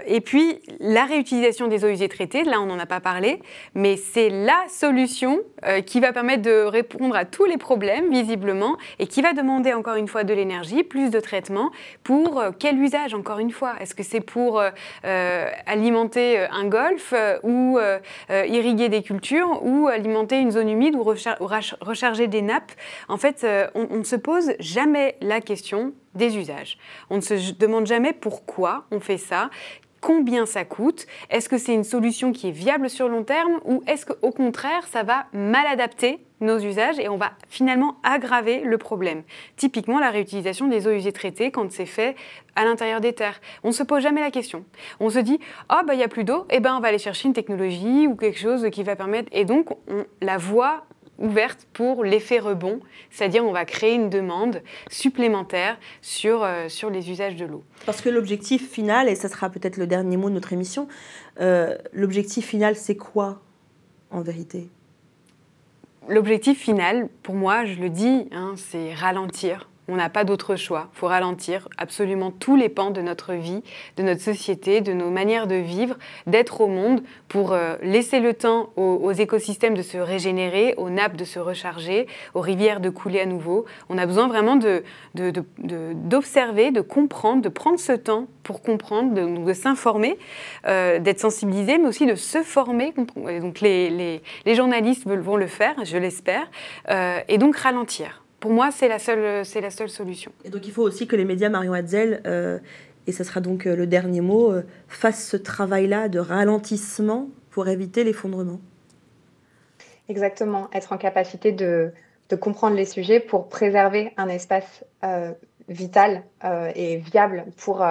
et 0.06 0.20
puis, 0.20 0.60
la 0.84 1.04
réutilisation 1.04 1.68
des 1.68 1.84
eaux 1.84 1.88
usées 1.88 2.08
traitées, 2.08 2.44
là, 2.44 2.60
on 2.60 2.66
n'en 2.66 2.78
a 2.78 2.86
pas 2.86 3.00
parlé, 3.00 3.40
mais 3.74 3.96
c'est 3.96 4.28
la 4.28 4.56
solution 4.68 5.40
qui 5.86 5.98
va 5.98 6.12
permettre 6.12 6.42
de 6.42 6.64
répondre 6.64 7.16
à 7.16 7.24
tous 7.24 7.46
les 7.46 7.56
problèmes, 7.56 8.10
visiblement, 8.10 8.76
et 8.98 9.06
qui 9.06 9.22
va 9.22 9.32
demander 9.32 9.72
encore 9.72 9.96
une 9.96 10.08
fois 10.08 10.24
de 10.24 10.34
l'énergie, 10.34 10.82
plus 10.82 11.10
de 11.10 11.20
traitement. 11.20 11.70
Pour 12.02 12.42
quel 12.58 12.78
usage, 12.78 13.14
encore 13.14 13.38
une 13.38 13.50
fois? 13.50 13.74
Est-ce 13.80 13.94
que 13.94 14.02
c'est 14.02 14.20
pour 14.20 14.62
alimenter 15.02 16.38
un 16.50 16.66
golf 16.66 17.14
ou 17.42 17.78
irriguer 18.30 18.90
des 18.90 19.02
cultures 19.02 19.60
ou 19.62 19.88
alimenter 19.88 20.38
une 20.38 20.50
zone 20.50 20.68
humide 20.68 20.94
ou, 20.96 21.02
recharger 21.02 22.26
des 22.28 22.42
nappes, 22.42 22.72
en 23.08 23.16
fait, 23.16 23.44
euh, 23.44 23.66
on, 23.74 23.98
ne 23.98 24.02
se 24.02 24.16
pose 24.16 24.52
jamais 24.58 25.16
la 25.20 25.40
question 25.40 25.92
des 26.14 26.36
usages. 26.36 26.78
On 27.10 27.16
ne 27.16 27.20
se 27.20 27.52
demande 27.54 27.86
jamais 27.86 28.12
pourquoi 28.12 28.84
on 28.90 29.00
fait 29.00 29.18
ça, 29.18 29.50
combien 30.04 30.44
ça 30.44 30.66
coûte, 30.66 31.06
est-ce 31.30 31.48
que 31.48 31.56
c'est 31.56 31.72
une 31.72 31.82
solution 31.82 32.32
qui 32.32 32.48
est 32.48 32.52
viable 32.52 32.90
sur 32.90 33.08
long 33.08 33.24
terme 33.24 33.58
ou 33.64 33.82
est-ce 33.86 34.04
qu'au 34.04 34.32
contraire 34.32 34.86
ça 34.86 35.02
va 35.02 35.24
mal 35.32 35.66
adapter 35.66 36.18
nos 36.42 36.58
usages 36.58 36.98
et 36.98 37.08
on 37.08 37.16
va 37.16 37.32
finalement 37.48 37.96
aggraver 38.02 38.60
le 38.60 38.76
problème? 38.76 39.22
Typiquement 39.56 39.98
la 39.98 40.10
réutilisation 40.10 40.68
des 40.68 40.86
eaux 40.86 40.92
usées 40.92 41.12
traitées 41.12 41.50
quand 41.50 41.72
c'est 41.72 41.86
fait 41.86 42.16
à 42.54 42.66
l'intérieur 42.66 43.00
des 43.00 43.14
terres. 43.14 43.40
On 43.62 43.68
ne 43.68 43.72
se 43.72 43.82
pose 43.82 44.02
jamais 44.02 44.20
la 44.20 44.30
question. 44.30 44.66
On 45.00 45.08
se 45.08 45.20
dit 45.20 45.40
"Ah 45.70 45.80
oh, 45.80 45.86
bah 45.86 45.94
il 45.94 46.00
y 46.00 46.04
a 46.04 46.08
plus 46.08 46.24
d'eau, 46.24 46.44
et 46.50 46.56
eh 46.56 46.60
ben 46.60 46.76
on 46.76 46.80
va 46.80 46.88
aller 46.88 46.98
chercher 46.98 47.28
une 47.28 47.34
technologie 47.34 48.06
ou 48.06 48.14
quelque 48.14 48.38
chose 48.38 48.68
qui 48.70 48.82
va 48.82 48.96
permettre 48.96 49.30
et 49.32 49.46
donc 49.46 49.70
on 49.88 50.04
la 50.20 50.36
voie 50.36 50.84
ouverte 51.18 51.66
pour 51.72 52.04
l'effet 52.04 52.38
rebond, 52.38 52.80
c'est-à-dire 53.10 53.44
on 53.44 53.52
va 53.52 53.64
créer 53.64 53.94
une 53.94 54.10
demande 54.10 54.62
supplémentaire 54.90 55.78
sur, 56.02 56.42
euh, 56.42 56.68
sur 56.68 56.90
les 56.90 57.10
usages 57.10 57.36
de 57.36 57.44
l'eau. 57.44 57.62
Parce 57.86 58.00
que 58.00 58.08
l'objectif 58.08 58.70
final, 58.70 59.08
et 59.08 59.14
ça 59.14 59.28
sera 59.28 59.50
peut-être 59.50 59.76
le 59.76 59.86
dernier 59.86 60.16
mot 60.16 60.28
de 60.28 60.34
notre 60.34 60.52
émission, 60.52 60.88
euh, 61.40 61.76
l'objectif 61.92 62.46
final 62.46 62.76
c'est 62.76 62.96
quoi 62.96 63.40
en 64.10 64.22
vérité? 64.22 64.68
L'objectif 66.08 66.60
final, 66.60 67.08
pour 67.22 67.34
moi, 67.34 67.64
je 67.64 67.80
le 67.80 67.88
dis, 67.88 68.28
hein, 68.30 68.54
c'est 68.56 68.92
ralentir 68.92 69.70
on 69.88 69.96
n'a 69.96 70.08
pas 70.08 70.24
d'autre 70.24 70.56
choix. 70.56 70.88
Il 70.94 70.98
faut 70.98 71.08
ralentir 71.08 71.68
absolument 71.76 72.30
tous 72.30 72.56
les 72.56 72.68
pans 72.68 72.90
de 72.90 73.00
notre 73.00 73.34
vie, 73.34 73.62
de 73.96 74.02
notre 74.02 74.20
société, 74.20 74.80
de 74.80 74.92
nos 74.92 75.10
manières 75.10 75.46
de 75.46 75.56
vivre, 75.56 75.96
d'être 76.26 76.60
au 76.60 76.68
monde 76.68 77.02
pour 77.28 77.52
euh, 77.52 77.76
laisser 77.82 78.20
le 78.20 78.34
temps 78.34 78.70
aux, 78.76 79.12
écosystèmes 79.12 79.74
de 79.74 79.82
se 79.82 79.98
régénérer, 79.98 80.74
aux 80.76 80.90
nappes 80.90 81.16
de 81.16 81.24
se 81.24 81.38
recharger, 81.38 82.06
aux 82.34 82.40
rivières 82.40 82.80
de 82.80 82.90
couler 82.90 83.20
à 83.20 83.26
nouveau. 83.26 83.64
On 83.88 83.98
a 83.98 84.06
besoin 84.06 84.26
vraiment 84.28 84.58
d'observer, 85.14 86.70
de, 86.70 86.80
comprendre, 86.80 87.42
de 87.42 87.48
prendre 87.48 87.78
ce 87.78 87.92
temps 87.92 88.26
pour 88.42 88.62
comprendre, 88.62 89.14
de, 89.14 89.52
s'informer, 89.52 90.18
euh, 90.66 90.98
d'être 90.98 91.20
sensibilisé, 91.20 91.78
mais 91.78 91.88
aussi 91.88 92.06
de 92.06 92.14
se 92.14 92.42
former. 92.42 92.92
donc 93.16 93.60
les, 93.60 94.22
journalistes 94.46 95.06
vont 95.06 95.36
le 95.36 95.46
faire, 95.46 95.84
je 95.84 95.96
l'espère, 95.96 96.50
euh, 96.90 97.20
et 97.28 97.38
donc 97.38 97.56
ralentir 97.56 98.23
pour 98.44 98.52
moi, 98.52 98.70
c'est 98.70 98.88
la, 98.88 98.98
seule, 98.98 99.42
c'est 99.46 99.62
la 99.62 99.70
seule 99.70 99.88
solution. 99.88 100.30
Et 100.44 100.50
donc 100.50 100.66
il 100.66 100.70
faut 100.70 100.82
aussi 100.82 101.06
que 101.06 101.16
les 101.16 101.24
médias, 101.24 101.48
Marion 101.48 101.72
Hatzel, 101.72 102.20
euh, 102.26 102.58
et 103.06 103.12
ce 103.12 103.24
sera 103.24 103.40
donc 103.40 103.66
euh, 103.66 103.74
le 103.74 103.86
dernier 103.86 104.20
mot, 104.20 104.52
euh, 104.52 104.66
fassent 104.86 105.26
ce 105.26 105.38
travail-là 105.38 106.10
de 106.10 106.18
ralentissement 106.18 107.30
pour 107.48 107.68
éviter 107.68 108.04
l'effondrement. 108.04 108.60
Exactement, 110.10 110.68
être 110.74 110.92
en 110.92 110.98
capacité 110.98 111.52
de, 111.52 111.90
de, 112.28 112.36
comprendre 112.36 112.76
les 112.76 112.84
sujets 112.84 113.18
pour 113.18 113.48
préserver 113.48 114.12
un 114.18 114.28
espace 114.28 114.84
vital 115.70 116.22
et 116.74 116.98
viable 116.98 117.46
pour 117.56 117.82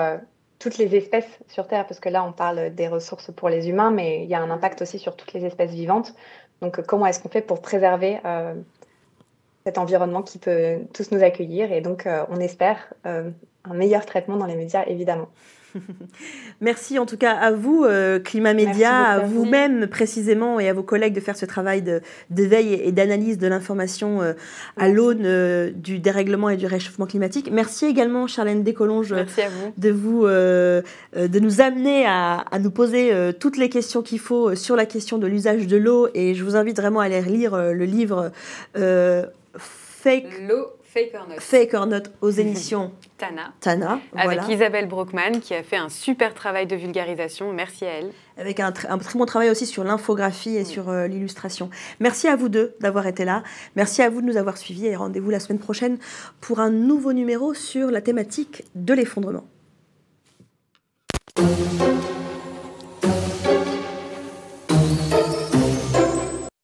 toutes 0.59 0.77
les 0.77 0.95
espèces 0.95 1.39
sur 1.47 1.67
Terre, 1.67 1.87
parce 1.87 1.99
que 1.99 2.09
là 2.09 2.23
on 2.23 2.31
parle 2.31 2.75
des 2.75 2.87
ressources 2.87 3.31
pour 3.31 3.49
les 3.49 3.69
humains, 3.69 3.89
mais 3.89 4.23
il 4.23 4.29
y 4.29 4.35
a 4.35 4.39
un 4.39 4.51
impact 4.51 4.83
aussi 4.83 4.99
sur 4.99 5.15
toutes 5.15 5.33
les 5.33 5.45
espèces 5.45 5.71
vivantes. 5.71 6.13
Donc 6.61 6.85
comment 6.85 7.07
est-ce 7.07 7.19
qu'on 7.19 7.29
fait 7.29 7.41
pour 7.41 7.59
préserver 7.59 8.19
cet 9.65 9.77
environnement 9.77 10.21
qui 10.21 10.37
peut 10.37 10.79
tous 10.93 11.11
nous 11.11 11.23
accueillir. 11.23 11.71
Et 11.71 11.81
donc, 11.81 12.05
euh, 12.05 12.23
on 12.29 12.39
espère 12.39 12.77
euh, 13.05 13.29
un 13.63 13.73
meilleur 13.73 14.05
traitement 14.05 14.37
dans 14.37 14.45
les 14.45 14.55
médias, 14.55 14.83
évidemment. 14.87 15.29
Merci 16.61 16.99
en 16.99 17.07
tout 17.07 17.17
cas 17.17 17.31
à 17.31 17.49
vous, 17.49 17.83
euh, 17.83 18.19
Climat 18.19 18.53
Média, 18.53 18.95
à 18.95 19.19
vous-même 19.19 19.87
précisément 19.87 20.59
et 20.59 20.69
à 20.69 20.73
vos 20.73 20.83
collègues 20.83 21.15
de 21.15 21.19
faire 21.19 21.35
ce 21.35 21.47
travail 21.47 21.81
de, 21.81 22.01
veille 22.29 22.73
et 22.73 22.91
d'analyse 22.91 23.39
de 23.39 23.47
l'information 23.47 24.21
à 24.77 24.87
l'aune 24.87 25.71
du 25.71 25.97
dérèglement 25.97 26.49
et 26.49 26.57
du 26.57 26.67
réchauffement 26.67 27.07
climatique. 27.07 27.49
Merci 27.51 27.87
également, 27.87 28.27
Charlène 28.27 28.61
Descolonges, 28.61 29.15
de, 29.77 29.89
vous, 29.89 30.27
de 30.27 31.39
nous 31.39 31.59
amener 31.59 32.05
à, 32.05 32.45
à 32.51 32.59
nous 32.59 32.69
poser 32.69 33.11
toutes 33.39 33.57
les 33.57 33.69
questions 33.69 34.03
qu'il 34.03 34.19
faut 34.19 34.53
sur 34.53 34.75
la 34.75 34.85
question 34.85 35.17
de 35.17 35.25
l'usage 35.25 35.65
de 35.65 35.77
l'eau. 35.77 36.07
Et 36.13 36.35
je 36.35 36.43
vous 36.43 36.55
invite 36.55 36.77
vraiment 36.77 36.99
à 36.99 37.05
aller 37.05 37.21
lire 37.21 37.57
le 37.57 37.85
livre 37.85 38.31
Fake. 40.03 40.25
L'eau 40.41 40.67
Fake 40.83 41.13
or 41.15 41.27
Not. 41.29 41.39
Fake 41.39 41.73
or 41.73 41.87
Not 41.87 42.03
aux 42.19 42.29
émissions 42.29 42.91
Tana. 43.17 43.53
Tana. 43.61 44.01
Avec 44.13 44.37
voilà. 44.37 44.51
Isabelle 44.51 44.87
Brockman 44.89 45.39
qui 45.41 45.53
a 45.53 45.63
fait 45.63 45.77
un 45.77 45.87
super 45.87 46.33
travail 46.33 46.67
de 46.67 46.75
vulgarisation. 46.75 47.53
Merci 47.53 47.85
à 47.85 47.99
elle. 47.99 48.11
Avec 48.37 48.59
un 48.59 48.73
très 48.73 49.17
bon 49.17 49.25
travail 49.25 49.49
aussi 49.49 49.65
sur 49.65 49.85
l'infographie 49.85 50.57
et 50.57 50.65
sur 50.65 50.89
euh, 50.89 51.07
l'illustration. 51.07 51.69
Merci 52.01 52.27
à 52.27 52.35
vous 52.35 52.49
deux 52.49 52.75
d'avoir 52.81 53.07
été 53.07 53.23
là. 53.23 53.43
Merci 53.77 54.01
à 54.01 54.09
vous 54.09 54.19
de 54.19 54.25
nous 54.25 54.35
avoir 54.35 54.57
suivis 54.57 54.87
et 54.87 54.95
rendez-vous 54.97 55.29
la 55.29 55.39
semaine 55.39 55.59
prochaine 55.59 55.97
pour 56.41 56.59
un 56.59 56.69
nouveau 56.69 57.13
numéro 57.13 57.53
sur 57.53 57.89
la 57.89 58.01
thématique 58.01 58.65
de 58.75 58.93
l'effondrement. 58.93 59.45